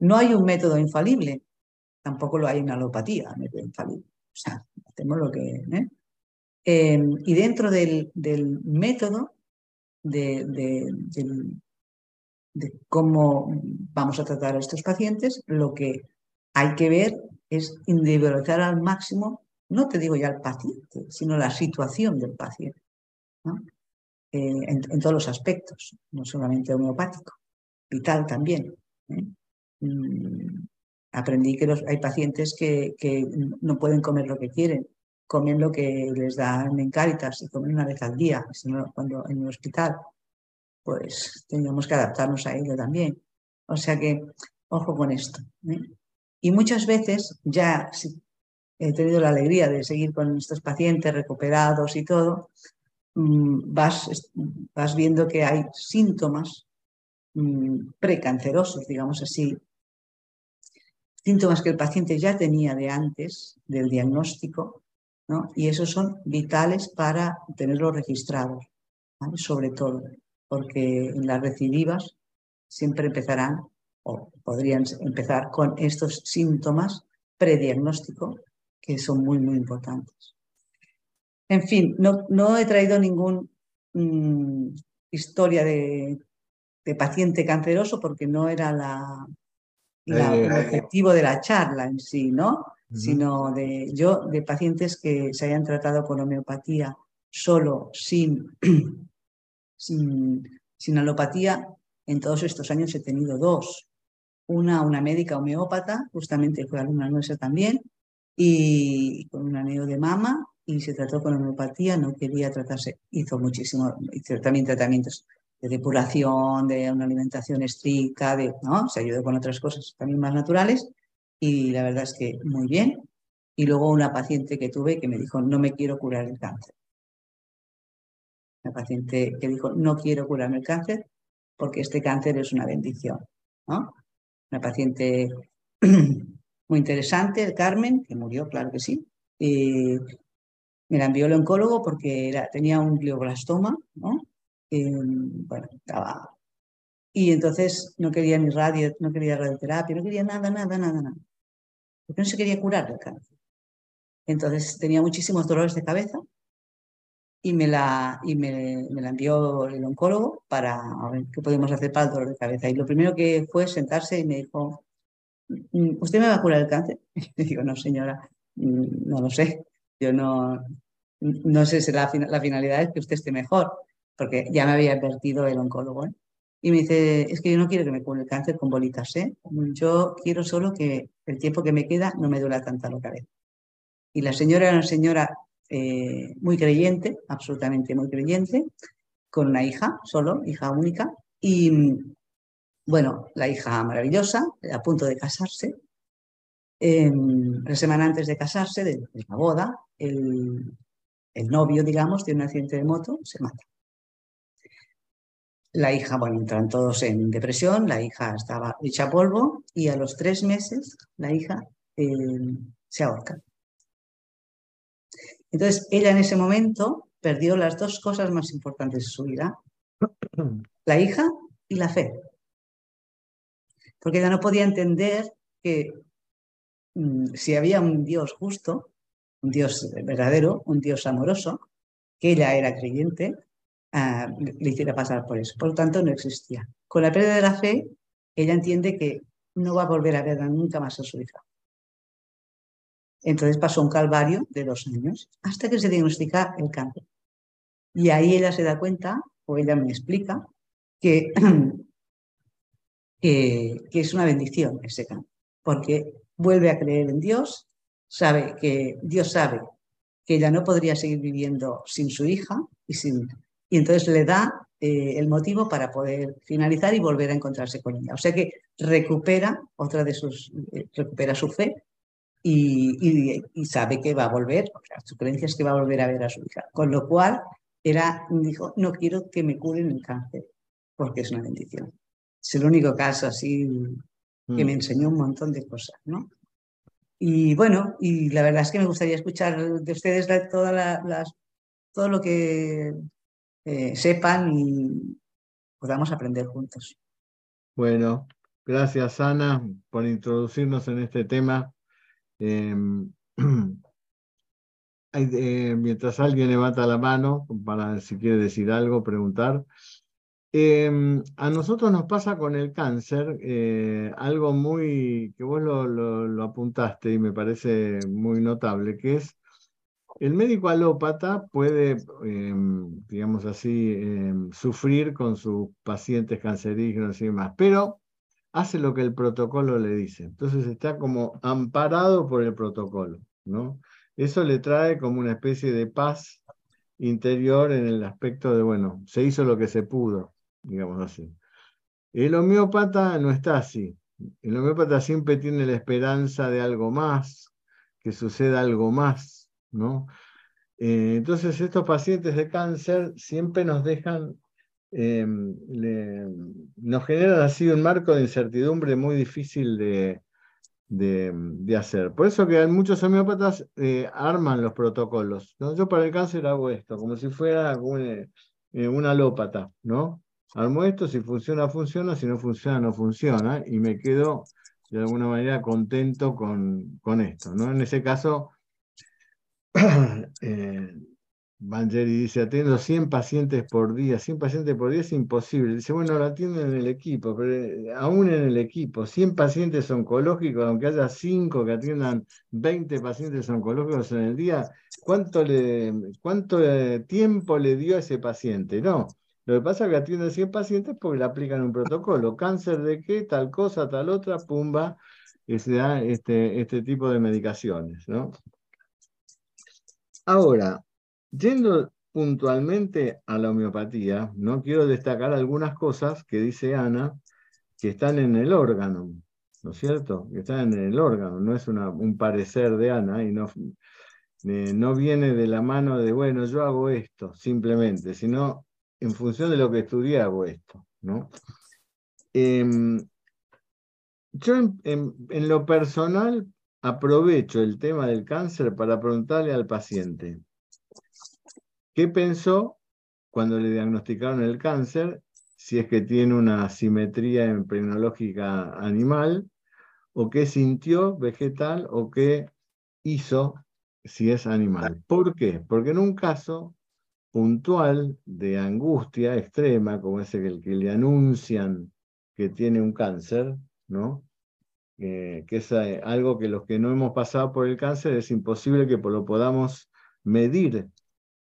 No 0.00 0.16
hay 0.16 0.34
un 0.34 0.44
método 0.44 0.76
infalible, 0.78 1.42
tampoco 2.02 2.38
lo 2.38 2.48
hay 2.48 2.58
en 2.58 2.70
alopatía, 2.70 3.30
O 3.30 4.02
sea, 4.32 4.66
hacemos 4.84 5.18
lo 5.18 5.30
que... 5.30 5.64
¿eh? 5.70 5.88
Em, 6.64 7.22
y 7.24 7.34
dentro 7.34 7.70
del, 7.70 8.10
método 8.64 9.32
de, 10.02 10.44
de, 12.52 12.72
cómo 12.88 13.62
vamos 13.94 14.18
a 14.18 14.24
tratar 14.24 14.56
a 14.56 14.58
estos 14.58 14.82
pacientes, 14.82 15.40
lo 15.46 15.72
que 15.72 16.02
hay 16.52 16.74
que 16.74 16.88
ver 16.88 17.29
es 17.50 17.76
individualizar 17.86 18.60
al 18.60 18.80
máximo, 18.80 19.42
no 19.70 19.88
te 19.88 19.98
digo 19.98 20.16
ya 20.16 20.28
el 20.28 20.40
paciente, 20.40 21.06
sino 21.10 21.36
la 21.36 21.50
situación 21.50 22.18
del 22.18 22.32
paciente, 22.36 22.80
eh, 24.32 24.64
en, 24.68 25.00
todos 25.00 25.12
los 25.12 25.28
aspectos, 25.28 25.96
no 26.12 26.24
solamente 26.24 26.72
homeopático, 26.72 27.34
vital 27.90 28.24
también. 28.26 28.74
¿eh? 29.08 29.24
Mm, 29.80 30.66
aprendí 31.12 31.56
que 31.56 31.74
hay 31.88 31.98
pacientes 31.98 32.54
que, 32.56 32.94
no 33.60 33.78
pueden 33.78 34.00
comer 34.00 34.26
lo 34.28 34.38
que 34.38 34.50
quieren, 34.50 34.86
comen 35.26 35.60
lo 35.60 35.72
que 35.72 36.10
les 36.14 36.36
dan 36.36 36.78
en 36.78 36.90
Cáritas 36.90 37.42
y 37.42 37.48
comen 37.48 37.74
una 37.74 37.86
vez 37.86 38.00
al 38.02 38.16
día, 38.16 38.44
cuando 38.94 39.24
en 39.28 39.42
el 39.42 39.48
hospital, 39.48 39.96
pues 40.82 41.44
teníamos 41.48 41.86
que 41.86 41.94
adaptarnos 41.94 42.46
a 42.46 42.56
ello 42.56 42.76
también. 42.76 43.20
O 43.66 43.76
sea 43.76 43.98
que, 43.98 44.24
ojo 44.68 44.94
con 44.94 45.10
esto. 45.12 45.40
¿eh? 45.68 45.99
Y 46.40 46.50
muchas 46.50 46.86
veces 46.86 47.38
ya 47.44 47.90
he 48.78 48.92
tenido 48.92 49.20
la 49.20 49.28
alegría 49.28 49.68
de 49.68 49.84
seguir 49.84 50.14
con 50.14 50.38
estos 50.38 50.60
pacientes 50.60 51.12
recuperados 51.12 51.96
y 51.96 52.04
todo, 52.04 52.50
mm, 53.14 53.74
vas, 53.74 54.30
vas 54.74 54.96
viendo 54.96 55.28
que 55.28 55.44
hay 55.44 55.64
síntomas 55.74 56.66
mm, 57.34 57.90
precancerosos, 57.98 58.86
digamos 58.86 59.22
así, 59.22 59.56
síntomas 61.22 61.62
que 61.62 61.70
el 61.70 61.76
paciente 61.76 62.18
ya 62.18 62.36
tenía 62.36 62.74
de 62.74 62.88
antes 62.88 63.56
del 63.66 63.88
diagnóstico, 63.90 64.82
¿no? 65.28 65.52
y 65.54 65.68
esos 65.68 65.90
son 65.90 66.20
vitales 66.24 66.88
para 66.88 67.38
tenerlos 67.56 67.94
registrados, 67.94 68.64
sobre 69.36 69.70
todo, 69.70 70.02
porque 70.48 71.10
en 71.10 71.26
las 71.26 71.40
recidivas 71.40 72.16
siempre 72.66 73.06
empezarán 73.06 73.68
o 74.02 74.30
podrían 74.42 74.84
empezar 75.00 75.50
con 75.50 75.74
estos 75.78 76.22
síntomas 76.24 77.04
prediagnóstico 77.36 78.40
que 78.80 78.98
son 78.98 79.24
muy, 79.24 79.38
muy 79.38 79.56
importantes. 79.56 80.34
En 81.48 81.66
fin, 81.66 81.96
no, 81.98 82.26
no 82.28 82.56
he 82.56 82.64
traído 82.64 82.98
ninguna 82.98 83.42
mm, 83.92 84.68
historia 85.10 85.64
de, 85.64 86.18
paciente 86.98 87.44
canceroso 87.44 88.00
porque 88.00 88.26
no 88.26 88.48
era 88.48 88.72
la, 88.72 89.24
el 90.06 90.50
objetivo 90.50 91.12
de 91.12 91.22
la 91.22 91.40
charla 91.40 91.84
en 91.84 92.00
sí, 92.00 92.32
¿no? 92.32 92.64
Sino 92.92 93.52
de 93.52 93.92
yo, 93.94 94.26
de 94.26 94.42
pacientes 94.42 94.98
que 95.00 95.32
se 95.32 95.46
hayan 95.46 95.62
tratado 95.62 96.02
con 96.02 96.18
homeopatía 96.18 96.96
solo, 97.30 97.90
sin, 97.92 98.58
sin, 99.76 100.60
sin 100.76 100.98
alopatía, 100.98 101.68
en 102.06 102.18
todos 102.18 102.42
estos 102.42 102.68
años 102.72 102.92
he 102.96 103.00
tenido 103.00 103.38
dos 103.38 103.89
una, 104.50 104.82
una 104.82 105.00
médica 105.00 105.38
homeópata, 105.38 106.08
justamente 106.12 106.66
fue 106.66 106.80
alumna 106.80 107.08
nuestra 107.08 107.36
también, 107.36 107.80
y 108.36 109.26
con 109.28 109.42
un 109.42 109.56
aneo 109.56 109.86
de 109.86 109.98
mama 109.98 110.46
y 110.66 110.80
se 110.80 110.94
trató 110.94 111.20
con 111.20 111.34
homeopatía, 111.34 111.96
no 111.96 112.14
quería 112.14 112.50
tratarse, 112.50 112.98
hizo 113.10 113.38
muchísimo, 113.38 113.94
hizo 114.12 114.40
también 114.40 114.64
tratamientos 114.64 115.26
de 115.60 115.68
depuración, 115.68 116.66
de 116.66 116.90
una 116.90 117.04
alimentación 117.04 117.62
estricta, 117.62 118.36
de, 118.36 118.54
¿no? 118.62 118.88
se 118.88 119.00
ayudó 119.00 119.22
con 119.22 119.36
otras 119.36 119.60
cosas 119.60 119.94
también 119.96 120.18
más 120.18 120.34
naturales 120.34 120.88
y 121.38 121.70
la 121.70 121.82
verdad 121.82 122.04
es 122.04 122.14
que 122.18 122.38
muy 122.44 122.66
bien. 122.66 123.02
Y 123.56 123.66
luego 123.66 123.90
una 123.90 124.12
paciente 124.12 124.58
que 124.58 124.70
tuve 124.70 124.98
que 125.00 125.08
me 125.08 125.18
dijo, 125.18 125.40
no 125.42 125.58
me 125.58 125.72
quiero 125.72 125.98
curar 125.98 126.24
el 126.26 126.38
cáncer. 126.38 126.74
Una 128.64 128.72
paciente 128.72 129.32
que 129.40 129.48
dijo, 129.48 129.72
no 129.72 129.96
quiero 129.96 130.26
curarme 130.26 130.58
el 130.58 130.64
cáncer 130.64 131.06
porque 131.56 131.80
este 131.82 132.00
cáncer 132.00 132.38
es 132.38 132.52
una 132.52 132.64
bendición. 132.64 133.18
¿no? 133.66 133.92
Una 134.50 134.60
paciente 134.60 135.28
muy 136.68 136.78
interesante, 136.78 137.54
Carmen, 137.54 138.02
que 138.02 138.14
murió, 138.14 138.48
claro 138.48 138.70
que 138.70 138.78
sí. 138.78 139.06
me 139.38 140.98
la 140.98 141.06
envió 141.06 141.26
el 141.26 141.32
oncólogo 141.32 141.82
porque 141.82 142.32
tenía 142.52 142.80
un 142.80 142.98
glioblastoma, 142.98 143.76
¿no? 143.94 144.22
bueno, 144.70 145.66
estaba... 145.72 146.30
Y 147.12 147.32
entonces 147.32 147.94
no 147.98 148.12
quería 148.12 148.38
ni 148.38 148.50
radio, 148.50 148.94
no 149.00 149.12
quería 149.12 149.36
radioterapia, 149.36 149.96
no 149.96 150.02
quería 150.02 150.22
nada, 150.22 150.48
nada, 150.48 150.78
nada, 150.78 151.02
nada. 151.02 151.16
Porque 152.06 152.22
no 152.22 152.24
se 152.24 152.36
quería 152.36 152.60
curar 152.60 152.88
el 152.88 152.98
cáncer. 152.98 153.36
Entonces 154.26 154.78
tenía 154.78 155.02
muchísimos 155.02 155.48
dolores 155.48 155.74
de 155.74 155.82
cabeza 155.82 156.20
y 157.42 157.52
me 157.54 157.66
la, 157.66 158.20
y 158.24 158.34
me, 158.34 158.86
la 158.90 159.08
envió 159.08 159.66
el 159.66 159.84
oncólogo 159.84 160.44
para 160.48 160.82
ver 161.10 161.24
qué 161.32 161.40
podemos 161.40 161.72
hacer 161.72 161.92
para 161.92 162.06
el 162.06 162.12
dolor 162.12 162.28
de 162.28 162.36
cabeza. 162.36 162.68
Y 162.68 162.74
lo 162.74 162.86
primero 162.86 163.14
que 163.14 163.46
fue 163.50 163.66
sentarse 163.66 164.18
y 164.18 164.24
me 164.24 164.36
dijo, 164.36 164.84
mm, 165.48 165.96
¿usted 166.00 166.20
me 166.20 166.28
va 166.28 166.34
a 166.36 166.42
curar 166.42 166.62
el 166.62 166.68
cáncer? 166.68 166.98
Y 167.36 167.44
digo, 167.44 167.62
no, 167.62 167.76
señora, 167.76 168.28
mm, 168.56 169.08
no 169.08 169.20
lo 169.20 169.30
sé. 169.30 169.64
Yo 170.00 170.12
no, 170.12 170.64
no 171.20 171.66
sé 171.66 171.80
si 171.80 171.92
la, 171.92 172.10
la 172.28 172.40
finalidad 172.40 172.82
es 172.82 172.90
que 172.92 173.00
usted 173.00 173.14
esté 173.14 173.32
mejor, 173.32 173.72
porque 174.16 174.46
ya 174.52 174.66
me 174.66 174.72
había 174.72 174.92
advertido 174.92 175.46
el 175.46 175.58
oncólogo. 175.58 176.06
¿eh? 176.06 176.12
Y 176.62 176.70
me 176.70 176.78
dice, 176.78 177.22
es 177.22 177.40
que 177.40 177.52
yo 177.52 177.58
no 177.58 177.68
quiero 177.68 177.84
que 177.84 177.92
me 177.92 178.02
cure 178.02 178.22
el 178.22 178.26
cáncer 178.28 178.58
con 178.58 178.68
bolitas, 178.68 179.16
¿eh? 179.16 179.34
Yo 179.72 180.14
quiero 180.22 180.44
solo 180.44 180.74
que 180.74 181.08
el 181.24 181.38
tiempo 181.38 181.62
que 181.62 181.72
me 181.72 181.88
queda 181.88 182.12
no 182.18 182.28
me 182.28 182.40
duela 182.40 182.60
tanta 182.62 182.90
la 182.90 183.00
cabeza. 183.00 183.26
Y 184.12 184.20
la 184.22 184.32
señora 184.32 184.68
era 184.68 184.76
una 184.76 184.86
señora 184.86 185.38
eh, 185.70 186.34
muy 186.40 186.56
creyente, 186.56 187.18
absolutamente 187.28 187.94
muy 187.94 188.10
creyente, 188.10 188.66
con 189.30 189.46
una 189.46 189.62
hija 189.62 190.00
solo, 190.04 190.42
hija 190.44 190.70
única, 190.72 191.14
y 191.40 191.70
bueno, 192.86 193.28
la 193.36 193.46
hija 193.46 193.84
maravillosa, 193.84 194.44
a 194.72 194.82
punto 194.82 195.06
de 195.06 195.16
casarse. 195.16 195.76
Em, 196.80 197.62
la 197.64 197.76
semana 197.76 198.06
antes 198.06 198.26
de 198.26 198.36
casarse, 198.36 198.82
de, 198.82 199.00
la 199.28 199.36
boda, 199.36 199.78
el, 199.96 200.76
el, 201.34 201.46
novio, 201.46 201.84
digamos, 201.84 202.24
tiene 202.24 202.40
un 202.40 202.46
accidente 202.46 202.76
de 202.76 202.84
moto, 202.84 203.20
se 203.22 203.40
mata. 203.40 203.62
La 205.72 205.92
hija, 205.92 206.16
bueno, 206.18 206.40
entran 206.40 206.68
todos 206.68 207.04
en 207.04 207.30
depresión, 207.30 207.86
la 207.86 208.02
hija 208.02 208.34
estaba 208.34 208.76
hecha 208.82 209.08
polvo 209.08 209.62
y 209.72 209.86
a 209.86 209.96
los 209.96 210.16
tres 210.16 210.42
meses 210.42 210.96
la 211.16 211.32
hija 211.32 211.60
em, 211.96 212.72
se 212.88 213.04
ahorca. 213.04 213.40
Entonces, 215.52 215.88
ella 215.90 216.10
en 216.10 216.18
ese 216.18 216.36
momento 216.36 217.08
perdió 217.20 217.56
las 217.56 217.76
dos 217.76 218.00
cosas 218.00 218.30
más 218.30 218.52
importantes 218.52 219.04
de 219.04 219.10
su 219.10 219.24
vida, 219.24 219.58
la 220.86 221.00
hija 221.00 221.24
y 221.68 221.76
la 221.76 221.88
fe. 221.88 222.12
Porque 223.98 224.18
ella 224.18 224.30
no 224.30 224.40
podía 224.40 224.64
entender 224.64 225.32
que 225.62 225.92
mm, 226.94 227.34
si 227.34 227.54
había 227.56 227.80
un 227.80 228.04
Dios 228.04 228.32
justo, 228.32 228.90
un 229.42 229.50
Dios 229.50 229.90
verdadero, 230.04 230.62
un 230.66 230.80
Dios 230.80 231.06
amoroso, 231.06 231.60
que 232.18 232.32
ella 232.32 232.54
era 232.54 232.74
creyente, 232.74 233.34
ah, 233.92 234.28
le 234.38 234.70
hiciera 234.70 234.94
pasar 234.94 235.26
por 235.26 235.38
eso. 235.38 235.54
Por 235.58 235.70
lo 235.70 235.74
tanto, 235.74 236.02
no 236.02 236.12
existía. 236.12 236.68
Con 236.86 237.02
la 237.02 237.12
pérdida 237.12 237.36
de 237.36 237.42
la 237.42 237.54
fe, 237.54 237.88
ella 238.36 238.54
entiende 238.54 238.98
que 238.98 239.22
no 239.56 239.74
va 239.74 239.82
a 239.82 239.88
volver 239.88 240.16
a 240.16 240.22
ver 240.22 240.40
nunca 240.42 240.80
más 240.80 240.98
a 241.00 241.02
su 241.02 241.20
hija. 241.20 241.42
Entonces 243.22 243.58
pasó 243.58 243.82
un 243.82 243.90
calvario 243.90 244.46
de 244.50 244.64
dos 244.64 244.86
años 244.86 245.28
hasta 245.42 245.68
que 245.68 245.78
se 245.78 245.88
diagnostica 245.88 246.54
el 246.58 246.70
cáncer. 246.70 247.04
Y 247.92 248.10
ahí 248.10 248.36
ella 248.36 248.52
se 248.52 248.62
da 248.62 248.78
cuenta, 248.78 249.20
o 249.46 249.58
ella 249.58 249.76
me 249.76 249.88
explica, 249.88 250.46
que, 251.00 251.32
que, 253.20 253.80
es 253.92 254.14
una 254.14 254.24
bendición 254.24 254.80
ese 254.82 255.06
cáncer, 255.06 255.30
porque 255.62 256.12
vuelve 256.36 256.70
a 256.70 256.78
creer 256.78 257.10
en 257.10 257.20
Dios, 257.20 257.68
sabe 258.08 258.56
que 258.60 258.98
Dios 259.02 259.32
sabe 259.32 259.60
que 260.24 260.36
ella 260.36 260.50
no 260.50 260.64
podría 260.64 260.96
seguir 260.96 261.20
viviendo 261.20 261.82
sin 261.86 262.08
su 262.10 262.24
hija 262.24 262.60
y, 262.86 262.94
sin, 262.94 263.28
y 263.68 263.78
entonces 263.78 264.08
le 264.08 264.24
da 264.24 264.68
eh, 264.78 265.18
el 265.18 265.28
motivo 265.28 265.68
para 265.68 265.90
poder 265.90 266.36
finalizar 266.44 266.94
y 266.94 267.00
volver 267.00 267.30
a 267.30 267.34
encontrarse 267.34 267.82
con 267.82 267.96
ella. 267.96 268.14
O 268.14 268.16
sea 268.16 268.32
que 268.32 268.52
recupera 268.78 269.60
otra 269.76 270.04
de 270.04 270.14
sus, 270.14 270.52
eh, 270.72 270.86
recupera 270.94 271.34
su 271.34 271.48
fe 271.48 271.84
y, 272.42 273.64
sabe 273.64 274.00
que 274.00 274.14
va 274.14 274.24
a 274.24 274.32
volver, 274.32 274.70
su 275.04 275.16
creencia 275.16 275.46
es 275.46 275.56
que 275.56 275.64
va 275.64 275.70
a 275.70 275.80
volver 275.80 276.00
a 276.00 276.06
ver 276.06 276.22
a 276.22 276.28
su 276.28 276.40
hija. 276.40 276.64
Con 276.72 276.90
lo 276.90 277.06
cual, 277.08 277.40
era, 277.82 278.26
dijo, 278.30 278.72
no 278.76 278.92
quiero 278.92 279.30
que 279.30 279.42
me 279.42 279.58
curen 279.58 279.90
el 279.90 280.02
cáncer, 280.02 280.46
porque 280.96 281.22
es 281.22 281.30
una 281.30 281.42
bendición. 281.42 281.92
Es 282.42 282.54
el 282.54 282.64
único 282.64 282.94
caso 282.94 283.26
así 283.26 283.68
que 284.46 284.64
me 284.64 284.72
mm. 284.72 284.76
enseñó 284.76 285.08
un 285.08 285.16
montón 285.16 285.52
de 285.52 285.66
cosas, 285.66 285.96
¿no? 286.04 286.28
Y 287.18 287.54
bueno, 287.54 287.96
y 288.00 288.30
la 288.30 288.42
verdad 288.42 288.62
es 288.62 288.70
que 288.70 288.78
me 288.78 288.86
gustaría 288.86 289.14
escuchar 289.14 289.80
de 289.80 289.92
ustedes 289.92 290.26
todas 290.48 290.72
las, 291.04 291.30
todo 291.92 292.08
lo 292.08 292.20
que 292.20 292.94
eh, 293.66 293.94
sepan 293.94 294.50
y 294.56 295.18
podamos 295.78 296.10
aprender 296.12 296.46
juntos. 296.46 296.96
Bueno, 297.76 298.26
gracias 298.64 299.20
Ana 299.20 299.68
por 299.90 300.06
introducirnos 300.06 300.88
en 300.88 301.00
este 301.00 301.24
tema 301.24 301.74
Em, 302.40 303.12
mientras 305.12 306.20
alguien 306.20 306.48
levanta 306.48 306.86
la 306.86 306.96
mano 306.98 307.46
para 307.64 308.00
si 308.00 308.16
quiere 308.16 308.38
decir 308.38 308.70
algo, 308.72 309.02
preguntar. 309.02 309.64
Em, 310.52 311.22
a 311.36 311.50
nosotros 311.50 311.92
nos 311.92 312.04
pasa 312.06 312.36
con 312.36 312.56
el 312.56 312.72
cáncer 312.72 313.38
eh, 313.40 314.12
algo 314.16 314.52
muy, 314.52 315.32
que 315.36 315.44
vos 315.44 315.62
lo, 315.62 316.42
apuntaste 316.42 317.12
y 317.12 317.18
me 317.18 317.32
parece 317.32 318.00
muy 318.08 318.40
notable, 318.40 318.96
que 318.96 319.16
es 319.16 319.36
el 320.20 320.34
médico 320.34 320.68
alópata 320.68 321.46
puede, 321.46 321.98
em, 322.24 323.06
digamos 323.06 323.44
así, 323.44 323.96
sufrir 324.52 325.14
con 325.14 325.36
sus 325.36 325.68
pacientes 325.82 326.40
cancerígenos 326.40 327.20
y 327.20 327.26
demás, 327.26 327.52
pero 327.56 328.00
hace 328.52 328.78
lo 328.78 328.94
que 328.94 329.02
el 329.02 329.14
protocolo 329.14 329.78
le 329.78 329.94
dice. 329.94 330.24
Entonces 330.24 330.66
está 330.66 330.98
como 330.98 331.38
amparado 331.42 332.28
por 332.28 332.42
el 332.42 332.54
protocolo, 332.54 333.18
¿no? 333.44 333.80
Eso 334.16 334.44
le 334.44 334.58
trae 334.58 334.98
como 334.98 335.20
una 335.20 335.32
especie 335.32 335.72
de 335.72 335.86
paz 335.86 336.42
interior 336.98 337.72
en 337.72 337.86
el 337.86 338.04
aspecto 338.04 338.56
de, 338.56 338.62
bueno, 338.62 339.02
se 339.06 339.22
hizo 339.22 339.44
lo 339.44 339.56
que 339.56 339.68
se 339.68 339.82
pudo 339.82 340.34
digamos 340.62 341.00
así. 341.02 341.32
El 342.12 342.34
homeópata 342.34 343.18
no 343.18 343.30
está 343.30 343.58
así. 343.58 343.96
El 344.42 344.56
homeópata 344.56 345.00
siempre 345.00 345.36
tiene 345.36 345.66
la 345.66 345.74
esperanza 345.74 346.50
de 346.50 346.60
algo 346.60 346.90
más, 346.90 347.52
que 348.00 348.12
suceda 348.12 348.60
algo 348.60 348.90
más, 348.90 349.48
¿no? 349.70 350.06
Eh, 350.78 351.14
entonces 351.16 351.60
estos 351.60 351.84
pacientes 351.84 352.36
de 352.36 352.48
cáncer 352.48 353.12
siempre 353.16 353.64
nos 353.64 353.84
dejan, 353.84 354.40
eh, 354.92 355.26
nos 355.26 357.04
generan 357.04 357.40
así 357.40 357.68
un 357.68 357.82
marco 357.82 358.14
de 358.14 358.22
incertidumbre 358.22 358.96
muy 358.96 359.16
difícil 359.16 359.78
de, 359.78 360.20
hacer. 361.76 362.12
Por 362.12 362.26
eso 362.26 362.46
que 362.46 362.66
muchos 362.66 363.02
homeópatas 363.02 363.66
eh, 363.76 364.10
arman 364.12 364.62
los 364.62 364.72
protocolos. 364.72 365.56
Yo 365.58 365.88
para 365.88 366.04
el 366.04 366.12
cáncer 366.12 366.46
hago 366.46 366.70
esto, 366.70 366.96
como 366.96 367.16
si 367.16 367.30
fuera 367.30 367.76
una, 367.78 368.26
una 368.72 369.10
alópata, 369.12 369.70
¿no? 369.82 370.22
armo 370.54 370.84
esto, 370.84 371.06
si 371.08 371.20
funciona, 371.20 371.68
funciona, 371.68 372.16
si 372.16 372.26
no 372.26 372.38
funciona, 372.38 372.80
no 372.80 372.92
funciona, 372.92 373.62
y 373.66 373.78
me 373.78 373.98
quedo 373.98 374.44
de 374.90 374.98
alguna 375.00 375.26
manera 375.28 375.62
contento 375.62 376.34
con, 376.34 376.98
con 377.00 377.20
esto. 377.20 377.54
¿no? 377.54 377.70
En 377.70 377.80
ese 377.80 378.02
caso, 378.02 378.50
eh, 380.40 380.94
dice, 381.60 382.42
atiendo 382.42 382.78
100 382.78 383.10
pacientes 383.10 383.64
por 383.64 383.94
día, 383.94 384.18
100 384.18 384.38
pacientes 384.38 384.74
por 384.76 384.90
día 384.90 385.02
es 385.02 385.12
imposible. 385.12 385.74
Dice, 385.74 385.92
bueno, 385.92 386.18
lo 386.18 386.24
atienden 386.24 386.68
en 386.68 386.74
el 386.78 386.86
equipo, 386.86 387.36
pero 387.36 387.52
eh, 387.54 387.92
aún 387.94 388.32
en 388.32 388.44
el 388.44 388.56
equipo, 388.56 389.06
100 389.06 389.34
pacientes 389.34 389.90
oncológicos, 389.90 390.64
aunque 390.64 390.86
haya 390.86 391.08
5 391.08 391.64
que 391.64 391.72
atiendan 391.72 392.26
20 392.50 393.00
pacientes 393.00 393.48
oncológicos 393.50 394.10
en 394.12 394.20
el 394.20 394.36
día, 394.36 394.70
¿cuánto, 395.02 395.44
cuánto 396.22 396.64
eh, 396.64 397.00
tiempo 397.00 397.58
le 397.58 397.76
dio 397.76 397.96
a 397.96 397.98
ese 398.00 398.18
paciente? 398.18 398.80
No, 398.80 399.08
lo 399.44 399.54
que 399.54 399.60
pasa 399.60 399.84
es 399.84 399.90
que 399.90 399.96
atiende 399.96 400.30
100 400.30 400.50
pacientes 400.50 400.96
porque 400.98 401.18
le 401.18 401.24
aplican 401.24 401.60
un 401.60 401.72
protocolo. 401.72 402.36
Cáncer 402.36 402.80
de 402.82 403.02
qué, 403.02 403.22
tal 403.22 403.50
cosa, 403.50 403.88
tal 403.88 404.08
otra, 404.08 404.38
pumba, 404.38 404.96
y 405.46 405.58
se 405.58 405.74
da 405.74 406.02
este, 406.02 406.60
este 406.60 406.82
tipo 406.82 407.10
de 407.10 407.20
medicaciones. 407.20 408.08
¿no? 408.08 408.30
Ahora, 410.24 410.82
yendo 411.30 411.92
puntualmente 412.12 413.20
a 413.26 413.38
la 413.38 413.50
homeopatía, 413.50 414.32
¿no? 414.36 414.62
quiero 414.62 414.86
destacar 414.86 415.32
algunas 415.32 415.74
cosas 415.74 416.24
que 416.24 416.40
dice 416.40 416.74
Ana 416.74 417.14
que 417.78 417.88
están 417.90 418.18
en 418.18 418.36
el 418.36 418.52
órgano, 418.52 419.10
¿no 419.62 419.70
es 419.70 419.78
cierto? 419.78 420.28
Que 420.32 420.40
están 420.40 420.72
en 420.72 420.92
el 420.92 420.98
órgano, 420.98 421.40
no 421.40 421.54
es 421.54 421.66
un 421.68 422.16
parecer 422.18 422.76
de 422.76 422.90
Ana 422.90 423.24
y 423.24 423.32
no, 423.32 423.50
eh, 424.44 424.72
no 424.74 424.94
viene 424.94 425.34
de 425.34 425.46
la 425.46 425.62
mano 425.62 425.98
de, 425.98 426.12
bueno, 426.12 426.44
yo 426.44 426.64
hago 426.64 426.90
esto, 426.90 427.34
simplemente, 427.34 428.12
sino 428.14 428.66
en 428.98 429.12
función 429.12 429.50
de 429.50 429.56
lo 429.56 429.70
que 429.70 429.80
estudié 429.80 430.20
hago 430.20 430.44
esto. 430.44 430.86
¿no? 431.02 431.30
Em, 432.32 433.08
yo 434.32 434.54
en, 434.84 435.48
lo 435.48 435.66
personal 435.66 436.46
aprovecho 436.82 437.62
el 437.62 437.78
tema 437.78 438.06
del 438.06 438.24
cáncer 438.24 438.74
para 438.74 439.00
preguntarle 439.00 439.52
al 439.52 439.66
paciente 439.66 440.40
qué 441.94 442.08
pensó 442.08 442.78
cuando 443.30 443.58
le 443.58 443.70
diagnosticaron 443.70 444.42
el 444.42 444.58
cáncer, 444.58 445.22
si 445.56 445.78
es 445.78 445.86
que 445.86 446.00
tiene 446.00 446.34
una 446.34 446.68
simetría 446.68 447.44
emprenológica 447.44 448.72
animal, 448.74 449.48
o 450.12 450.30
qué 450.30 450.46
sintió 450.46 451.16
vegetal, 451.16 451.86
o 451.90 452.10
qué 452.10 452.46
hizo 453.04 453.54
si 454.04 454.30
es 454.30 454.46
animal. 454.46 455.02
¿Por 455.06 455.34
qué? 455.34 455.60
Porque 455.60 455.90
en 455.90 455.98
un 455.98 456.14
caso 456.14 456.74
puntual 457.30 458.18
de 458.24 458.58
angustia 458.58 459.36
extrema, 459.36 460.00
como 460.00 460.20
ese 460.20 460.40
que, 460.40 460.48
el 460.48 460.60
que 460.60 460.70
le 460.70 460.90
anuncian 460.90 461.92
que 462.36 462.48
tiene 462.48 462.80
un 462.80 462.92
cáncer, 462.92 463.54
¿no? 463.86 464.24
Eh, 464.98 465.44
que 465.46 465.56
es 465.56 465.72
eh, 465.72 466.00
algo 466.04 466.38
que 466.38 466.48
los 466.48 466.66
que 466.66 466.78
no 466.78 466.90
hemos 466.90 467.12
pasado 467.12 467.52
por 467.52 467.66
el 467.66 467.76
cáncer 467.76 468.14
es 468.14 468.30
imposible 468.30 468.86
que 468.86 468.98
lo 468.98 469.24
podamos 469.24 469.90
medir 470.24 470.88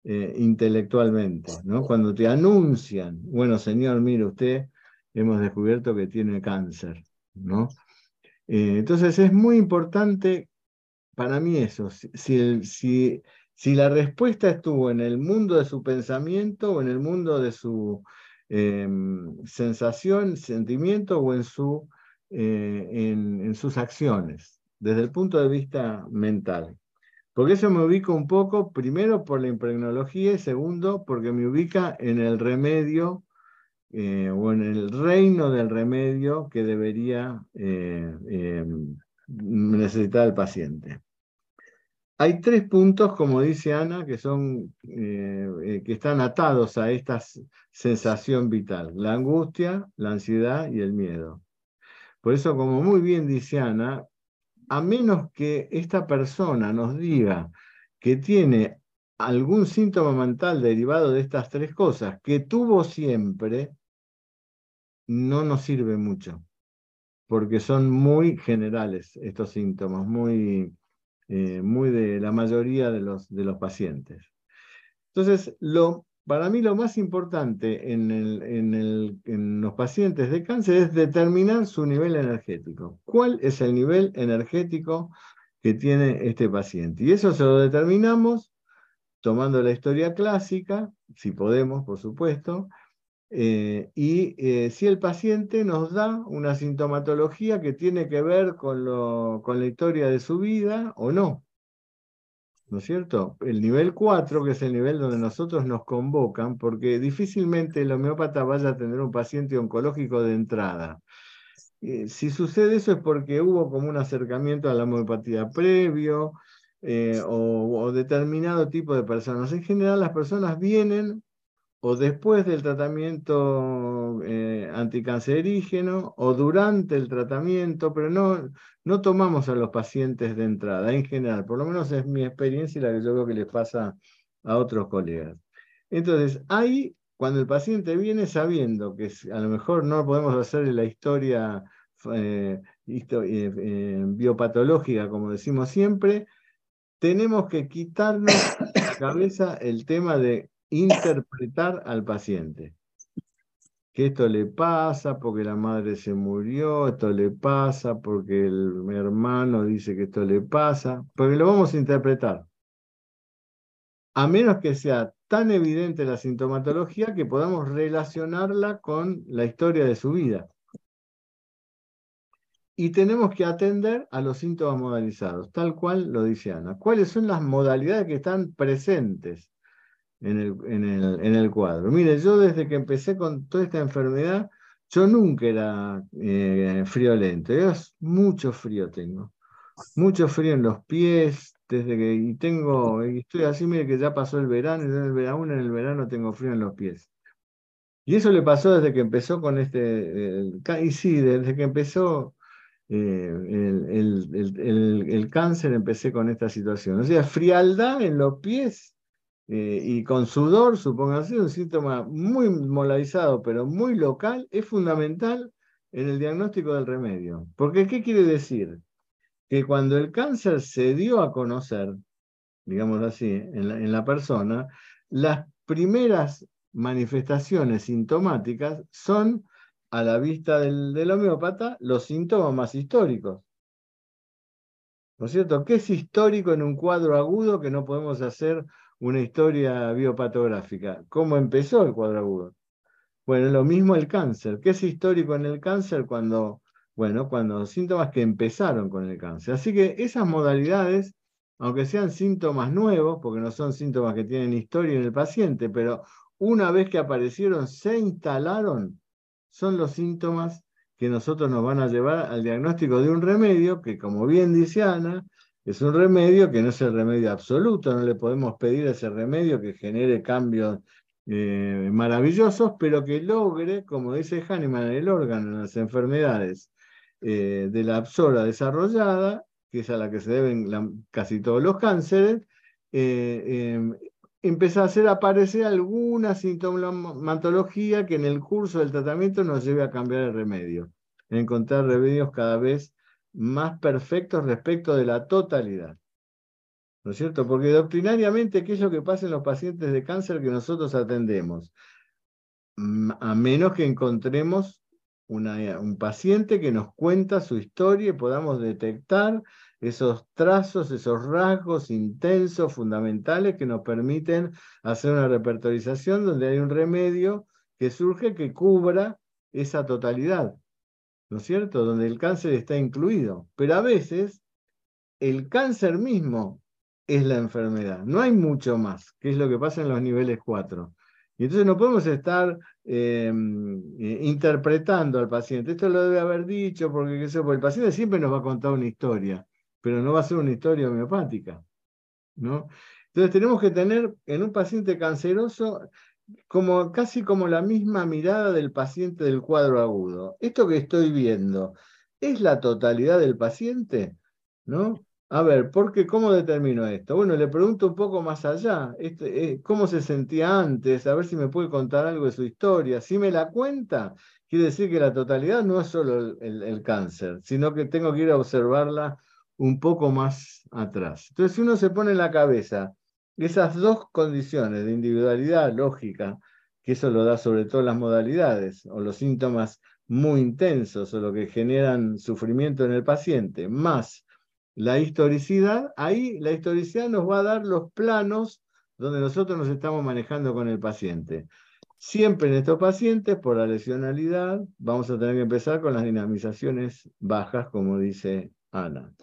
eh, 0.03 0.33
intelectualmente, 0.37 1.51
¿no? 1.63 1.83
Cuando 1.83 2.13
te 2.13 2.27
anuncian, 2.27 3.19
bueno, 3.23 3.57
señor, 3.57 4.01
mire 4.01 4.25
usted, 4.25 4.69
hemos 5.13 5.39
descubierto 5.39 5.95
que 5.95 6.07
tiene 6.07 6.41
cáncer, 6.41 7.05
¿no? 7.33 7.69
entonces 8.45 9.17
es 9.19 9.31
muy 9.31 9.55
importante 9.55 10.49
para 11.15 11.39
mí 11.39 11.57
eso, 11.57 11.89
si, 11.89 12.63
si 12.65 13.23
si 13.55 13.75
la 13.75 13.89
respuesta 13.89 14.49
estuvo 14.49 14.91
en 14.91 14.99
el 14.99 15.17
mundo 15.17 15.55
de 15.55 15.65
su 15.65 15.83
pensamiento 15.83 16.73
o 16.73 16.81
en 16.81 16.89
el 16.89 16.99
mundo 16.99 17.39
de 17.39 17.51
su 17.51 18.03
em, 18.49 19.37
sensación, 19.45 20.37
sentimiento 20.37 21.19
o 21.19 21.33
en, 21.33 21.43
su, 21.43 21.87
eh, 22.29 22.87
en, 22.91 23.55
sus 23.55 23.77
acciones, 23.77 24.59
desde 24.79 25.01
el 25.01 25.11
punto 25.11 25.39
de 25.41 25.47
vista 25.47 26.05
mental. 26.11 26.77
Porque 27.33 27.53
eso 27.53 27.69
me 27.69 27.83
ubica 27.83 28.11
un 28.11 28.27
poco, 28.27 28.71
primero 28.71 29.25
por 29.25 29.41
la 29.41 29.47
impregnología 29.47 30.33
y 30.33 30.37
segundo 30.37 31.03
porque 31.03 31.31
me 31.31 31.47
ubica 31.47 31.95
en 31.99 32.19
el 32.19 32.37
remedio 32.39 33.23
eh, 33.91 34.29
o 34.31 34.51
en 34.51 34.63
el 34.63 34.89
reino 34.91 35.51
del 35.51 35.69
remedio 35.69 36.49
que 36.49 36.63
debería 36.63 37.43
eh, 37.53 38.11
em, 38.27 38.97
necesitar 39.27 40.27
el 40.27 40.33
paciente. 40.33 41.01
Hay 42.19 42.39
tres 42.39 42.67
puntos, 42.69 43.15
como 43.15 43.41
dice 43.41 43.73
Ana, 43.73 44.05
que, 44.05 44.17
son, 44.17 44.73
eh, 44.83 45.81
que 45.83 45.93
están 45.93 46.21
atados 46.21 46.77
a 46.77 46.91
esta 46.91 47.19
sensación 47.71 48.49
vital, 48.49 48.93
la 48.95 49.13
angustia, 49.13 49.87
la 49.95 50.11
ansiedad 50.11 50.71
y 50.71 50.81
el 50.81 50.93
miedo. 50.93 51.41
Por 52.21 52.33
eso, 52.33 52.55
como 52.55 52.81
muy 52.81 53.01
bien 53.01 53.27
dice 53.27 53.59
Ana, 53.59 54.05
a 54.69 54.81
menos 54.81 55.31
que 55.31 55.67
esta 55.71 56.07
persona 56.07 56.73
nos 56.73 56.97
diga 56.97 57.51
que 57.99 58.17
tiene 58.17 58.79
algún 59.17 59.65
síntoma 59.65 60.11
mental 60.11 60.61
derivado 60.61 61.11
de 61.11 61.21
estas 61.21 61.49
tres 61.49 61.73
cosas 61.73 62.19
que 62.23 62.39
tuvo 62.39 62.83
siempre, 62.83 63.71
no 65.07 65.43
nos 65.43 65.61
sirve 65.61 65.97
mucho, 65.97 66.43
porque 67.27 67.59
son 67.59 67.89
muy 67.89 68.37
generales 68.37 69.15
estos 69.17 69.51
síntomas, 69.51 70.05
muy 70.05 70.73
eh, 71.29 71.61
muy 71.61 71.89
de 71.89 72.19
la 72.19 72.31
mayoría 72.31 72.91
de 72.91 72.99
los, 72.99 73.29
de 73.29 73.45
los 73.45 73.57
pacientes. 73.57 74.23
Entonces, 75.15 75.55
lo, 75.59 76.05
para 76.25 76.49
mí 76.49 76.61
lo 76.61 76.75
más 76.75 76.97
importante 76.97 77.91
en, 77.91 79.61
los 79.61 79.73
pacientes 79.73 80.31
de 80.31 80.43
cáncer 80.43 80.75
es 80.75 80.93
determinar 80.93 81.65
su 81.67 81.85
nivel 81.85 82.15
energético. 82.15 82.99
¿Cuál 83.03 83.39
es 83.41 83.61
el 83.61 83.75
nivel 83.75 84.11
energético 84.15 85.11
que 85.61 85.73
tiene 85.73 86.27
este 86.27 86.49
paciente? 86.49 87.03
Y 87.03 87.11
eso 87.11 87.33
se 87.33 87.43
lo 87.43 87.59
determinamos 87.59 88.51
tomando 89.21 89.61
la 89.61 89.71
historia 89.71 90.13
clásica, 90.13 90.91
si 91.15 91.31
podemos, 91.31 91.85
por 91.85 91.97
supuesto, 91.97 92.67
eh, 93.29 93.89
y 93.95 94.35
eh, 94.37 94.69
si 94.69 94.85
el 94.85 94.99
paciente 94.99 95.65
nos 95.65 95.93
da 95.93 96.23
una 96.27 96.55
sintomatología 96.55 97.61
que 97.61 97.73
tiene 97.73 98.07
que 98.07 98.21
ver 98.21 98.55
con 98.55 98.85
la 98.85 99.65
historia 99.65 100.07
de 100.07 100.19
su 100.19 100.39
vida 100.39 100.93
o 100.95 101.11
no. 101.11 101.43
¿No 102.73 102.79
es 102.79 102.85
cierto? 102.85 103.37
El 103.41 103.61
nivel 103.61 103.93
4, 103.93 104.43
que 104.43 104.51
es 104.51 104.61
el 104.63 104.73
nivel 104.73 104.97
donde 104.97 105.19
nosotros 105.19 105.63
nos 105.63 105.85
convocan, 105.85 106.57
porque 106.57 106.97
difícilmente 106.97 107.83
el 107.83 107.91
homeópata 107.91 108.43
vaya 108.43 108.69
a 108.69 108.77
tener 108.77 108.99
un 108.99 109.11
paciente 109.11 109.59
oncológico 109.59 110.23
de 110.23 110.33
entrada. 110.33 110.99
Eh, 111.81 112.09
si 112.09 112.31
sucede 112.31 112.77
eso 112.77 112.93
es 112.93 112.97
porque 112.97 113.41
hubo 113.41 113.69
como 113.69 113.89
un 113.89 113.97
acercamiento 113.97 114.71
a 114.71 114.73
la 114.73 114.85
homeopatía 114.85 115.51
previo 115.51 116.33
o, 117.27 117.79
o 117.79 117.91
determinado 117.91 118.67
tipo 118.69 118.95
de 118.95 119.03
personas. 119.03 119.51
En 119.53 119.61
general 119.63 119.99
las 119.99 120.09
personas 120.09 120.57
vienen 120.57 121.21
o 121.81 121.95
después 121.95 122.45
del 122.45 122.63
tratamiento 122.63 124.21
eh, 124.23 124.71
anticancerígeno 124.73 126.13
o 126.17 126.33
durante 126.33 126.95
el 126.95 127.07
tratamiento, 127.07 127.93
pero 127.93 128.09
no, 128.09 128.49
no 128.85 129.01
tomamos 129.01 129.49
a 129.49 129.55
los 129.55 129.69
pacientes 129.69 130.35
de 130.35 130.43
entrada 130.43 130.91
en 130.93 131.05
general, 131.05 131.45
por 131.45 131.57
lo 131.57 131.65
menos 131.65 131.91
es 131.91 132.05
mi 132.05 132.23
experiencia 132.23 132.79
y 132.79 132.81
la 132.81 132.91
que 132.91 133.03
yo 133.03 133.13
veo 133.13 133.25
que 133.25 133.33
les 133.33 133.45
pasa 133.45 133.95
a 134.43 134.57
otros 134.57 134.87
colegas. 134.87 135.37
Entonces, 135.89 136.41
ahí 136.49 136.95
cuando 137.17 137.39
el 137.39 137.47
paciente 137.47 137.95
viene 137.95 138.25
sabiendo 138.25 138.95
que 138.95 139.11
a 139.31 139.39
lo 139.39 139.49
mejor 139.49 139.85
no 139.85 140.05
podemos 140.05 140.35
hacer 140.35 140.67
la 140.67 140.83
historia 140.83 141.63
eh, 142.13 142.59
eh, 142.87 143.05
eh, 143.11 144.03
biopatológica, 144.05 145.07
como 145.07 145.31
decimos 145.31 145.69
siempre, 145.69 146.27
tenemos 146.99 147.47
que 147.47 147.67
quitarnos 147.67 148.33
de 148.73 148.81
la 148.81 148.95
cabeza 148.97 149.53
el 149.55 149.85
tema 149.85 150.17
de 150.17 150.49
interpretar 150.69 151.83
al 151.85 152.03
paciente. 152.03 152.73
Que 153.93 154.07
esto 154.07 154.27
le 154.27 154.45
pasa 154.47 155.19
porque 155.19 155.43
la 155.43 155.55
madre 155.55 155.95
se 155.95 156.13
murió, 156.15 156.87
esto 156.87 157.09
le 157.11 157.29
pasa 157.29 157.99
porque 157.99 158.47
el, 158.47 158.83
hermano 158.91 159.63
dice 159.63 159.95
que 159.95 160.03
esto 160.03 160.25
le 160.25 160.41
pasa, 160.41 161.05
porque 161.15 161.35
lo 161.35 161.47
vamos 161.47 161.73
a 161.73 161.77
interpretar. 161.77 162.47
A 164.15 164.27
menos 164.27 164.57
que 164.57 164.73
sea 164.73 165.13
tan 165.27 165.51
evidente 165.51 166.05
la 166.05 166.17
sintomatología 166.17 167.13
que 167.13 167.25
podamos 167.25 167.67
relacionarla 167.69 168.79
con 168.81 169.23
la 169.27 169.45
historia 169.45 169.85
de 169.85 169.95
su 169.95 170.11
vida. 170.11 170.49
Y 172.75 172.91
tenemos 172.91 173.33
que 173.35 173.45
atender 173.45 174.07
a 174.11 174.21
los 174.21 174.39
síntomas 174.39 174.81
modalizados, 174.81 175.51
tal 175.51 175.75
cual 175.75 176.11
lo 176.11 176.23
dice 176.23 176.51
Ana. 176.51 176.77
¿Cuáles 176.79 177.09
son 177.09 177.27
las 177.27 177.41
modalidades 177.41 178.07
que 178.07 178.15
están 178.15 178.53
presentes 178.53 179.52
en 180.23 180.39
el, 180.39 181.19
en 181.21 181.35
el, 181.35 181.51
cuadro? 181.51 181.91
Mire, 181.91 182.19
yo 182.19 182.37
desde 182.37 182.67
que 182.67 182.75
empecé 182.75 183.17
con 183.17 183.47
toda 183.47 183.63
esta 183.65 183.79
enfermedad, 183.79 184.49
yo 184.89 185.07
nunca 185.07 185.45
era 185.47 186.03
eh, 186.19 186.83
friolento, 186.85 187.53
yo 187.53 187.73
mucho 187.99 188.51
frío 188.53 188.89
tengo. 188.89 189.33
Mucho 189.95 190.27
frío 190.27 190.53
en 190.53 190.63
los 190.63 190.83
pies, 190.85 191.53
desde 191.67 191.97
que 191.97 192.13
y 192.13 192.35
tengo, 192.35 193.05
y 193.05 193.19
estoy 193.19 193.43
así, 193.43 193.65
mire 193.65 193.87
que 193.87 193.97
ya 193.97 194.13
pasó 194.13 194.39
el 194.39 194.47
verano, 194.47 195.21
y 195.21 195.25
aún 195.25 195.51
en 195.51 195.59
el 195.59 195.71
verano 195.71 196.07
tengo 196.07 196.33
frío 196.33 196.53
en 196.53 196.59
los 196.59 196.73
pies. 196.75 197.09
Y 198.05 198.15
eso 198.15 198.31
le 198.31 198.41
pasó 198.41 198.75
desde 198.75 198.93
que 198.93 198.99
empezó 198.99 199.41
con 199.41 199.57
este, 199.57 200.51
y 200.81 200.91
sí, 200.91 201.21
desde 201.21 201.55
que 201.55 201.63
empezó 201.63 202.35
eh, 202.89 203.33
el, 203.89 205.29
cáncer 205.31 205.73
empecé 205.73 206.11
con 206.11 206.29
esta 206.29 206.49
situación. 206.49 206.99
O 206.99 207.03
sea, 207.03 207.23
frialdad 207.23 208.01
en 208.01 208.17
los 208.17 208.39
pies 208.39 208.92
eh, 209.47 209.81
y 209.83 210.03
con 210.03 210.25
sudor, 210.25 210.75
así, 211.13 211.37
un 211.37 211.49
síntoma 211.49 212.03
muy 212.03 212.49
molarizado, 212.49 213.41
pero 213.41 213.65
muy 213.65 213.95
local, 213.95 214.47
es 214.51 214.65
fundamental 214.65 215.51
en 215.91 216.09
el 216.09 216.19
diagnóstico 216.19 216.73
del 216.73 216.85
remedio. 216.85 217.47
Porque, 217.55 217.87
¿qué 217.87 218.01
quiere 218.01 218.23
decir? 218.23 218.79
Que 219.49 219.65
cuando 219.65 219.97
el 219.97 220.11
cáncer 220.11 220.61
se 220.61 220.95
dio 220.95 221.21
a 221.21 221.31
conocer, 221.31 221.95
digamos 222.65 223.01
así, 223.03 223.31
en 223.31 223.91
la, 223.91 224.05
persona, 224.05 224.67
las 225.09 225.45
primeras 225.65 226.47
manifestaciones 226.71 227.83
sintomáticas 227.83 228.81
son 228.91 229.45
a 229.91 230.03
la 230.03 230.17
vista 230.17 230.59
del, 230.59 231.11
homeópata 231.11 231.77
los 231.79 232.05
síntomas 232.05 232.53
más 232.53 232.75
históricos. 232.75 233.43
¿No 235.19 235.27
es 235.27 235.31
cierto? 235.31 235.63
¿Qué 235.63 235.75
es 235.75 235.89
histórico 235.89 236.53
en 236.53 236.63
un 236.63 236.75
cuadro 236.75 237.15
agudo 237.15 237.59
que 237.59 237.69
no 237.69 237.85
podemos 237.85 238.21
hacer 238.21 238.65
una 239.07 239.19
historia 239.19 239.91
biopatográfica? 239.91 241.03
¿Cómo 241.09 241.35
empezó 241.35 241.85
el 241.85 241.93
cuadro 241.93 242.19
agudo? 242.19 242.55
Bueno, 243.25 243.49
lo 243.49 243.65
mismo 243.65 243.95
el 243.95 244.07
cáncer. 244.07 244.61
¿Qué 244.61 244.69
es 244.69 244.81
histórico 244.81 245.35
en 245.35 245.45
el 245.45 245.59
cáncer 245.59 246.05
cuando, 246.05 246.61
bueno, 246.95 247.27
cuando 247.27 247.65
síntomas 247.65 248.11
que 248.11 248.21
empezaron 248.21 248.89
con 248.89 249.09
el 249.09 249.17
cáncer? 249.17 249.55
Así 249.55 249.73
que 249.73 249.95
esas 249.97 250.25
modalidades, 250.25 251.15
aunque 251.59 251.85
sean 251.85 252.11
síntomas 252.11 252.71
nuevos, 252.71 253.19
porque 253.21 253.41
no 253.41 253.51
son 253.51 253.73
síntomas 253.73 254.15
que 254.15 254.23
tienen 254.23 254.53
historia 254.53 254.97
en 254.97 255.03
el 255.03 255.11
paciente, 255.11 255.69
pero 255.69 256.03
una 256.37 256.71
vez 256.71 256.89
que 256.89 256.97
aparecieron, 256.97 257.67
se 257.67 257.97
instalaron 257.99 259.01
son 259.49 259.77
los 259.77 259.91
síntomas 259.91 260.63
que 260.97 261.09
nosotros 261.09 261.49
nos 261.49 261.63
van 261.63 261.79
a 261.79 261.87
llevar 261.87 262.31
al 262.31 262.43
diagnóstico 262.43 263.01
de 263.01 263.09
un 263.09 263.21
remedio 263.21 263.81
que, 263.81 263.97
como 263.97 264.25
bien 264.25 264.53
dice 264.53 264.81
Ana, 264.81 265.25
es 265.65 265.81
un 265.81 265.93
remedio 265.93 266.51
que 266.51 266.61
no 266.61 266.69
es 266.69 266.81
el 266.81 266.93
remedio 266.93 267.31
absoluto, 267.31 267.93
no 267.93 268.03
le 268.03 268.15
podemos 268.15 268.55
pedir 268.59 268.87
a 268.87 268.91
ese 268.91 269.09
remedio 269.09 269.61
que 269.61 269.73
genere 269.73 270.21
cambios 270.21 270.79
eh, 271.25 271.89
maravillosos, 271.91 272.73
pero 272.77 273.05
que 273.05 273.21
logre, 273.21 273.85
como 273.85 274.13
dice 274.13 274.43
Hahnemann, 274.47 274.91
el 274.91 275.07
órgano 275.07 275.49
en 275.49 275.61
las 275.61 275.77
enfermedades 275.77 276.69
eh, 277.21 277.69
de 277.71 277.83
la 277.83 277.97
absora 277.97 278.43
desarrollada, 278.43 279.45
que 279.71 279.79
es 279.79 279.89
a 279.89 279.97
la 279.97 280.11
que 280.11 280.19
se 280.19 280.31
deben 280.31 281.05
casi 281.11 281.39
todos 281.39 281.63
los 281.63 281.77
cánceres, 281.77 282.41
eh, 282.91 283.79
empezar 284.41 284.83
a 284.83 284.85
hacer 284.87 285.07
aparecer 285.07 285.63
alguna 285.63 286.35
sintomatología 286.35 288.05
que 288.05 288.15
en 288.15 288.25
el 288.25 288.41
curso 288.41 288.79
del 288.79 288.91
tratamiento 288.91 289.43
nos 289.45 289.63
lleve 289.63 289.81
a 289.83 289.89
cambiar 289.89 290.23
el 290.23 290.33
remedio, 290.33 290.91
encontrar 291.29 291.85
remedios 291.85 292.31
cada 292.31 292.57
vez 292.57 292.93
más 293.33 293.79
perfectos 293.79 294.45
respecto 294.45 294.95
de 294.95 295.05
la 295.05 295.27
totalidad. 295.27 295.97
¿No 297.03 297.11
es 297.11 297.17
cierto? 297.17 297.45
Porque 297.45 297.69
doctrinariamente, 297.71 298.63
¿qué 298.63 298.73
es 298.73 298.79
lo 298.79 298.89
que 298.89 299.01
pasa 299.01 299.25
en 299.25 299.31
los 299.31 299.43
pacientes 299.43 299.91
de 299.91 300.03
cáncer 300.03 300.41
que 300.41 300.49
nosotros 300.49 300.95
atendemos? 300.95 301.73
Mm, 302.77 303.11
a 303.19 303.35
menos 303.35 303.73
que 303.73 303.85
encontremos 303.85 304.83
un 305.27 305.97
paciente 305.97 306.59
que 306.59 306.71
nos 306.71 306.93
cuenta 306.95 307.41
su 307.41 307.57
historia 307.57 308.09
y 308.09 308.13
podamos 308.13 308.61
detectar 308.61 309.41
esos 309.79 310.27
trazos, 310.33 310.91
esos 310.91 311.25
rasgos 311.25 311.89
intensos, 311.89 312.73
fundamentales 312.73 313.55
que 313.57 313.65
nos 313.65 313.81
permiten 313.81 314.51
hacer 314.83 315.11
una 315.11 315.27
repertorización 315.27 316.25
donde 316.25 316.49
hay 316.49 316.59
un 316.59 316.69
remedio 316.69 317.47
que 317.79 317.89
surge 317.89 318.35
que 318.35 318.53
cubra 318.53 319.19
esa 319.51 319.85
totalidad, 319.85 320.55
¿no 321.33 321.39
es 321.39 321.43
cierto? 321.43 321.83
Donde 321.85 322.07
el 322.07 322.17
cáncer 322.17 322.53
está 322.53 322.77
incluido. 322.77 323.47
Pero 323.55 323.75
a 323.75 323.81
veces 323.81 324.41
el 325.19 325.49
cáncer 325.49 325.97
mismo 325.97 326.61
es 327.07 327.23
la 327.25 327.37
enfermedad, 327.37 328.05
no 328.05 328.21
hay 328.21 328.31
mucho 328.31 328.77
más, 328.77 329.11
que 329.19 329.29
es 329.31 329.37
lo 329.37 329.49
que 329.49 329.59
pasa 329.59 329.81
en 329.81 329.89
los 329.89 330.01
niveles 330.01 330.39
4. 330.43 330.93
Y 331.37 331.45
entonces 331.45 331.65
no 331.65 331.75
podemos 331.75 332.05
estar 332.05 332.57
em, 332.85 333.79
eh, 333.99 334.19
interpretando 334.21 335.19
al 335.19 335.27
paciente. 335.27 335.71
Esto 335.71 335.89
lo 335.89 336.03
debe 336.03 336.19
haber 336.19 336.45
dicho 336.45 336.91
porque, 336.91 337.19
qué 337.19 337.27
sé, 337.27 337.39
porque 337.39 337.55
el 337.55 337.61
paciente 337.61 337.91
siempre 337.91 338.19
nos 338.19 338.31
va 338.31 338.37
a 338.37 338.41
contar 338.43 338.71
una 338.71 338.85
historia 338.85 339.45
pero 339.83 340.01
no 340.01 340.13
va 340.13 340.21
a 340.21 340.23
ser 340.23 340.37
una 340.37 340.51
historia 340.51 340.87
homeopática. 340.87 341.61
¿no? 342.37 342.69
Entonces 343.07 343.33
tenemos 343.33 343.59
que 343.59 343.69
tener 343.69 344.15
en 344.25 344.43
un 344.43 344.53
paciente 344.53 344.97
canceroso 344.97 345.89
como, 346.47 346.91
casi 346.91 347.23
como 347.23 347.47
la 347.47 347.61
misma 347.61 348.05
mirada 348.05 348.51
del 348.51 348.71
paciente 348.71 349.23
del 349.23 349.41
cuadro 349.41 349.81
agudo. 349.81 350.37
Esto 350.39 350.67
que 350.67 350.77
estoy 350.77 351.11
viendo, 351.11 351.73
¿es 352.21 352.41
la 352.41 352.59
totalidad 352.59 353.19
del 353.19 353.37
paciente? 353.37 354.17
¿No? 354.65 355.05
A 355.29 355.41
ver, 355.41 355.71
qué? 355.93 356.05
¿cómo 356.05 356.31
determino 356.31 356.85
esto? 356.85 357.15
Bueno, 357.15 357.35
le 357.35 357.47
pregunto 357.47 357.87
un 357.87 357.95
poco 357.95 358.21
más 358.21 358.45
allá, 358.45 358.95
este, 358.99 359.51
eh, 359.51 359.61
¿cómo 359.63 359.87
se 359.87 360.01
sentía 360.01 360.59
antes? 360.59 361.07
A 361.07 361.15
ver 361.15 361.25
si 361.25 361.35
me 361.35 361.47
puede 361.47 361.69
contar 361.69 362.05
algo 362.05 362.25
de 362.25 362.31
su 362.31 362.43
historia. 362.43 363.01
Si 363.01 363.17
me 363.17 363.31
la 363.31 363.49
cuenta, 363.49 364.13
quiere 364.47 364.65
decir 364.65 364.89
que 364.91 364.99
la 364.99 365.11
totalidad 365.11 365.63
no 365.63 365.81
es 365.81 365.87
solo 365.87 366.39
el 366.39 366.81
cáncer, 366.83 367.39
sino 367.43 367.73
que 367.73 367.85
tengo 367.85 368.13
que 368.13 368.21
ir 368.21 368.31
a 368.31 368.37
observarla 368.37 369.17
un 369.57 369.79
poco 369.79 370.11
más 370.11 370.63
atrás. 370.71 371.27
Entonces, 371.29 371.55
si 371.55 371.61
uno 371.61 371.75
se 371.77 371.89
pone 371.89 372.11
en 372.11 372.17
la 372.17 372.31
cabeza 372.31 372.93
esas 373.37 373.75
dos 373.75 374.09
condiciones 374.11 374.85
de 374.85 374.91
individualidad 374.91 375.73
lógica, 375.73 376.37
que 376.83 376.93
eso 376.93 377.09
lo 377.09 377.23
da 377.23 377.37
sobre 377.37 377.65
todo 377.65 377.81
las 377.81 377.95
modalidades 377.95 378.85
o 378.85 378.99
los 378.99 379.17
síntomas 379.17 379.81
muy 380.07 380.41
intensos 380.41 381.13
o 381.13 381.19
lo 381.19 381.33
que 381.33 381.47
generan 381.47 382.19
sufrimiento 382.19 382.85
en 382.85 382.91
el 382.91 383.03
paciente, 383.03 383.69
más 383.69 384.25
la 384.75 384.99
historicidad, 384.99 385.93
ahí 385.97 386.39
la 386.39 386.51
historicidad 386.51 387.09
nos 387.09 387.29
va 387.29 387.39
a 387.39 387.43
dar 387.43 387.65
los 387.65 387.91
planos 387.93 388.61
donde 388.97 389.19
nosotros 389.19 389.57
nos 389.57 389.67
estamos 389.67 390.03
manejando 390.03 390.53
con 390.53 390.67
el 390.67 390.79
paciente. 390.79 391.47
Siempre 391.97 392.49
en 392.49 392.55
estos 392.55 392.79
pacientes, 392.79 393.37
por 393.37 393.57
la 393.57 393.67
lesionalidad, 393.67 394.61
vamos 394.77 395.09
a 395.09 395.17
tener 395.17 395.35
que 395.35 395.41
empezar 395.41 395.79
con 395.79 395.93
las 395.93 396.03
dinamizaciones 396.03 397.09
bajas, 397.19 397.69
como 397.69 397.97
dice 397.97 398.51
Ana. 398.71 399.13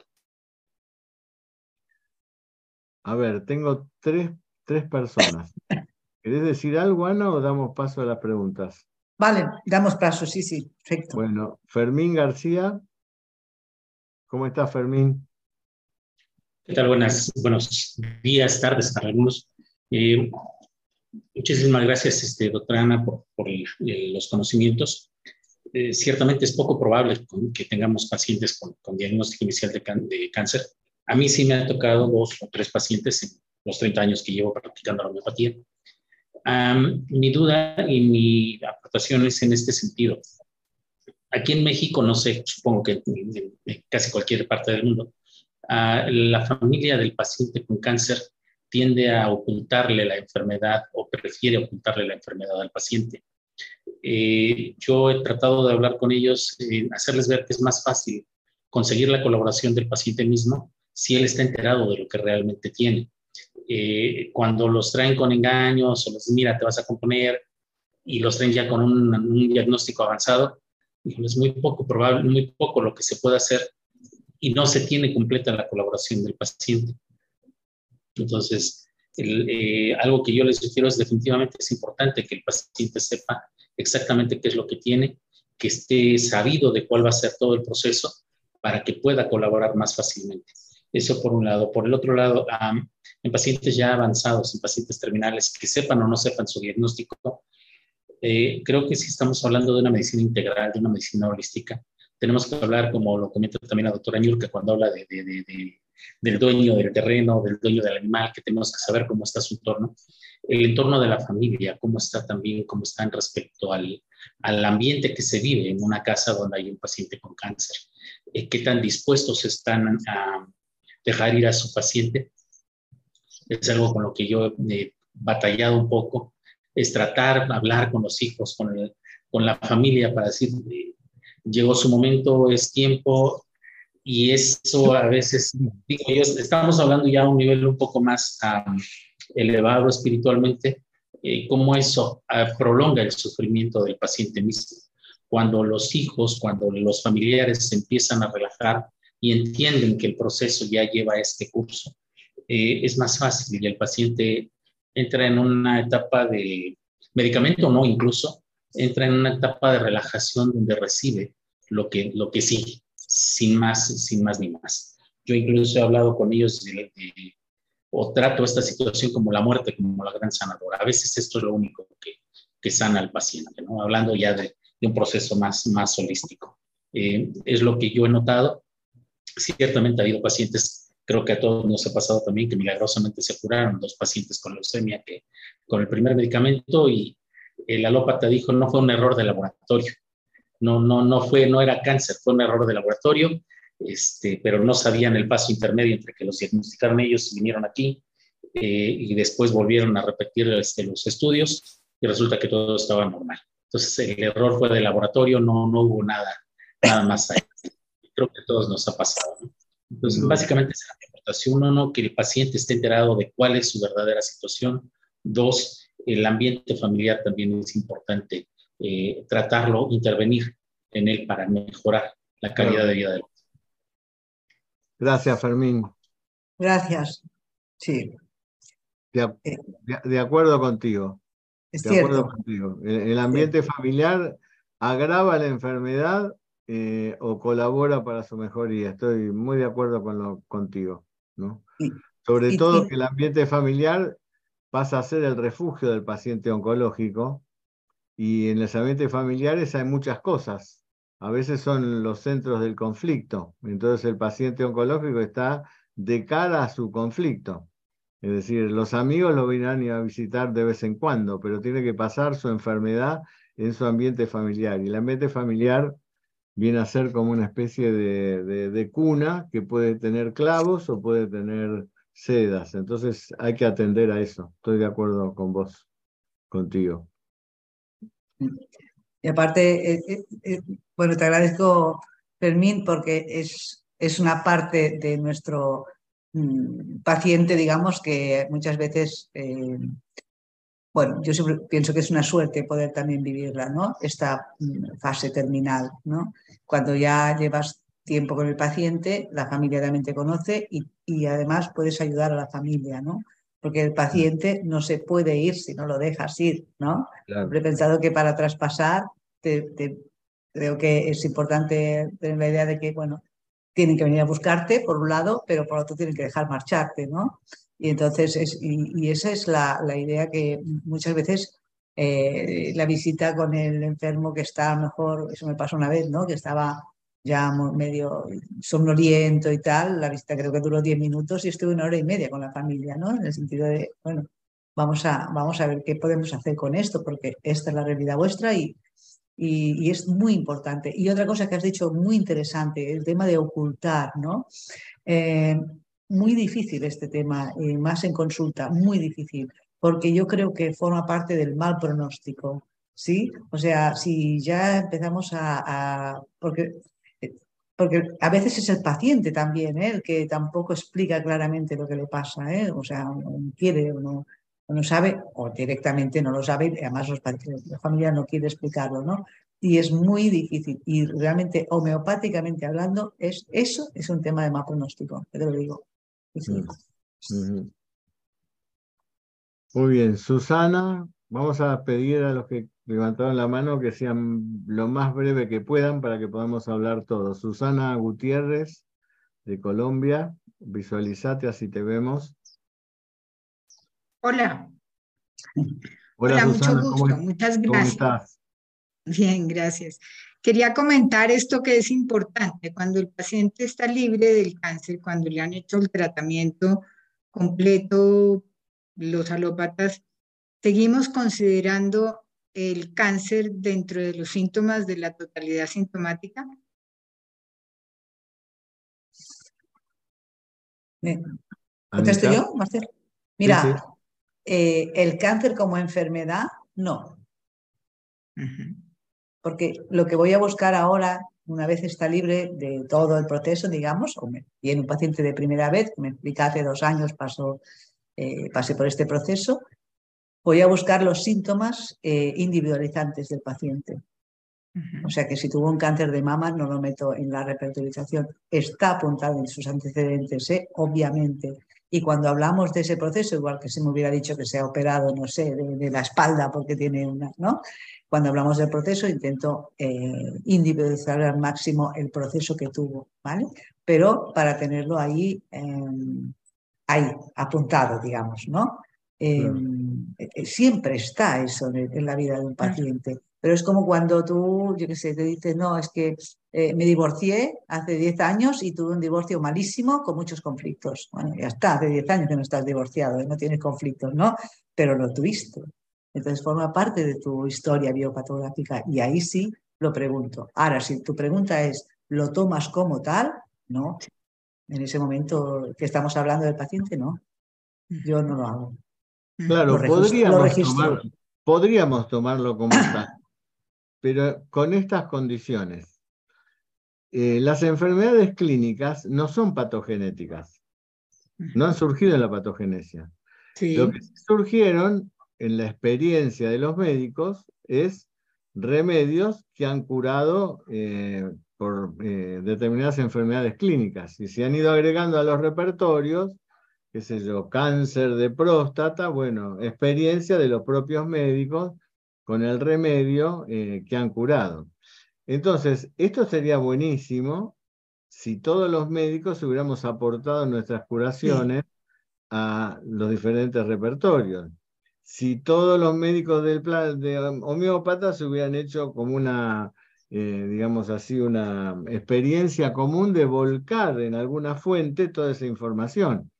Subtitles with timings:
[3.03, 4.30] A ver, tengo tres,
[4.64, 5.53] tres personas.
[6.22, 8.86] ¿Querés decir algo, Ana, o damos paso a las preguntas?
[9.18, 11.16] Vale, damos paso, sí, sí, perfecto.
[11.16, 12.80] Bueno, Fermín García.
[14.26, 15.26] ¿Cómo estás, Fermín?
[16.64, 16.88] ¿Qué tal?
[16.88, 19.48] Buenas, buenos días, tardes para algunos.
[19.90, 20.30] Eh,
[21.34, 23.24] muchísimas gracias, este, doctora Ana, por,
[23.78, 25.11] los conocimientos.
[25.72, 30.61] Eh, ciertamente es poco probable que tengamos pacientes con, diagnóstico inicial de, de cáncer
[31.11, 33.30] a mí sí me han tocado dos o tres pacientes en
[33.64, 35.56] los 30 años que llevo practicando la homeopatía.
[37.08, 40.20] mi duda y mi aportación es en este sentido.
[41.32, 43.56] Aquí en México, no sé, supongo que en
[43.88, 45.12] casi cualquier parte del mundo,
[45.68, 48.18] la familia del paciente con cáncer
[48.68, 53.24] tiende a ocultarle la enfermedad o prefiere ocultarle la enfermedad al paciente.
[54.00, 58.24] Eh, yo he tratado de hablar con ellos, eh, hacerles ver que es más fácil
[58.68, 63.11] conseguir la colaboración del paciente mismo si él está enterado de lo que realmente tiene.
[63.68, 67.41] Eh, cuando los traen con engaños o dicen, mira, te vas a componer
[68.05, 70.61] y los traen ya con un, un diagnóstico avanzado,
[71.05, 73.61] es muy poco probable, muy poco lo que se puede hacer
[74.38, 76.95] y no se tiene completa la colaboración del paciente.
[78.16, 78.86] Entonces,
[79.16, 83.45] eh, algo que yo les sugiero es definitivamente es importante que el paciente sepa
[83.76, 85.18] exactamente qué es lo que tiene,
[85.59, 88.12] que esté sabido de cuál va a ser todo el proceso
[88.61, 90.53] para que pueda colaborar más fácilmente.
[90.93, 91.70] Eso por un lado.
[91.70, 92.47] Por el otro lado,
[93.22, 97.45] en pacientes ya avanzados, en pacientes terminales, que sepan o no sepan su diagnóstico,
[98.22, 101.82] eh, creo que si estamos hablando de una medicina integral, de una medicina holística,
[102.18, 105.07] tenemos que hablar, como lo comenta también la doctora que cuando habla de,
[106.20, 109.55] del dueño del terreno, del dueño del animal, que tenemos que saber cómo está su
[109.55, 109.95] entorno,
[110.43, 114.03] el entorno de la familia, cómo está también, cómo está en respecto al,
[114.43, 117.76] al ambiente que se vive en una casa donde hay un paciente con cáncer,
[118.34, 120.47] eh, qué tan dispuestos están a
[121.05, 122.30] dejar ir a su paciente.
[123.48, 126.34] Es algo con lo que yo he batallado un poco,
[126.74, 128.74] es tratar, hablar con los hijos, con,
[129.30, 130.94] con la familia para decir, eh,
[131.44, 133.44] llegó su momento, es tiempo,
[134.03, 135.53] y eso a veces,
[135.86, 138.38] estamos hablando ya a un nivel un poco más
[139.34, 140.82] elevado espiritualmente,
[141.22, 144.78] eh, cómo eso ah, prolonga el sufrimiento del paciente mismo.
[145.28, 148.86] Cuando los hijos, cuando los familiares se empiezan a relajar
[149.21, 151.95] y entienden que el proceso ya lleva este curso,
[152.49, 154.51] eh, es más fácil y el paciente
[154.95, 156.77] entra en una etapa de
[157.14, 158.43] medicamento, no incluso,
[158.73, 161.35] entra en una etapa de relajación donde recibe
[161.68, 164.97] lo que, lo que sigue, sin más, sin más ni más.
[165.25, 166.64] Yo incluso he hablado con ellos
[167.91, 170.79] o trato esta situación como la muerte, como la gran sanadora.
[170.79, 172.14] A veces esto es lo único que,
[172.61, 173.83] que sana al paciente, ¿no?
[173.83, 176.59] hablando ya de, de un proceso más, más holístico.
[176.93, 178.64] Eh, es lo que yo he notado.
[179.25, 183.39] Ciertamente ha habido pacientes, creo que a todos nos ha pasado también, que milagrosamente se
[183.39, 185.25] curaron, dos pacientes con leucemia que
[185.66, 187.16] con el primer medicamento y
[187.66, 189.93] el alópata dijo no fue un error de laboratorio,
[190.61, 193.43] no, no, no, fue, no era cáncer, fue un error de laboratorio,
[193.79, 198.03] este, pero no sabían el paso intermedio entre que los diagnosticaron ellos y vinieron aquí
[198.55, 203.39] eh, y después volvieron a repetir este, los estudios y resulta que todo estaba normal.
[203.64, 206.35] Entonces el error fue de laboratorio, no, no hubo nada,
[206.83, 207.39] nada más ahí.
[208.21, 209.39] Creo que a todos nos ha pasado.
[209.91, 211.55] Entonces, básicamente es la aportación.
[211.57, 214.93] Uno, no, que el paciente esté enterado de cuál es su verdadera situación.
[215.23, 218.47] Dos, el ambiente familiar también es importante
[218.79, 220.55] eh, tratarlo, intervenir
[220.91, 223.23] en él para mejorar la calidad de vida del
[224.99, 225.87] Gracias, Fermín.
[226.59, 227.23] Gracias.
[227.79, 228.14] Sí.
[229.14, 230.18] De, eh.
[230.18, 231.23] acuerdo contigo.
[231.73, 232.35] Es cierto.
[232.85, 234.37] El, ambiente familiar
[234.79, 236.35] agrava la enfermedad
[236.73, 238.91] eh, o colabora para su mejoría.
[238.91, 241.05] Estoy muy de acuerdo con lo, contigo.
[241.35, 241.64] ¿no?
[242.25, 244.16] Sobre todo que el ambiente familiar
[244.71, 247.43] pasa a ser el refugio del paciente oncológico
[248.16, 250.85] y en los ambientes familiares hay muchas cosas.
[251.18, 253.57] A veces son los centros del conflicto.
[253.64, 255.64] Entonces el paciente oncológico está
[255.97, 257.66] de cara a su conflicto.
[258.21, 261.95] Es decir, los amigos lo vienen a visitar de vez en cuando, pero tiene que
[261.95, 263.23] pasar su enfermedad
[263.57, 264.81] en su ambiente familiar.
[264.81, 265.97] Y el ambiente familiar
[266.55, 271.26] viene a ser como una especie de, de cuna que puede tener clavos o puede
[271.26, 272.74] tener sedas.
[272.74, 274.53] Entonces hay que atender a eso.
[274.57, 275.88] Estoy de acuerdo con vos,
[276.48, 277.09] contigo.
[279.22, 280.61] Y aparte, eh, eh, eh,
[280.96, 282.01] bueno, te agradezco,
[282.38, 285.86] Fermín, porque es, es una parte de nuestro
[286.32, 289.30] mm, paciente, digamos, que muchas veces,
[290.93, 293.97] bueno, yo siempre pienso que es una suerte poder también vivirla, ¿no?
[294.01, 296.34] Esta mm, fase terminal, ¿no?
[296.66, 301.70] Cuando ya llevas tiempo con el paciente, la familia también te conoce y, y además
[301.74, 303.20] puedes ayudar a la familia, ¿no?
[303.61, 307.09] porque el paciente no se puede ir si no lo dejas ir, ¿no?
[307.26, 309.05] he pensado que para traspasar,
[309.43, 313.22] creo que es importante tener la idea de que, bueno,
[313.72, 317.07] tienen que venir a buscarte, por un lado, pero por otro tienen que dejar marcharte,
[317.07, 317.41] ¿no?
[317.83, 321.59] Y entonces, es, y, esa es la, idea que muchas veces
[321.97, 326.26] eh, la visita con el enfermo que está mejor, eso me pasó una vez, ¿no?
[326.26, 326.78] Que estaba
[327.24, 328.26] ya medio
[328.61, 329.99] somnoliento y tal.
[329.99, 332.53] La visita creo que duró 10 minutos y estuve una hora y media con la
[332.53, 333.12] familia, ¿no?
[333.12, 334.26] En el sentido de, bueno,
[334.76, 338.16] vamos a, vamos a ver qué podemos hacer con esto, porque esta es la realidad
[338.16, 338.76] vuestra y,
[339.39, 340.93] y, es muy importante.
[340.95, 344.47] Y otra cosa que has dicho muy interesante, el tema de ocultar, ¿no?
[345.07, 345.59] Eh,
[346.11, 351.06] muy difícil este tema, y más en consulta, muy difícil, porque yo creo que forma
[351.06, 353.30] parte del mal pronóstico, ¿sí?
[353.50, 356.20] O sea, si ya empezamos a...
[356.38, 356.74] porque,
[357.76, 359.88] porque a veces es el paciente también, ¿eh?
[359.94, 362.70] el que tampoco explica claramente lo que le pasa, ¿eh?
[362.70, 364.26] o sea, no quiere o no,
[364.68, 367.20] no sabe, o directamente no lo sabe, y además los,
[367.66, 369.24] la familia no quiere explicarlo, ¿no?
[369.61, 370.82] Y es muy difícil.
[370.86, 375.84] Y realmente, homeopáticamente hablando, es, eso es un tema de mal pronóstico, te lo digo.
[379.72, 384.89] Muy bien, Susana, vamos a pedir a los que levantaron la mano que sean lo
[384.89, 387.41] más breve que puedan para que podamos hablar todos.
[387.41, 388.85] Susana Gutiérrez,
[389.45, 392.35] de Colombia, visualizate así te vemos.
[394.20, 394.70] Hola.
[396.16, 397.16] Hola, mucho gusto.
[397.16, 398.41] Muchas gracias.
[399.05, 399.99] Bien, gracias.
[400.43, 402.72] Quería comentar esto que es importante.
[402.72, 406.82] Cuando el paciente está libre del cáncer, cuando le han hecho el tratamiento
[407.30, 408.43] completo,
[408.97, 410.03] los alópatas,
[410.62, 412.22] seguimos considerando
[412.55, 416.47] el cáncer dentro de los síntomas de la totalidad sintomática.
[421.91, 422.88] ¿Contesto yo, Marcelo?
[423.38, 423.84] Mira,
[424.45, 427.18] eh, el cáncer como enfermedad, no.
[429.43, 433.68] Porque lo que voy a buscar ahora, una vez está libre de todo el proceso,
[433.68, 434.14] digamos,
[434.61, 437.61] y en un paciente de primera vez, me explica hace dos años, pasó,
[438.16, 439.61] eh, pasé por este proceso,
[440.45, 444.03] voy a buscar los síntomas eh, individualizantes del paciente.
[445.05, 448.28] O sea que si tuvo un cáncer de mama, no lo meto en la repertorización.
[448.49, 451.59] Está apuntado en sus antecedentes, obviamente.
[451.91, 454.66] Y cuando hablamos de ese proceso, igual que se me hubiera dicho que se ha
[454.66, 457.61] operado, no sé, de, la espalda porque tiene una, ¿no?
[458.09, 463.47] Cuando hablamos del proceso, intento eh, individualizar al máximo el proceso que tuvo, ¿vale?
[463.84, 466.32] Pero para tenerlo ahí, em,
[466.86, 468.78] ahí, apuntado, digamos, ¿no?
[469.18, 473.18] Em, eh, siempre está eso en la vida de un paciente.
[473.41, 476.16] Pero es como cuando tú, yo qué sé, te dices, no, es que
[476.53, 481.09] eh, me divorcié hace 10 años y tuve un divorcio malísimo con muchos conflictos.
[481.12, 484.34] Bueno, ya está, hace 10 años que no estás divorciado, y no tienes conflictos, ¿no?
[484.74, 485.62] Pero lo tuviste.
[486.12, 490.48] Entonces forma parte de tu historia biopatográfica y ahí sí lo pregunto.
[490.55, 493.32] Ahora, si tu pregunta es, ¿lo tomas como tal?
[493.68, 493.98] No.
[494.68, 497.20] En ese momento que estamos hablando del paciente, no.
[497.88, 498.74] Yo no lo hago.
[499.36, 500.51] Claro, podríamos,
[501.44, 503.20] podríamos tomarlo como tal
[504.01, 505.89] pero con estas condiciones.
[507.12, 510.62] Eh, las enfermedades clínicas no son patogenéticas,
[511.38, 513.11] no han surgido en la patogenesia.
[513.61, 518.08] Lo que surgieron en la experiencia de los médicos es
[518.54, 525.18] remedios que han curado eh, por eh, determinadas enfermedades clínicas y se han ido agregando
[525.18, 526.34] a los repertorios,
[526.92, 531.72] qué sé yo, cáncer de próstata, bueno, experiencia de los propios médicos
[532.24, 534.68] con el remedio eh, que han curado.
[535.27, 537.57] Entonces, esto sería buenísimo
[538.09, 541.62] si todos los médicos hubiéramos aportado nuestras curaciones
[542.31, 544.51] a los diferentes repertorios.
[545.03, 549.73] Si todos los médicos del plan de homeópatas hubieran hecho como una,
[550.11, 556.31] eh, digamos así, una experiencia común de volcar en alguna fuente toda esa información.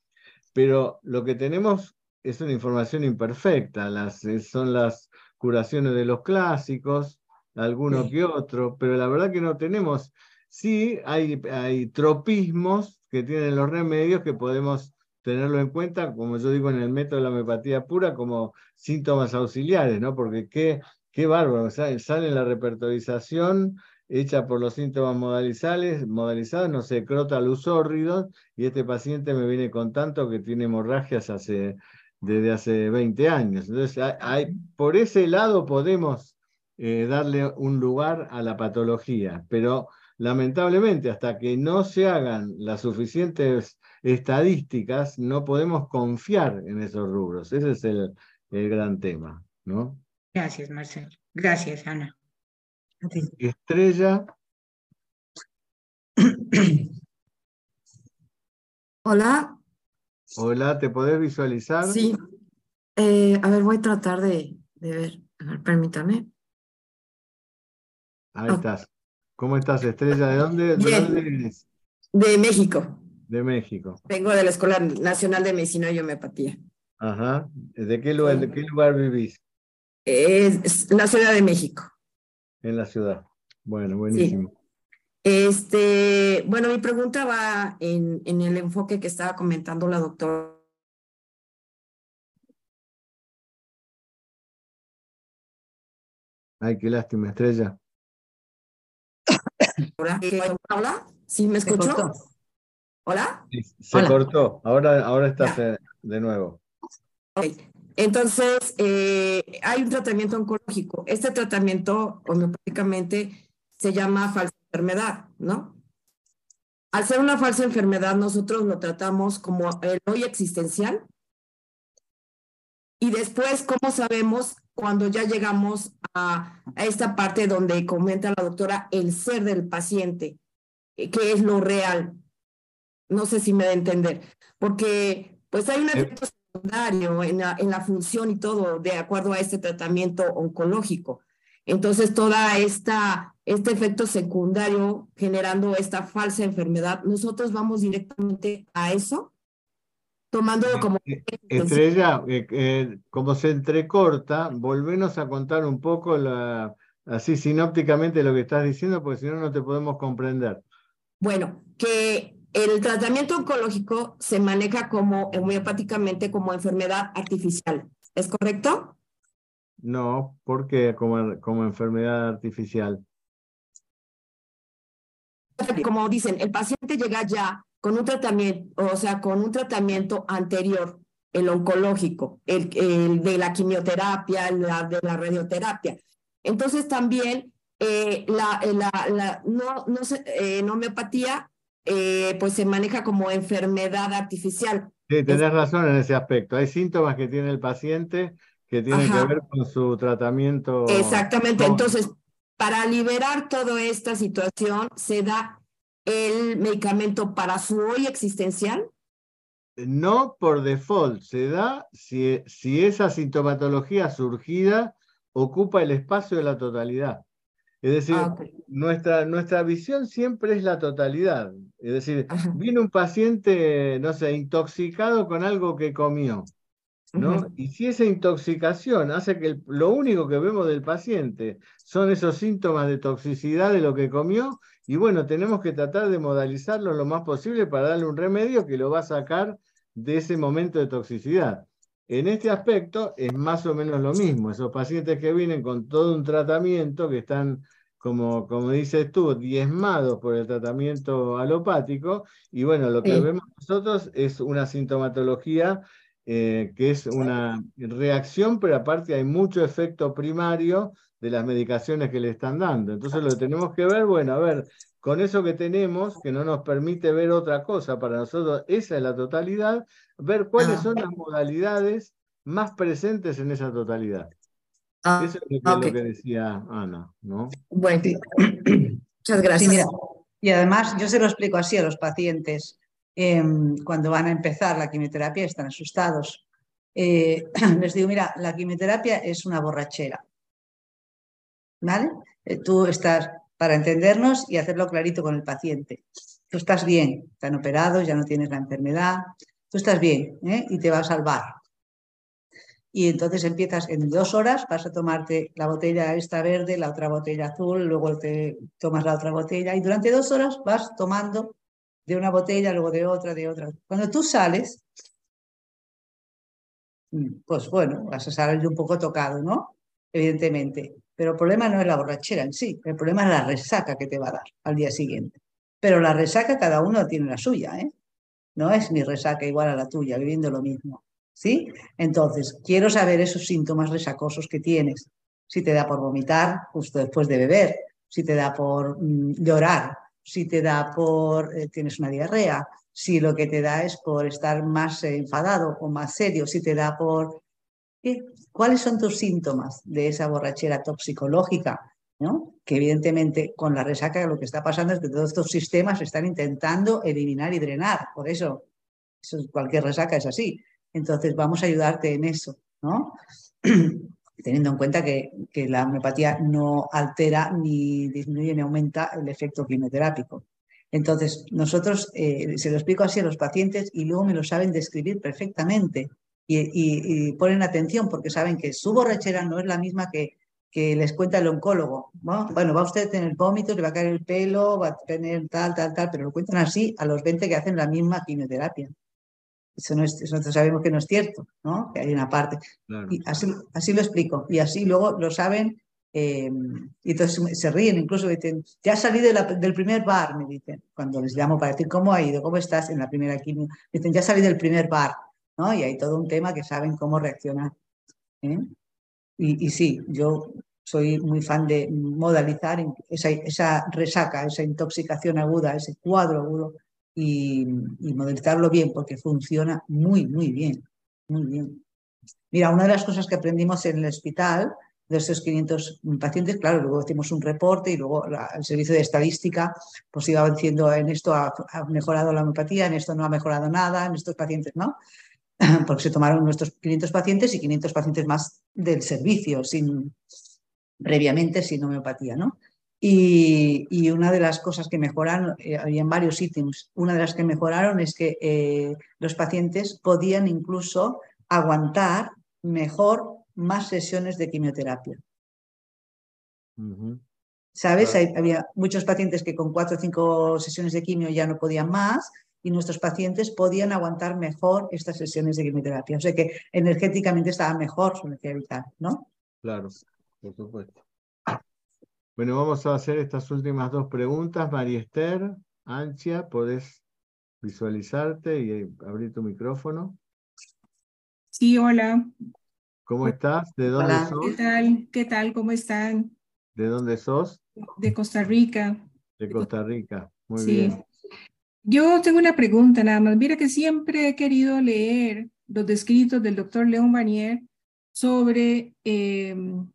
[0.53, 5.09] Pero lo que tenemos es una información imperfecta, las, son las
[5.39, 7.20] curaciones de los clásicos,
[7.65, 10.13] alguno que otro, pero la verdad que no tenemos.
[10.49, 16.51] Sí, hay, hay tropismos que tienen los remedios que podemos tenerlo en cuenta, como yo
[16.51, 20.15] digo en el método de la homeopatía pura, como síntomas auxiliares, ¿no?
[20.15, 20.81] Porque qué,
[21.13, 23.77] qué bárbaro, sale la repertorización
[24.09, 29.71] hecha por los síntomas modalizales, modalizados, no sé, crota luzórridos, y este paciente me viene
[29.71, 31.77] con tanto que tiene hemorragias hace
[32.21, 33.69] desde hace 20 años.
[33.69, 36.37] Entonces, hay, por ese lado podemos
[36.83, 42.81] eh, darle un lugar a la patología, pero lamentablemente hasta que no se hagan las
[42.81, 47.53] suficientes estadísticas, no podemos confiar en esos rubros.
[47.53, 48.15] Ese es el,
[48.51, 49.99] el gran tema, ¿no?
[50.33, 51.09] Gracias, Marcelo.
[51.35, 52.17] Gracias, Ana.
[53.39, 54.25] Estrella.
[59.03, 59.61] Hola,
[60.37, 61.87] Hola, ¿te podés visualizar?
[61.89, 62.17] Sí.
[62.95, 65.21] Eh, a ver, voy a tratar de, ver.
[65.41, 66.27] A ver, permítame.
[68.41, 68.89] Ahí estás.
[69.37, 70.29] ¿Cómo estás, Estrella?
[70.29, 71.67] ¿De dónde, de dónde vienes?
[72.13, 72.99] De México.
[73.29, 74.01] De México.
[74.05, 76.59] Vengo de la Escuela Nacional de Medicina y Homeopatía.
[76.99, 77.51] Ajá.
[77.53, 79.37] ¿De qué lugar, de qué lugar vivís?
[80.07, 81.83] Es la Ciudad de México.
[82.63, 83.27] En la ciudad.
[83.63, 84.53] Bueno, buenísimo.
[85.23, 90.57] Este, bueno, mi pregunta va en, en el enfoque que estaba comentando la doctora.
[96.59, 97.79] Ay, qué lástima, estrella.
[99.97, 101.07] ¿Hola?
[101.27, 102.13] ¿Sí me escuchó?
[103.05, 103.47] ¿Hola?
[103.81, 104.61] se cortó.
[104.65, 105.57] Ahora, ahora estás
[106.03, 106.61] de nuevo.
[107.97, 111.05] Entonces, eh, hay un tratamiento oncológico.
[111.07, 115.77] Este tratamiento homeopáticamente se llama falsa enfermedad, ¿no?
[116.93, 121.05] Al ser una falsa enfermedad, nosotros lo tratamos como el hoy existencial.
[123.01, 128.89] Y después, ¿cómo sabemos cuando ya llegamos a, a esta parte donde comenta la doctora
[128.91, 130.39] el ser del paciente,
[130.97, 132.15] eh, que es lo real?
[133.11, 134.23] No sé si me da a entender,
[134.59, 139.33] porque pues hay un efecto secundario en la, en la función y todo de acuerdo
[139.35, 141.21] a este tratamiento oncológico.
[141.67, 149.35] Entonces, toda esta, este efecto secundario generando esta falsa enfermedad, nosotros vamos directamente a eso,
[150.31, 150.99] tomándolo como...
[151.05, 156.75] Eh, Estrella, eh, como se entrecorta, volvenos a contar un poco la,
[157.07, 160.63] así sinópticamente lo que estás diciendo, porque si no, no te podemos comprender.
[161.19, 168.97] Bueno, que el tratamiento oncológico se maneja como homeopáticamente como enfermedad artificial, ¿es correcto?
[169.83, 173.05] No, ¿por qué como, como enfermedad artificial?
[175.83, 181.01] Como dicen, el paciente llega ya con un tratamiento, o sea, con un tratamiento anterior,
[181.33, 185.97] el oncológico, el, el de la quimioterapia, el de la radioterapia.
[186.43, 191.51] Entonces también eh, la, la, la, no, no eh, en homeopatía
[191.85, 194.91] eh, pues se maneja como enfermedad artificial.
[195.09, 196.57] Sí, tenés razón en ese aspecto.
[196.57, 198.35] Hay síntomas que tiene el paciente
[198.69, 200.87] que tienen que ver con su tratamiento.
[200.89, 201.65] Exactamente.
[201.65, 202.09] Entonces,
[202.57, 205.60] para liberar toda esta situación, se da
[206.11, 208.91] el medicamento para su hoy existencial.
[209.77, 214.95] No por default, se da si, si esa sintomatología surgida
[215.33, 217.21] ocupa el espacio de la totalidad.
[217.83, 218.35] Es decir, ah,
[218.67, 221.53] nuestra, nuestra visión siempre es la totalidad.
[221.79, 226.45] Es decir, viene un paciente, no sé, intoxicado con algo que comió.
[227.13, 227.53] ¿no?
[227.57, 232.87] Y si esa intoxicación hace que lo único que vemos del paciente son esos síntomas
[232.87, 237.23] de toxicidad de lo que comió, y bueno, tenemos que tratar de modalizarlo lo más
[237.23, 239.59] posible para darle un remedio que lo va a sacar
[239.95, 241.67] de ese momento de toxicidad.
[242.09, 244.51] En este aspecto es más o menos lo mismo.
[244.51, 247.63] Esos pacientes que vienen con todo un tratamiento, que están,
[247.99, 254.11] como, como dices tú, diezmados por el tratamiento alopático, y bueno, lo que vemos nosotros
[254.13, 255.83] es una sintomatología
[256.27, 262.21] eh, que es una reacción, pero aparte hay mucho efecto primario de las medicaciones que
[262.21, 262.93] le están dando.
[262.93, 264.69] Entonces lo que tenemos que ver, bueno, a ver,
[265.01, 269.03] con eso que tenemos, que no nos permite ver otra cosa, para nosotros esa es
[269.03, 269.87] la totalidad,
[270.19, 270.83] ver cuáles ah.
[270.83, 272.15] son las modalidades
[272.45, 274.29] más presentes en esa totalidad.
[275.03, 277.49] Ah, eso es lo que, decía Ana, ¿no?
[277.71, 278.03] Bueno,
[278.37, 279.87] muchas gracias.
[280.41, 282.79] y además yo se lo explico así a los pacientes.
[283.15, 286.47] Em, cuando van a empezar la quimioterapia están asustados.
[286.95, 287.45] Eh,
[287.81, 290.25] les digo, mira, la quimioterapia es una borrachera.
[291.81, 292.11] ¿Vale?
[292.45, 296.05] Eh, tú estás para entendernos y hacerlo clarito con el paciente.
[296.49, 299.19] Tú estás bien, están operados, ya no tienes la enfermedad,
[299.69, 300.67] tú estás bien ¿eh?
[300.69, 301.43] y te va a salvar.
[302.93, 307.09] Y entonces empiezas en dos horas, vas a tomarte la botella esta verde, la otra
[307.09, 311.55] botella azul, luego te tomas la otra botella y durante dos horas vas tomando
[312.07, 313.69] de una botella, luego de otra, de otra.
[313.87, 314.83] Cuando tú sales,
[317.13, 319.77] mm, pues bueno, vas a salir un poco tocado, ¿no?
[320.13, 320.97] Evidentemente.
[321.21, 324.07] Pero el problema no es la borrachera en sí, el problema es la resaca que
[324.07, 325.39] te va a dar al día siguiente.
[325.79, 327.93] Pero la resaca cada uno tiene la suya, ¿eh?
[328.55, 331.05] No es mi resaca igual a la tuya, viviendo lo mismo.
[331.35, 331.69] ¿Sí?
[331.99, 335.11] Entonces, quiero saber esos síntomas resacosos que tienes.
[335.47, 337.77] Si te da por vomitar justo después de beber,
[338.09, 343.21] si te da por mm, llorar, si te da por eh, tienes una diarrea, si
[343.21, 346.97] lo que te da es por estar más enfadado o más serio, si te da
[346.97, 347.43] por
[348.53, 351.91] ¿Cuáles son tus síntomas de esa borrachera toxicológica?
[352.21, 352.55] ¿no?
[352.65, 356.27] Que evidentemente con la resaca lo que está pasando es que todos estos sistemas están
[356.27, 358.09] intentando eliminar y drenar.
[358.15, 358.65] Por eso,
[359.51, 360.63] cualquier resaca es así.
[360.93, 363.15] Entonces vamos a ayudarte en eso, ¿no?
[364.43, 365.31] teniendo en cuenta que,
[365.69, 370.45] la homeopatía no altera ni disminuye ni aumenta el efecto quimioterápico.
[370.91, 374.73] Entonces, nosotros eh, se lo explico así a los pacientes y luego me lo saben
[374.73, 376.11] describir perfectamente
[376.47, 380.37] y, ponen atención porque saben que su borrachera no es la misma que,
[380.71, 382.11] que les cuenta el oncólogo.
[382.13, 385.49] Bueno, va usted a tener vómitos, le va a caer el pelo, va a tener
[385.49, 388.91] tal, tal, tal, pero lo cuentan así a los 20 que hacen la misma quimioterapia.
[389.77, 391.93] Eso, no es, nosotros sabemos que no es cierto, ¿no?
[391.95, 392.59] que hay una parte.
[393.11, 394.47] Y así, así lo explico.
[394.49, 395.81] Y así luego lo saben
[396.13, 396.51] eh,
[397.05, 401.37] y entonces se ríen, incluso dicen, ya salí del primer bar, me dicen, cuando les
[401.37, 403.69] llamo para decir cómo ha ido, cómo estás en la primera quimio.
[403.93, 405.13] Dicen, ya salí del primer bar,
[405.75, 407.73] Y hay todo un tema que saben cómo reaccionar.
[408.43, 408.59] ¿eh?
[409.37, 410.53] Y, sí, yo
[410.85, 416.75] soy muy fan de modalizar esa, esa, resaca, esa intoxicación aguda, ese cuadro agudo
[417.15, 417.63] y,
[418.01, 420.83] y modernizarlo bien, porque funciona muy, muy bien,
[421.29, 421.85] muy bien.
[422.51, 424.75] Mira, una de las cosas que aprendimos en el hospital
[425.11, 429.75] de esos 500 pacientes, claro, luego hicimos un reporte y luego el servicio de estadística
[430.09, 431.53] pues iba diciendo en esto ha,
[431.89, 434.97] mejorado la homeopatía, en esto no ha mejorado nada, en estos pacientes no,
[435.87, 440.15] porque se tomaron nuestros 500 pacientes y 500 pacientes más del servicio, sin,
[440.99, 442.59] previamente sin homeopatía, ¿no?
[443.03, 447.35] Y, una de las cosas que mejoraron, eh, había en varios ítems, una de las
[447.35, 452.33] que mejoraron es que eh, los pacientes podían incluso aguantar
[452.63, 455.19] mejor más sesiones de quimioterapia.
[457.73, 458.15] ¿Sabes?
[458.15, 462.31] había muchos pacientes que con cuatro o cinco sesiones de quimio ya no podían más
[462.63, 466.17] y nuestros pacientes podían aguantar mejor estas sesiones de quimioterapia.
[466.17, 469.29] O sea que energéticamente estaba mejor su energía vital, ¿no?
[469.63, 469.89] Claro,
[470.41, 471.03] por supuesto.
[472.37, 474.71] Bueno, vamos a hacer estas últimas dos preguntas.
[474.73, 475.55] María Esther,
[475.85, 477.03] Ancha, ¿podés
[477.61, 480.17] visualizarte y abrir tu micrófono?
[481.51, 482.27] Sí, hola.
[483.05, 483.75] ¿Cómo estás?
[483.77, 484.47] ¿De dónde sos?
[484.47, 485.09] ¿Qué tal?
[485.13, 485.53] ¿Qué tal?
[485.53, 486.31] ¿Cómo están?
[486.75, 487.61] ¿De dónde sos?
[487.99, 488.97] De Costa Rica.
[489.39, 490.31] De Costa Rica.
[490.49, 490.77] Muy sí.
[490.77, 491.05] bien.
[491.83, 493.37] Yo tengo una pregunta nada más.
[493.37, 497.63] Mira que siempre he querido leer los descritos del doctor León Banier
[498.13, 499.89] sobre em,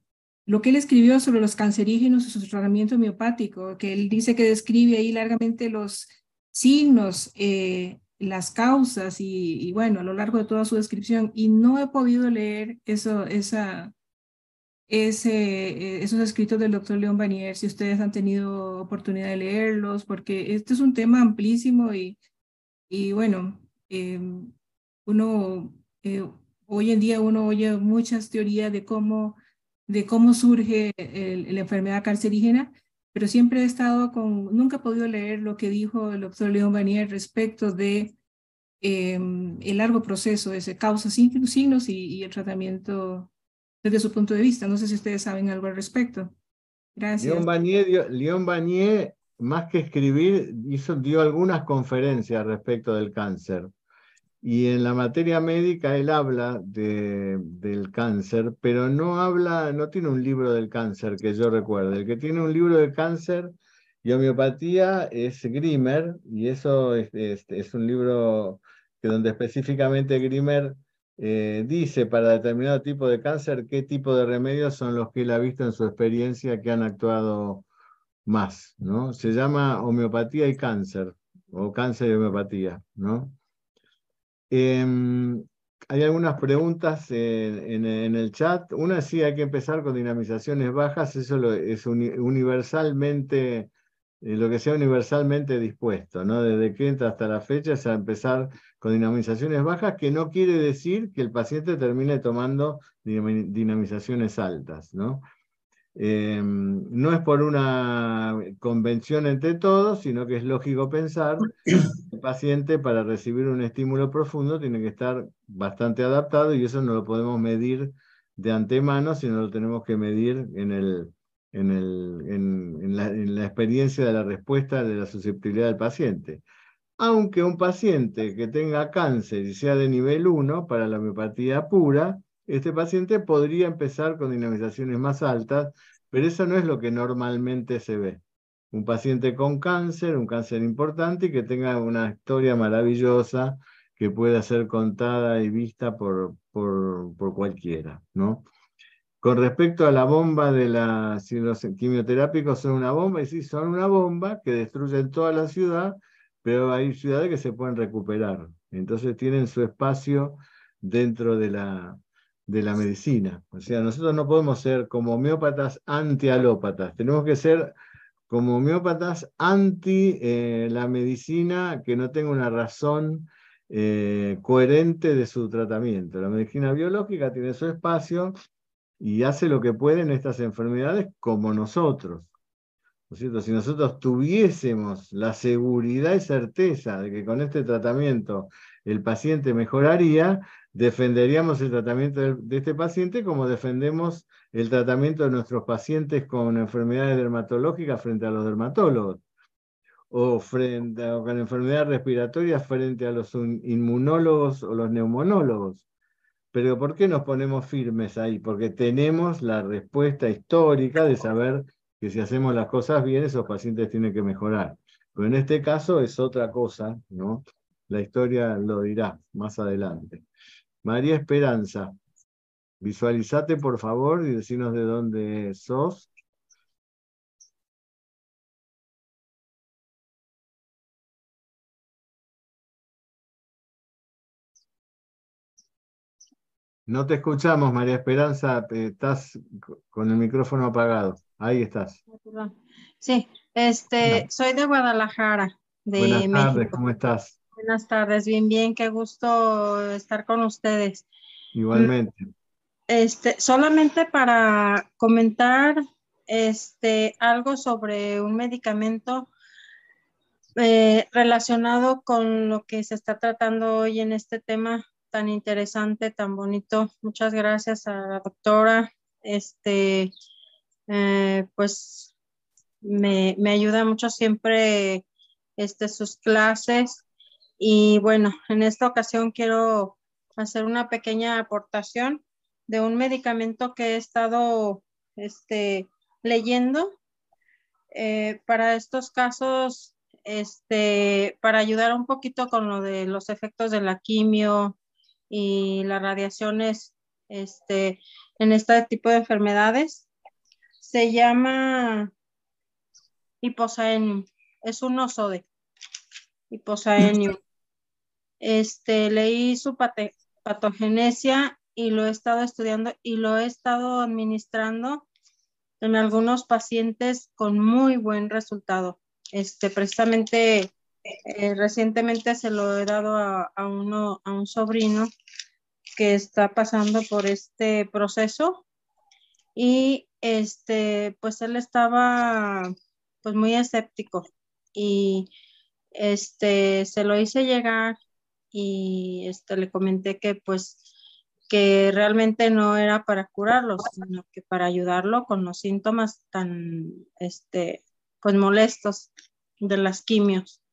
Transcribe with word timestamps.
lo 0.46 0.62
que 0.62 0.70
él 0.70 0.76
escribió 0.76 1.20
sobre 1.20 1.42
los 1.42 1.56
cancerígenos 1.56 2.28
y 2.28 2.32
su 2.32 2.48
tratamiento 2.48 2.96
homeopático, 2.96 3.78
que 3.78 3.94
él 3.94 4.10
dice 4.10 4.36
que 4.36 4.44
describe 4.44 4.98
ahí 4.98 5.12
largamente 5.12 5.70
los 5.70 6.08
signos 6.52 7.32
eh, 7.36 8.00
las 8.20 8.52
causas 8.52 9.18
y, 9.20 9.72
bueno, 9.74 10.00
a 10.00 10.04
lo 10.04 10.14
largo 10.14 10.38
de 10.38 10.46
toda 10.46 10.66
su 10.66 10.76
descripción 10.76 11.32
y 11.36 11.50
no 11.50 11.80
he 11.80 11.88
podido 11.88 12.30
leer 12.30 12.78
eso, 12.86 13.26
esa, 13.26 13.94
eh, 14.88 16.04
esos 16.04 16.20
escritos 16.20 16.60
del 16.60 16.72
doctor 16.72 16.98
León 16.98 17.18
Banier, 17.18 17.56
si 17.56 17.68
ustedes 17.68 18.00
han 18.00 18.12
tenido 18.12 18.80
oportunidad 18.82 19.28
de 19.30 19.38
leerlos, 19.38 20.06
porque 20.06 20.56
este 20.56 20.74
es 20.74 20.80
un 20.80 20.94
tema 20.94 21.22
amplísimo 21.22 21.94
y, 21.94 22.18
y 22.90 23.12
bueno, 23.14 23.60
em, 23.90 24.52
uno, 25.06 25.74
eh, 26.04 26.24
hoy 26.68 26.92
en 26.92 27.00
día 27.00 27.22
uno 27.22 27.48
oye 27.48 27.78
muchas 27.78 28.30
teorías 28.30 28.72
de 28.72 28.86
cómo, 28.86 29.38
de 29.88 30.06
cómo 30.06 30.34
surge 30.34 30.92
la 30.98 31.60
enfermedad 31.60 32.04
cancerígena, 32.04 32.72
pero 33.16 33.30
siempre 33.30 33.62
he 33.62 33.66
estado 33.66 34.12
con, 34.12 34.56
nunca 34.56 34.76
he 34.76 34.80
podido 34.80 35.08
leer 35.08 35.40
lo 35.42 35.56
que 35.56 35.70
dijo 35.70 36.12
el 36.12 36.20
doctor 36.20 36.50
León 36.52 36.74
Banier 36.74 37.10
respecto 37.10 37.72
de 37.72 38.18
em, 38.82 39.58
el 39.62 39.78
largo 39.78 40.02
proceso, 40.02 40.54
ese 40.54 40.78
causa, 40.78 41.10
signos 41.10 41.90
y, 41.90 42.24
el 42.24 42.30
tratamiento 42.30 43.32
desde 43.86 44.00
su 44.00 44.12
punto 44.12 44.34
de 44.34 44.42
vista. 44.42 44.68
No 44.68 44.78
sé 44.78 44.88
si 44.88 44.96
ustedes 44.96 45.22
saben 45.22 45.50
algo 45.50 45.68
al 45.68 45.76
respecto. 45.76 46.34
Gracias. 46.96 47.32
León 48.10 48.46
Banier, 48.48 49.16
más 49.38 49.70
que 49.70 49.78
escribir, 49.78 50.56
hizo, 50.68 50.96
dio 50.96 51.22
algunas 51.22 51.66
conferencias 51.66 52.46
respecto 52.48 52.96
del 52.96 53.14
cáncer. 53.14 53.70
Y 54.42 54.68
en 54.68 54.84
la 54.84 54.96
materia 54.96 55.40
médica 55.40 55.98
él 55.98 56.10
habla 56.10 56.60
de, 56.64 57.38
del 57.40 57.92
cáncer, 57.92 58.56
pero 58.60 58.90
no 58.90 59.22
habla, 59.22 59.72
no 59.72 59.90
tiene 59.92 60.08
un 60.08 60.24
libro 60.24 60.52
del 60.52 60.68
cáncer 60.70 61.16
que 61.16 61.36
yo 61.36 61.52
recuerde. 61.52 61.98
El 61.98 62.06
que 62.08 62.18
tiene 62.18 62.42
un 62.42 62.54
libro 62.54 62.78
de 62.78 62.92
cáncer 62.92 63.52
y 64.02 64.14
homeopatía 64.14 65.04
es 65.12 65.44
Grimmer, 65.44 66.16
y 66.26 66.48
eso 66.48 66.96
es, 66.96 67.10
es, 67.14 67.74
un 67.76 67.86
libro 67.86 68.62
que 69.00 69.10
donde 69.10 69.30
específicamente 69.30 70.18
Grimmer 70.18 70.76
eh, 71.18 71.64
dice 71.66 72.06
para 72.06 72.30
determinado 72.30 72.82
tipo 72.82 73.08
de 73.08 73.22
cáncer 73.22 73.68
qué 73.70 73.84
tipo 73.84 74.16
de 74.16 74.26
remedios 74.26 74.76
son 74.76 74.96
los 74.96 75.12
que 75.12 75.22
él 75.22 75.32
ha 75.32 75.38
visto 75.38 75.64
en 75.64 75.72
su 75.72 75.86
experiencia 75.86 76.62
que 76.62 76.72
han 76.72 76.84
actuado 76.84 77.64
más, 78.26 78.76
¿no? 78.78 79.14
Se 79.14 79.32
llama 79.32 79.82
homeopatía 79.82 80.48
y 80.48 80.58
cáncer, 80.58 81.14
o 81.52 81.72
cáncer 81.72 82.10
y 82.10 82.14
homeopatía, 82.16 82.82
¿no? 82.96 83.32
Em, 84.50 85.44
hay 85.88 86.04
algunas 86.04 86.40
preguntas 86.40 87.12
en, 87.12 87.86
el 87.86 88.32
chat. 88.32 88.72
Una 88.74 89.02
sí 89.02 89.22
hay 89.22 89.36
que 89.36 89.44
empezar 89.44 89.84
con 89.84 89.96
dinamizaciones 89.96 90.74
bajas, 90.74 91.16
eso 91.16 91.54
es 91.54 91.86
universalmente, 91.86 93.70
lo 94.22 94.50
que 94.50 94.60
sea 94.60 94.74
universalmente 94.74 95.60
dispuesto, 95.60 96.26
¿no? 96.26 96.42
Desde 96.42 96.74
que 96.74 96.88
entra 96.88 97.10
hasta 97.10 97.28
la 97.28 97.42
fecha 97.42 97.74
es 97.74 97.86
a 97.86 97.94
empezar 97.94 98.50
con 98.80 98.94
dinamizaciones 98.94 99.64
bajas, 99.64 99.96
que 99.98 100.12
no 100.12 100.32
quiere 100.32 100.54
decir 100.54 101.12
que 101.14 101.22
el 101.22 101.32
paciente 101.32 101.78
termine 101.78 102.20
tomando 102.20 102.80
dinamizaciones 103.04 104.40
altas, 104.40 104.94
¿no? 104.94 105.22
Em, 105.98 106.84
no 106.92 107.14
es 107.14 107.22
por 107.22 107.42
una 107.42 108.38
convención 108.60 109.28
entre 109.28 109.54
todos, 109.54 110.02
sino 110.02 110.28
que 110.28 110.36
es 110.38 110.44
lógico 110.44 110.90
pensar 110.90 111.38
que 111.64 111.72
el 111.72 112.20
paciente 112.20 112.80
para 112.80 113.04
recibir 113.04 113.48
un 113.48 113.62
estímulo 113.62 114.12
profundo 114.12 114.60
tiene 114.60 114.82
que 114.82 114.90
estar 114.90 115.26
bastante 115.48 116.04
adaptado 116.04 116.54
y 116.54 116.66
eso 116.66 116.82
no 116.82 116.94
lo 116.94 117.06
podemos 117.06 117.40
medir 117.40 117.94
de 118.36 118.52
antemano, 118.52 119.16
sino 119.16 119.40
lo 119.40 119.50
tenemos 119.50 119.84
que 119.84 119.96
medir 119.96 120.50
en, 120.56 120.74
el, 120.74 121.14
en, 121.60 122.96
la, 122.96 123.08
en 123.08 123.36
la 123.36 123.46
experiencia 123.46 124.06
de 124.06 124.14
la 124.14 124.24
respuesta 124.24 124.84
de 124.84 124.96
la 124.96 125.06
susceptibilidad 125.06 125.68
del 125.68 125.78
paciente. 125.78 126.42
Aunque 126.98 127.44
un 127.44 127.58
paciente 127.58 128.36
que 128.36 128.48
tenga 128.48 128.92
cáncer 128.92 129.46
y 129.46 129.54
sea 129.54 129.76
de 129.76 129.90
nivel 129.90 130.28
1 130.28 130.68
para 130.68 130.88
la 130.88 130.98
homeopatía 130.98 131.68
pura, 131.68 132.20
este 132.48 132.72
paciente 132.74 133.20
podría 133.20 133.68
empezar 133.68 134.18
con 134.18 134.32
dinamizaciones 134.32 135.00
más 135.00 135.24
altas, 135.24 135.74
pero 136.10 136.28
eso 136.28 136.46
no 136.46 136.58
es 136.58 136.66
lo 136.66 136.80
que 136.80 136.92
normalmente 136.92 137.80
se 137.80 137.98
ve. 137.98 138.22
Un 138.72 138.86
paciente 138.86 139.36
con 139.36 139.60
cáncer, 139.60 140.18
un 140.18 140.28
cáncer 140.28 140.62
importante 140.62 141.28
y 141.28 141.32
que 141.32 141.44
tenga 141.44 141.80
una 141.80 142.12
historia 142.12 142.56
maravillosa 142.56 143.58
que 143.96 144.10
pueda 144.10 144.42
ser 144.42 144.68
contada 144.68 145.42
y 145.42 145.50
vista 145.50 145.96
por, 145.98 146.36
por, 146.52 147.16
por 147.16 147.34
cualquiera, 147.34 148.02
¿no? 148.14 148.44
Con 149.26 149.40
respecto 149.40 149.88
a 149.88 149.92
la 149.92 150.04
bomba 150.04 150.52
de 150.52 150.70
la, 150.70 151.20
si 151.20 151.40
los 151.40 151.62
quimioterápicos 151.80 152.60
son 152.60 152.74
una 152.74 152.92
bomba, 152.92 153.24
y 153.24 153.26
sí, 153.26 153.42
son 153.42 153.70
una 153.70 153.88
bomba 153.88 154.40
que 154.46 154.52
destruyen 154.52 155.10
toda 155.10 155.32
la 155.32 155.48
ciudad, 155.48 155.96
pero 156.44 156.72
hay 156.72 156.94
ciudades 156.94 157.30
que 157.30 157.38
se 157.38 157.52
pueden 157.52 157.76
recuperar. 157.76 158.48
Entonces 158.70 159.18
tienen 159.18 159.48
su 159.48 159.64
espacio 159.64 160.38
dentro 160.80 161.40
de 161.40 161.50
la, 161.50 161.98
de 162.46 162.62
la 162.62 162.76
medicina. 162.76 163.42
O 163.50 163.60
sea, 163.60 163.82
nosotros 163.82 164.14
no 164.14 164.28
podemos 164.28 164.60
ser 164.60 164.88
como 164.88 165.16
homeópatas 165.16 165.82
antialópatas, 165.88 166.96
tenemos 166.96 167.26
que 167.26 167.36
ser 167.36 167.74
como 168.28 168.58
homeópatas 168.58 169.28
anti 169.40 170.20
eh, 170.22 170.68
la 170.70 170.88
medicina 170.88 171.82
que 171.84 171.96
no 171.96 172.12
tenga 172.12 172.30
una 172.30 172.52
razón 172.52 173.28
eh, 173.70 174.38
coherente 174.44 175.16
de 175.16 175.26
su 175.26 175.50
tratamiento. 175.50 176.22
La 176.22 176.30
medicina 176.30 176.74
biológica 176.74 177.34
tiene 177.34 177.56
su 177.56 177.66
espacio 177.66 178.36
y 179.00 179.24
hace 179.24 179.48
lo 179.48 179.62
que 179.62 179.74
puede 179.74 180.02
en 180.02 180.12
estas 180.12 180.40
enfermedades 180.40 181.08
como 181.20 181.54
nosotros. 181.54 182.24
Si 183.12 183.52
nosotros 183.52 184.00
tuviésemos 184.00 185.14
la 185.14 185.34
seguridad 185.34 186.16
y 186.16 186.20
certeza 186.20 187.00
de 187.00 187.12
que 187.12 187.24
con 187.24 187.42
este 187.42 187.64
tratamiento 187.64 188.50
el 188.84 189.04
paciente 189.04 189.54
mejoraría, 189.54 190.42
defenderíamos 190.74 191.62
el 191.62 191.70
tratamiento 191.70 192.36
de 192.36 192.58
este 192.58 192.74
paciente 192.74 193.24
como 193.24 193.48
defendemos 193.48 194.28
el 194.52 194.70
tratamiento 194.70 195.24
de 195.24 195.30
nuestros 195.30 195.64
pacientes 195.66 196.26
con 196.26 196.58
enfermedades 196.58 197.18
dermatológicas 197.18 198.02
frente 198.02 198.26
a 198.26 198.32
los 198.32 198.44
dermatólogos 198.44 199.20
o, 200.10 200.40
frente 200.40 201.04
a, 201.04 201.20
con 201.20 201.38
enfermedades 201.40 201.88
respiratorias 201.88 202.66
frente 202.66 203.06
a 203.06 203.12
los 203.12 203.34
inmunólogos 203.36 204.64
o 204.64 204.74
los 204.74 204.90
neumonólogos. 204.90 205.86
Pero 206.56 206.80
¿por 206.80 206.96
qué 206.96 207.10
nos 207.10 207.24
ponemos 207.24 207.66
firmes 207.66 208.18
ahí? 208.18 208.40
Porque 208.40 208.70
tenemos 208.70 209.42
la 209.42 209.62
respuesta 209.62 210.30
histórica 210.30 211.04
de 211.04 211.18
saber 211.18 211.66
que 212.00 212.10
si 212.10 212.22
hacemos 212.22 212.56
las 212.56 212.68
cosas 212.68 213.04
bien, 213.04 213.26
esos 213.26 213.46
pacientes 213.46 213.90
tienen 213.90 214.14
que 214.14 214.24
mejorar. 214.24 214.78
Pero 215.14 215.28
en 215.28 215.34
este 215.34 215.62
caso 215.62 216.00
es 216.00 216.18
otra 216.18 216.50
cosa, 216.52 216.98
¿no? 217.10 217.44
La 217.90 218.00
historia 218.00 218.56
lo 218.58 218.84
dirá 218.84 219.20
más 219.34 219.60
adelante. 219.60 220.24
María 220.84 221.18
Esperanza, 221.18 221.92
visualizate 222.80 223.58
por 223.58 223.78
favor 223.78 224.26
y 224.26 224.32
decinos 224.32 224.74
de 224.74 224.84
dónde 224.84 225.54
sos. 225.56 226.10
No 236.88 237.08
te 237.08 237.16
escuchamos, 237.16 237.74
María 237.74 237.96
Esperanza, 237.96 238.68
estás 238.70 239.40
con 239.90 240.12
el 240.12 240.18
micrófono 240.18 240.68
apagado. 240.68 241.16
Ahí 241.40 241.64
estás. 241.64 242.06
Sí, 243.00 243.28
este, 243.56 244.28
soy 244.30 244.54
de 244.54 244.66
Guadalajara, 244.66 245.60
de 245.84 246.00
Buenas 246.00 246.46
tardes, 246.46 246.70
¿cómo 246.70 246.90
estás? 246.92 247.42
Buenas 247.56 247.88
tardes, 247.88 248.26
bien, 248.26 248.50
bien, 248.50 248.76
qué 248.76 248.90
gusto 248.90 249.90
estar 249.92 250.26
con 250.26 250.44
ustedes. 250.44 251.08
Igualmente. 251.54 252.28
Este, 252.88 253.36
solamente 253.40 254.06
para 254.06 254.92
comentar 254.98 255.78
este, 256.28 257.16
algo 257.20 257.58
sobre 257.58 258.22
un 258.22 258.36
medicamento 258.36 259.28
eh, 260.56 261.10
relacionado 261.12 262.04
con 262.04 262.48
lo 262.48 262.64
que 262.66 262.84
se 262.84 262.94
está 262.94 263.18
tratando 263.18 263.78
hoy 263.78 264.02
en 264.02 264.14
este 264.14 264.40
tema 264.40 264.86
tan 265.16 265.30
interesante, 265.30 266.12
tan 266.12 266.36
bonito. 266.36 266.92
Muchas 267.02 267.34
gracias 267.34 267.88
a 267.88 267.94
la 267.94 268.20
doctora. 268.20 268.92
Este, 269.22 270.12
eh, 270.88 271.48
pues 271.56 272.14
me, 272.82 273.34
me, 273.40 273.52
ayuda 273.52 273.86
mucho 273.86 274.10
siempre 274.10 275.06
este, 275.56 275.88
sus 275.88 276.18
clases. 276.18 277.06
Y 277.58 278.00
bueno, 278.00 278.34
en 278.50 278.62
esta 278.62 278.88
ocasión 278.88 279.32
quiero 279.32 279.98
hacer 280.36 280.66
una 280.66 280.90
pequeña 280.90 281.40
aportación 281.40 282.26
de 282.68 282.82
un 282.82 282.98
medicamento 282.98 283.74
que 283.74 283.94
he 283.94 283.96
estado 283.96 284.84
este, 285.16 285.88
leyendo 286.24 286.92
eh, 287.92 288.42
para 288.46 288.76
estos 288.76 289.12
casos, 289.12 289.96
este, 290.26 291.40
para 291.42 291.60
ayudar 291.60 291.94
un 291.94 292.06
poquito 292.06 292.50
con 292.50 292.68
lo 292.68 292.82
de 292.82 293.06
los 293.06 293.30
efectos 293.30 293.72
de 293.72 293.80
la 293.80 294.00
quimio, 294.00 294.78
y 295.30 295.84
las 295.86 296.02
radiaciones 296.02 296.96
este, 297.30 298.00
en 298.40 298.52
este 298.52 298.84
tipo 298.84 299.10
de 299.10 299.18
enfermedades. 299.18 300.08
Se 300.80 301.12
llama 301.12 302.14
hiposaenium, 303.42 304.26
es 304.62 304.82
un 304.82 305.00
osode, 305.00 305.46
hiposaenium. 306.50 307.38
Este, 308.38 309.10
leí 309.10 309.56
su 309.56 309.78
patogenesia 310.44 311.58
y 311.74 311.90
lo 311.90 312.06
he 312.06 312.10
estado 312.10 312.44
estudiando 312.44 312.94
y 313.02 313.16
lo 313.16 313.38
he 313.38 313.46
estado 313.46 314.02
administrando 314.02 315.08
en 315.80 315.96
algunos 315.96 316.44
pacientes 316.44 317.32
con 317.36 317.58
muy 317.58 317.96
buen 317.96 318.30
resultado. 318.30 319.00
Este, 319.32 319.70
precisamente 319.70 320.75
eh, 321.06 321.54
recientemente 321.54 322.34
se 322.34 322.50
lo 322.50 322.78
he 322.80 322.86
dado 322.86 323.16
a, 323.16 323.68
uno, 323.68 324.22
a 324.26 324.32
un 324.32 324.48
sobrino 324.48 325.08
que 325.96 326.16
está 326.16 326.54
pasando 326.54 327.02
por 327.10 327.28
este 327.28 327.86
proceso 327.86 328.66
y 329.54 330.10
este, 330.22 331.16
pues 331.22 331.42
él 331.42 331.56
estaba 331.58 332.64
pues 333.22 333.36
muy 333.36 333.54
escéptico 333.54 334.26
y 334.74 335.30
este, 335.92 336.86
se 336.86 337.04
lo 337.04 337.20
hice 337.20 337.46
llegar 337.46 337.98
y 338.52 339.28
este, 339.28 339.58
le 339.58 339.70
comenté 339.70 340.20
que 340.20 340.36
pues 340.36 340.82
que 341.48 341.92
realmente 341.94 342.50
no 342.50 342.76
era 342.78 343.04
para 343.06 343.28
curarlo, 343.28 343.78
sino 343.92 344.26
que 344.32 344.42
para 344.42 344.66
ayudarlo 344.66 345.26
con 345.26 345.46
los 345.46 345.60
síntomas 345.60 346.26
tan, 346.32 346.92
este, 347.20 347.86
pues 348.20 348.34
molestos 348.34 349.12
de 349.60 349.78
las 349.78 350.02
quimios. 350.02 350.65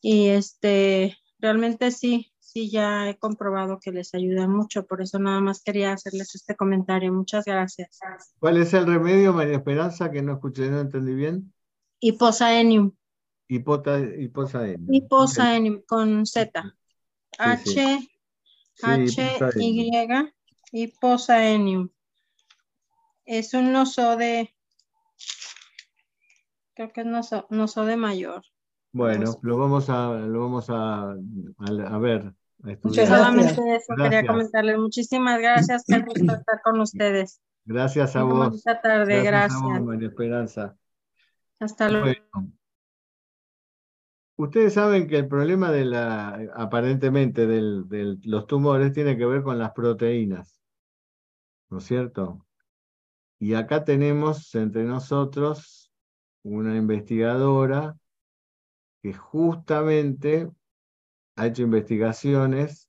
Y 0.00 0.28
este, 0.28 1.18
realmente 1.38 1.90
sí, 1.90 2.32
sí, 2.38 2.70
ya 2.70 3.08
he 3.08 3.18
comprobado 3.18 3.78
que 3.78 3.92
les 3.92 4.14
ayuda 4.14 4.48
mucho, 4.48 4.86
por 4.86 5.02
eso 5.02 5.18
nada 5.18 5.40
más 5.40 5.62
quería 5.62 5.92
hacerles 5.92 6.34
este 6.34 6.56
comentario. 6.56 7.12
Muchas 7.12 7.44
gracias. 7.44 8.00
¿Cuál 8.38 8.56
es 8.56 8.74
el 8.74 8.86
remedio, 8.86 9.32
María 9.32 9.56
Esperanza, 9.56 10.10
que 10.10 10.22
no 10.22 10.32
escuché, 10.32 10.70
no 10.70 10.80
entendí 10.80 11.14
bien? 11.14 11.52
Hiposaenium. 12.00 12.92
Hipota, 13.48 13.98
hiposaenium. 13.98 14.94
Hiposaenium 14.94 15.82
con 15.86 16.24
Z. 16.24 16.76
H, 17.38 18.08
H, 18.82 19.38
Y, 19.56 19.90
hiposaenium. 20.72 21.90
Es 23.24 23.54
un 23.54 23.72
noso 23.72 24.16
de, 24.16 24.54
creo 26.74 26.92
que 26.92 27.02
es 27.02 27.06
noso, 27.06 27.46
noso 27.50 27.84
de 27.84 27.96
mayor. 27.96 28.42
Bueno, 28.92 29.38
lo 29.42 29.56
vamos 29.58 29.88
a, 29.88 30.08
lo 30.14 30.40
vamos 30.40 30.68
a, 30.68 31.12
a, 31.12 31.98
ver. 31.98 32.34
Solamente 32.92 33.76
eso 33.76 33.94
quería 33.96 34.26
comentarles. 34.26 34.78
Muchísimas 34.78 35.40
gracias. 35.40 35.84
Qué 35.86 36.00
gusto 36.00 36.14
estar 36.34 36.60
con 36.62 36.80
ustedes. 36.80 37.40
Gracias 37.64 38.16
a 38.16 38.24
vos. 38.24 38.56
Esta 38.56 38.80
tarde, 38.80 39.22
gracias. 39.22 39.60
gracias. 39.62 39.80
A 39.80 39.80
María 39.80 40.08
Esperanza. 40.08 40.76
Hasta 41.60 41.88
luego. 41.88 42.20
Ustedes 44.36 44.72
saben 44.72 45.06
que 45.06 45.18
el 45.18 45.28
problema 45.28 45.70
de 45.70 45.84
la, 45.84 46.50
aparentemente 46.54 47.46
de 47.46 48.16
los 48.24 48.46
tumores 48.46 48.92
tiene 48.92 49.18
que 49.18 49.26
ver 49.26 49.42
con 49.42 49.58
las 49.58 49.72
proteínas, 49.72 50.62
¿no 51.68 51.76
es 51.76 51.84
cierto? 51.84 52.46
Y 53.38 53.52
acá 53.52 53.84
tenemos 53.84 54.54
entre 54.54 54.84
nosotros 54.84 55.92
una 56.42 56.74
investigadora 56.74 57.99
que 59.02 59.14
justamente 59.14 60.50
ha 61.36 61.46
hecho 61.46 61.62
investigaciones 61.62 62.88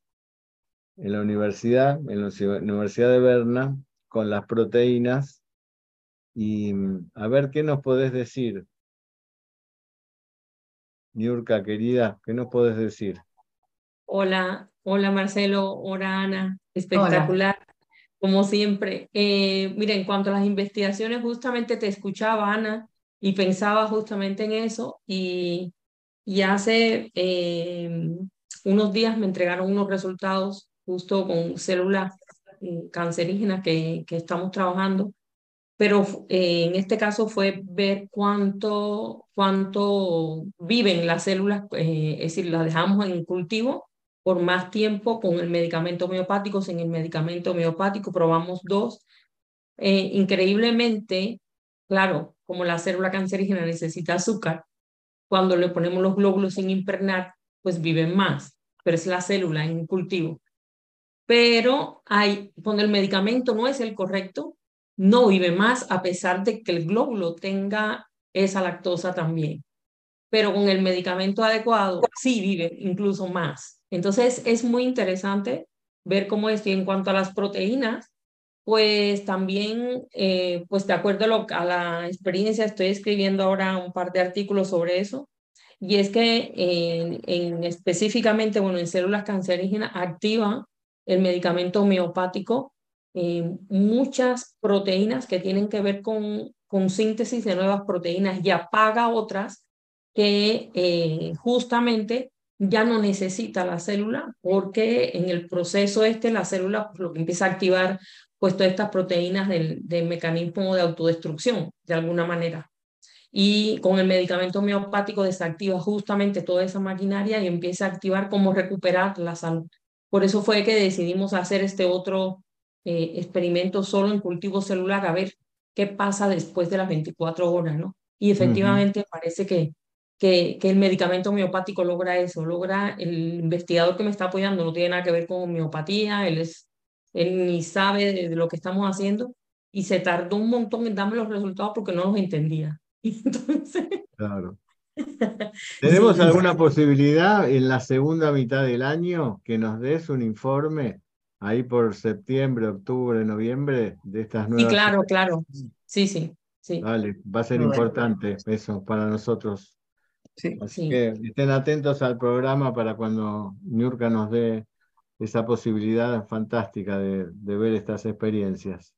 en 0.97 1.13
la 1.13 1.21
universidad, 1.21 1.99
en 2.09 2.21
la 2.21 2.57
Universidad 2.57 3.09
de 3.09 3.19
Berna, 3.19 3.77
con 4.07 4.29
las 4.29 4.45
proteínas. 4.45 5.41
Y 6.33 6.73
a 7.15 7.27
ver 7.27 7.49
qué 7.49 7.63
nos 7.63 7.81
podés 7.81 8.11
decir. 8.11 8.65
Niurka, 11.13 11.63
querida, 11.63 12.19
¿qué 12.23 12.33
nos 12.33 12.47
podés 12.47 12.77
decir? 12.77 13.19
Hola, 14.05 14.69
hola 14.83 15.11
Marcelo, 15.11 15.73
hola 15.73 16.21
Ana, 16.21 16.57
espectacular, 16.73 17.57
como 18.19 18.43
siempre. 18.43 19.09
Eh, 19.13 19.73
mira, 19.77 19.93
en 19.93 20.05
cuanto 20.05 20.29
a 20.29 20.33
las 20.33 20.45
investigaciones, 20.45 21.21
justamente 21.21 21.77
te 21.77 21.87
escuchaba 21.87 22.53
Ana 22.53 22.89
y 23.19 23.33
pensaba 23.33 23.87
justamente 23.87 24.45
en 24.45 24.53
eso 24.53 25.01
y 25.05 25.73
y 26.25 26.41
hace 26.41 27.11
eh, 27.15 27.89
unos 28.65 28.93
días 28.93 29.17
me 29.17 29.25
entregaron 29.25 29.71
unos 29.71 29.89
resultados 29.89 30.69
justo 30.85 31.27
con 31.27 31.57
células 31.57 32.13
eh, 32.61 32.89
cancerígenas 32.91 33.63
que, 33.63 34.03
que 34.07 34.17
estamos 34.17 34.51
trabajando, 34.51 35.13
pero 35.77 36.05
eh, 36.29 36.65
en 36.65 36.75
este 36.75 36.97
caso 36.97 37.27
fue 37.27 37.61
ver 37.63 38.07
cuánto, 38.11 39.27
cuánto 39.33 40.45
viven 40.59 41.07
las 41.07 41.23
células, 41.23 41.63
es 41.71 42.19
decir, 42.19 42.45
las 42.47 42.65
dejamos 42.65 43.05
en 43.05 43.25
cultivo 43.25 43.89
por 44.23 44.39
más 44.41 44.69
tiempo 44.69 45.19
con 45.19 45.39
el 45.39 45.49
medicamento 45.49 46.05
homeopático, 46.05 46.61
sin 46.61 46.79
el 46.79 46.89
medicamento 46.89 47.51
homeopático, 47.51 48.11
probamos 48.11 48.61
dos. 48.63 49.03
increíblemente, 49.77 51.41
claro, 51.87 52.35
como 52.45 52.63
la 52.63 52.77
célula 52.77 53.09
cancerígena 53.09 53.65
necesita 53.65 54.15
azúcar, 54.15 54.65
cuando 55.31 55.55
le 55.55 55.69
ponemos 55.69 56.03
los 56.03 56.17
glóbulos 56.17 56.55
sin 56.55 56.69
impregnar, 56.69 57.35
pues 57.61 57.79
viven 57.81 58.13
más. 58.17 58.57
pero 58.83 58.95
es 58.95 59.07
la 59.07 59.21
célula 59.21 59.63
en 59.63 59.87
cultivo. 59.87 60.41
Pero 61.25 62.01
hay, 62.05 62.51
cuando 62.61 62.83
el 62.83 62.89
medicamento 62.89 63.55
no 63.55 63.65
es 63.67 63.79
el 63.79 63.95
correcto, 63.95 64.57
no 64.97 65.27
vive 65.27 65.51
más 65.51 65.89
a 65.89 66.01
pesar 66.01 66.43
de 66.43 66.61
que 66.61 66.73
el 66.73 66.85
glóbulo 66.85 67.35
tenga 67.35 68.09
esa 68.33 68.61
lactosa 68.61 69.13
también. 69.13 69.63
Pero 70.29 70.53
con 70.53 70.67
el 70.67 70.81
medicamento 70.81 71.45
adecuado, 71.45 72.01
sí 72.19 72.41
vive 72.41 72.75
incluso 72.79 73.27
más. 73.29 73.81
Entonces 73.89 74.41
es 74.45 74.65
muy 74.65 74.83
interesante 74.83 75.69
ver 76.03 76.27
cómo 76.27 76.49
es. 76.49 76.67
Y 76.67 76.73
en 76.73 76.83
cuanto 76.83 77.11
a 77.11 77.13
las 77.13 77.33
proteínas, 77.33 78.10
pues 78.63 79.25
también, 79.25 80.07
eh, 80.13 80.65
pues 80.69 80.87
de 80.87 80.93
acuerdo 80.93 81.47
a, 81.49 81.65
la 81.65 82.07
experiencia, 82.07 82.65
estoy 82.65 82.87
escribiendo 82.87 83.43
ahora 83.43 83.77
un 83.77 83.91
par 83.91 84.11
de 84.11 84.21
artículos 84.21 84.69
sobre 84.69 84.99
eso. 84.99 85.29
Y 85.79 85.95
es 85.95 86.09
que 86.09 86.53
en, 87.25 87.63
específicamente, 87.63 88.59
bueno, 88.59 88.77
en 88.77 88.87
células 88.87 89.23
cancerígenas 89.23 89.91
activa 89.95 90.67
el 91.05 91.21
medicamento 91.21 91.81
homeopático 91.81 92.73
eh, 93.13 93.43
muchas 93.67 94.55
proteínas 94.61 95.27
que 95.27 95.39
tienen 95.39 95.67
que 95.67 95.81
ver 95.81 96.01
con, 96.01 96.53
con 96.67 96.89
síntesis 96.89 97.43
de 97.43 97.55
nuevas 97.55 97.81
proteínas 97.85 98.39
y 98.43 98.51
apaga 98.51 99.09
otras 99.09 99.65
que 100.13 100.71
eh, 100.73 101.33
justamente 101.37 102.31
ya 102.57 102.85
no 102.85 103.01
necesita 103.01 103.65
la 103.65 103.79
célula 103.79 104.33
porque 104.39 105.11
en 105.15 105.29
el 105.29 105.47
proceso 105.49 106.05
este 106.05 106.31
la 106.31 106.45
célula 106.45 106.89
pues, 106.89 106.99
lo 106.99 107.11
que 107.11 107.19
empieza 107.19 107.45
a 107.45 107.49
activar 107.49 107.99
pues 108.41 108.57
todas 108.57 108.71
estas 108.71 108.89
proteínas 108.89 109.47
del, 109.47 109.83
mecanismo 110.07 110.73
de 110.73 110.81
autodestrucción, 110.81 111.69
de 111.83 111.93
alguna 111.93 112.25
manera. 112.25 112.71
Y 113.31 113.77
con 113.81 113.99
el 113.99 114.07
medicamento 114.07 114.57
homeopático 114.57 115.21
desactiva 115.21 115.79
justamente 115.79 116.41
toda 116.41 116.63
esa 116.63 116.79
maquinaria 116.79 117.39
y 117.39 117.45
empieza 117.45 117.85
a 117.85 117.89
activar 117.89 118.29
cómo 118.29 118.51
recuperar 118.51 119.19
la 119.19 119.35
salud. 119.35 119.67
Por 120.09 120.23
eso 120.23 120.41
fue 120.41 120.63
que 120.63 120.73
decidimos 120.73 121.33
hacer 121.33 121.63
este 121.63 121.85
otro 121.85 122.43
eh, 122.83 123.11
experimento 123.17 123.83
solo 123.83 124.11
en 124.11 124.19
cultivo 124.19 124.59
celular, 124.63 125.05
a 125.05 125.11
ver 125.11 125.35
qué 125.75 125.85
pasa 125.85 126.27
después 126.27 126.71
de 126.71 126.77
las 126.77 126.89
24 126.89 127.53
horas, 127.53 127.77
¿no? 127.77 127.95
Y 128.17 128.31
efectivamente 128.31 129.05
parece 129.11 129.45
que, 129.45 129.75
que, 130.17 130.57
que, 130.59 130.71
el 130.71 130.77
medicamento 130.77 131.29
homeopático 131.29 131.83
logra 131.83 132.17
eso, 132.17 132.43
logra, 132.43 132.95
el 132.97 133.35
investigador 133.35 133.97
que 133.97 134.03
me 134.03 134.09
está 134.09 134.25
apoyando 134.25 134.65
no 134.65 134.73
tiene 134.73 134.89
nada 134.89 135.03
que 135.03 135.11
ver 135.11 135.27
con 135.27 135.43
homeopatía, 135.43 136.27
él 136.27 136.39
es 136.39 136.70
él 137.13 137.45
ni 137.47 137.63
sabe 137.63 138.13
de, 138.13 138.35
lo 138.35 138.47
que 138.47 138.55
estamos 138.55 138.87
haciendo 138.87 139.35
y 139.71 139.83
se 139.83 139.99
tardó 139.99 140.37
un 140.37 140.49
montón 140.49 140.87
en 140.87 140.95
darme 140.95 141.17
los 141.17 141.29
resultados 141.29 141.71
porque 141.75 141.93
no 141.93 142.05
los 142.05 142.17
entendía. 142.17 142.79
Entonces... 143.03 143.87
Claro. 144.15 144.57
¿Tenemos 145.81 146.19
alguna 146.19 146.55
posibilidad 146.55 147.49
en 147.49 147.69
la 147.69 147.79
segunda 147.79 148.31
mitad 148.31 148.63
del 148.63 148.81
año 148.81 149.41
que 149.43 149.57
nos 149.57 149.79
des 149.79 150.09
un 150.09 150.21
informe 150.21 151.01
ahí 151.39 151.63
por 151.63 151.95
septiembre, 151.95 152.67
octubre, 152.67 153.23
noviembre 153.25 153.97
de 154.03 154.21
estas 154.21 154.49
nuevas? 154.49 154.69
Sí, 154.69 154.75
claro, 154.75 155.03
claro. 155.03 155.45
Sí, 155.85 156.07
sí, 156.07 156.35
sí. 156.59 156.81
Vale, 156.81 157.19
va 157.23 157.41
a 157.41 157.45
ser 157.45 157.61
importante 157.61 158.37
eso 158.45 158.83
para 158.83 159.07
nosotros. 159.07 159.77
Sí. 160.35 160.57
Así 160.61 160.89
que 160.89 161.09
estén 161.23 161.49
atentos 161.49 162.01
al 162.01 162.17
programa 162.17 162.73
para 162.73 162.95
cuando 162.95 163.55
Nurka 163.63 164.09
nos 164.09 164.29
dé 164.31 164.65
esa 165.21 165.45
posibilidad 165.45 166.27
fantástica 166.27 166.97
de, 166.97 167.25
ver 167.33 167.73
estas 167.73 168.05
experiencias. 168.05 168.93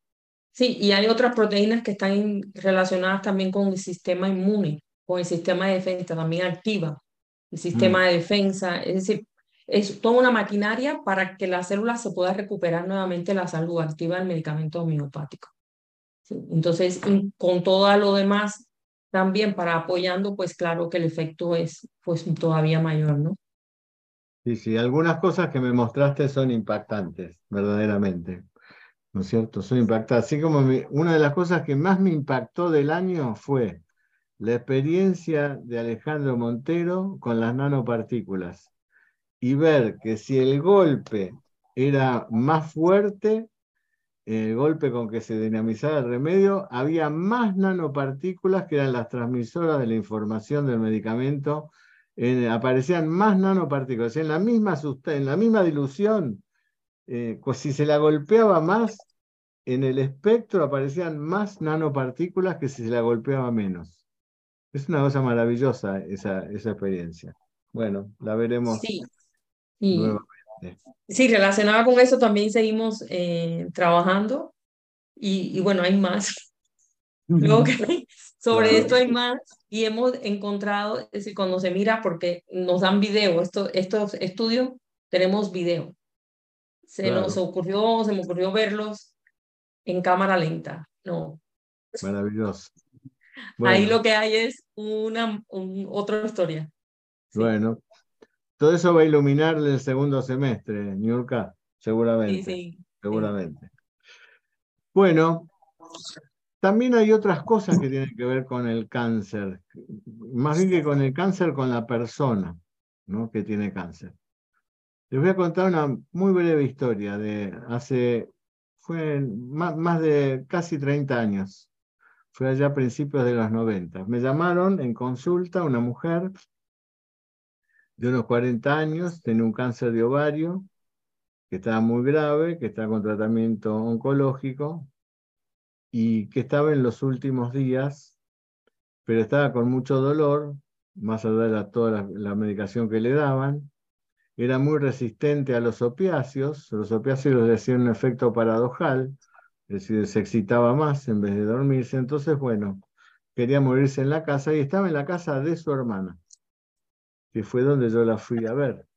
Sí, 0.52 0.78
y 0.80 0.91
hay 0.91 1.08
otras 1.08 1.36
proteínas 1.36 1.84
que 1.84 1.91
están 1.91 2.41
relacionadas 2.54 3.22
también 3.22 3.52
con 3.52 3.70
el 3.70 3.78
sistema 3.78 4.30
inmune, 4.30 4.84
con 5.06 5.20
el 5.20 5.26
sistema 5.26 5.68
de 5.68 5.76
defensa, 5.76 6.16
también 6.16 6.45
activa 6.45 6.98
el 7.54 7.60
sistema 7.60 8.00
mm. 8.00 8.02
de 8.02 8.14
defensa. 8.14 8.82
Es 8.82 8.95
decir, 8.95 9.28
es 9.68 10.02
toda 10.02 10.20
una 10.20 10.32
maquinaria 10.32 11.02
para 11.06 11.38
que 11.38 11.48
la 11.48 11.64
célula 11.64 11.95
se 11.95 12.12
pueda 12.12 12.34
recuperar 12.34 12.88
nuevamente 12.88 13.34
la 13.34 13.48
salud 13.48 13.80
activa 13.80 14.18
del 14.18 14.28
medicamento 14.28 14.82
homeopático. 14.82 15.50
Entonces, 16.30 17.02
con 17.38 17.64
todo 17.64 17.95
lo 17.98 18.14
demás, 18.16 18.68
también 19.12 19.54
para 19.54 19.76
apoyando, 19.76 20.36
pues 20.36 20.56
claro 20.56 20.90
que 20.90 20.98
el 20.98 21.04
efecto 21.04 21.56
es 21.56 21.88
pues 22.02 22.26
todavía 22.34 22.80
mayor, 22.80 23.20
¿no? 23.20 23.36
Sí, 24.44 24.57
sí, 24.57 24.78
algunas 24.78 25.20
cosas 25.20 25.49
que 25.49 25.61
me 25.61 25.72
mostraste 25.72 26.28
son 26.28 26.52
impactantes, 26.52 27.38
verdaderamente. 27.49 28.44
¿No 29.14 29.22
es 29.22 29.28
cierto? 29.28 29.61
Son 29.61 29.78
impactantes. 29.78 30.26
Así 30.26 30.41
como 30.41 30.60
una 30.90 31.14
de 31.14 31.20
las 31.20 31.34
cosas 31.34 31.61
que 31.64 31.76
más 31.76 31.99
me 31.99 32.11
impactó 32.11 32.70
del 32.70 32.91
año 32.91 33.36
fue 33.36 33.82
la 34.40 34.56
experiencia 34.56 35.60
de 35.64 35.80
Alejandro 35.80 36.36
Montero 36.36 37.18
con 37.22 37.40
las 37.40 37.56
nanopartículas 37.56 38.72
y 39.40 39.56
ver 39.56 39.98
que 40.02 40.18
si 40.18 40.40
el 40.40 40.61
golpe 40.61 41.34
era 41.76 42.28
más 42.30 42.74
fuerte, 42.74 43.48
el 44.26 44.56
golpe 44.56 44.91
con 44.91 45.10
que 45.10 45.22
se 45.22 45.40
dinamizaba 45.40 45.99
el 45.99 46.10
remedio, 46.10 46.68
había 46.72 47.10
más 47.10 47.56
nanopartículas 47.56 48.65
que 48.65 48.76
eran 48.76 48.94
las 48.94 49.10
transmisoras 49.10 49.80
de 49.80 49.88
la 49.88 49.95
información 49.95 50.65
del 50.65 50.80
medicamento 50.80 51.72
aparecían 52.49 53.07
más 53.07 53.38
nanopartículas. 53.38 54.15
En 54.18 54.27
la 54.27 54.40
misma, 54.40 54.80
en 55.06 55.26
la 55.26 55.38
misma 55.38 55.64
dilución, 55.64 56.44
eh, 57.07 57.40
pues 57.44 57.57
si 57.57 57.73
se 57.73 57.85
la 57.85 57.98
golpeaba 57.98 58.61
más, 58.61 58.98
en 59.65 59.84
el 59.84 59.98
espectro 59.99 60.64
aparecían 60.64 61.18
más 61.19 61.61
nanopartículas 61.61 62.57
que 62.57 62.69
si 62.69 62.84
se 62.84 62.90
la 62.90 63.02
golpeaba 63.02 63.52
menos. 63.52 64.06
Es 64.73 64.90
una 64.90 65.02
cosa 65.02 65.22
maravillosa 65.22 65.99
esa, 65.99 66.41
esa 66.52 66.72
experiencia. 66.72 67.34
Bueno, 67.72 68.11
la 68.19 68.35
veremos 68.35 68.80
sí. 68.80 69.02
Sí, 71.07 71.27
relacionada 71.27 71.84
con 71.84 71.99
eso 71.99 72.18
también 72.18 72.49
seguimos 72.49 73.03
eh, 73.10 73.68
trabajando 73.73 74.53
y, 75.15 75.57
y, 75.57 75.60
bueno, 75.60 75.84
hay 75.84 75.98
más. 75.98 76.53
Luego 77.27 77.64
que 77.64 78.06
sobre 78.44 78.78
esto 78.78 78.95
hay 78.95 79.07
más 79.07 79.40
y 79.70 79.86
hemos 79.86 80.15
encontrado, 80.22 80.99
es 80.99 81.11
decir, 81.11 81.34
cuando 81.34 81.61
se 81.61 81.72
mira, 81.72 82.02
porque 82.02 82.44
nos 82.52 82.82
dan 82.82 82.99
video, 82.99 83.41
esto, 83.41 83.70
estos 83.74 84.15
estudios 84.15 84.72
tenemos 85.10 85.53
video. 85.53 85.95
Se 86.86 87.10
nos 87.10 87.38
ocurrió, 87.38 88.03
se 88.03 88.11
me 88.11 88.22
ocurrió 88.22 88.52
verlos 88.52 89.15
en 89.86 90.02
cámara 90.02 90.36
lenta, 90.36 90.90
no. 91.06 91.40
Maravilloso. 92.02 92.70
Ahí 93.60 93.86
lo 93.86 94.02
que 94.02 94.11
hay 94.11 94.36
es 94.36 94.65
una 94.76 95.41
otra 95.88 96.26
historia. 96.26 96.70
Bueno, 97.34 97.80
todo 98.57 98.76
eso 98.76 98.94
va 98.94 99.02
a 99.02 99.06
iluminar 99.06 99.56
el 99.56 99.80
segundo 99.80 100.22
semestre, 100.22 100.95
Niurka, 100.95 101.56
seguramente. 101.78 102.44
Sí, 102.44 102.74
sí. 102.74 102.78
Seguramente. 103.02 103.70
Bueno, 104.94 105.48
también 106.64 106.95
hay 106.95 107.11
otras 107.11 107.44
cosas 107.44 107.77
que 107.77 107.90
tienen 107.90 108.15
que 108.15 108.23
ver 108.23 108.45
con 108.45 108.69
el 108.69 108.88
cáncer, 108.88 109.60
más 110.31 110.57
bien 110.57 110.69
que 110.69 110.81
con 110.81 111.02
el 111.02 111.14
cáncer 111.14 111.52
con 111.52 111.69
la 111.69 111.85
persona 111.85 112.57
¿no? 113.06 113.30
que 113.30 113.44
tiene 113.44 113.73
cáncer. 113.73 114.14
Les 115.10 115.19
voy 115.19 115.31
a 115.31 115.35
contar 115.35 115.68
una 115.68 115.98
muy 116.14 116.31
breve 116.31 116.64
historia 116.64 117.18
de 117.18 117.53
hace, 117.68 118.30
fue 118.80 119.19
más, 119.19 119.76
más 119.76 119.99
de 119.99 120.45
casi 120.48 120.80
30 120.80 121.19
años, 121.19 121.69
fue 122.31 122.48
allá 122.48 122.68
a 122.68 122.73
principios 122.73 123.26
de 123.26 123.34
los 123.34 123.52
90. 123.52 124.06
Me 124.06 124.22
llamaron 124.22 124.80
en 124.80 124.94
consulta 124.94 125.64
una 125.64 125.81
mujer 125.81 126.31
de 127.98 128.07
unos 128.07 128.23
40 128.23 128.73
años, 128.73 129.22
tenía 129.22 129.44
un 129.44 129.52
cáncer 129.52 129.91
de 129.91 130.03
ovario, 130.03 130.64
que 131.49 131.57
estaba 131.57 131.81
muy 131.81 132.10
grave, 132.10 132.57
que 132.57 132.68
está 132.68 132.88
con 132.88 133.03
tratamiento 133.03 133.76
oncológico, 133.76 134.88
y 135.95 136.28
que 136.30 136.40
estaba 136.40 136.74
en 136.74 136.82
los 136.82 137.03
últimos 137.03 137.53
días, 137.53 138.20
pero 139.03 139.22
estaba 139.22 139.53
con 139.53 139.70
mucho 139.70 140.02
dolor, 140.02 140.56
más 140.95 141.24
allá 141.24 141.48
de 141.49 141.64
toda 141.65 142.07
la, 142.11 142.34
medicación 142.34 142.90
que 142.90 142.99
le 142.99 143.11
daban. 143.11 143.72
Era 144.36 144.57
muy 144.57 144.80
resistente 144.80 145.53
a 145.53 145.60
los 145.60 145.84
opiáceos. 145.84 146.72
Los 146.72 146.91
opiáceos 146.91 147.48
le 147.48 147.53
hacían 147.53 147.82
un 147.82 147.90
efecto 147.90 148.34
paradojal, 148.34 149.15
es 149.68 149.88
decir, 149.88 150.07
se 150.07 150.20
excitaba 150.20 150.74
más 150.74 151.07
en 151.10 151.22
vez 151.22 151.36
de 151.36 151.45
dormirse. 151.45 151.98
Entonces, 151.98 152.40
bueno, 152.40 152.82
quería 153.36 153.61
morirse 153.61 154.02
en 154.02 154.10
la 154.10 154.24
casa 154.24 154.52
y 154.52 154.61
estaba 154.61 154.88
en 154.88 154.95
la 154.95 155.06
casa 155.06 155.41
de 155.41 155.56
su 155.57 155.72
hermana, 155.72 156.18
que 157.32 157.44
fue 157.44 157.61
donde 157.61 157.91
yo 157.91 158.03
la 158.03 158.18
fui 158.18 158.48
a 158.48 158.53
ver. 158.53 158.88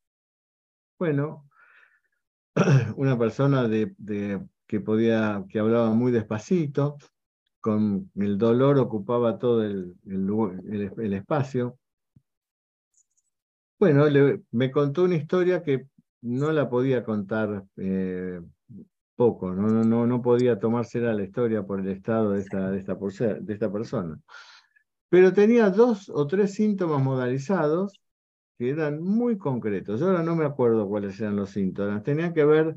Bueno, 0.98 1.47
una 2.97 3.18
persona 3.18 3.68
de 3.68 3.94
que 4.66 4.80
podía, 4.80 5.44
que 5.48 5.59
hablaba 5.59 5.90
muy 5.93 6.12
despacito, 6.12 6.97
con 7.60 8.10
el 8.14 8.38
dolor 8.38 8.78
ocupaba 8.78 9.38
todo 9.38 9.64
el, 9.64 9.94
el, 10.06 11.12
espacio. 11.14 11.78
Bueno, 13.78 14.05
me 14.52 14.70
contó 14.70 15.05
una 15.05 15.16
historia 15.16 15.62
que 15.62 15.88
no 16.22 16.52
la 16.52 16.68
podía 16.68 17.05
contar 17.05 17.64
eh, 17.76 18.40
poco, 19.16 19.52
no, 19.52 19.84
no, 19.84 20.06
no 20.06 20.22
podía 20.22 20.59
tomársela 20.59 21.12
la 21.14 21.24
historia 21.24 21.64
por 21.64 21.80
el 21.80 21.88
estado 21.88 22.32
de 22.32 22.40
esta, 22.40 22.70
de, 22.70 22.78
esta, 22.78 22.94
de 22.94 23.52
esta 23.52 23.72
persona. 23.72 24.20
Pero 25.09 25.32
tenía 25.32 25.70
dos 25.70 26.09
o 26.09 26.26
tres 26.26 26.55
síntomas 26.55 27.02
modalizados 27.02 28.01
que 28.59 28.70
eran 28.70 29.02
muy 29.02 29.38
concretos. 29.38 30.01
Yo 30.01 30.06
ahora 30.06 30.22
no 30.22 30.36
me 30.36 30.44
acuerdo 30.44 30.88
cuáles 30.88 31.20
eran 31.20 31.36
los 31.36 31.51
síntomas. 31.51 32.02
Tenían 32.02 32.32
que 32.34 32.44
ver 32.44 32.76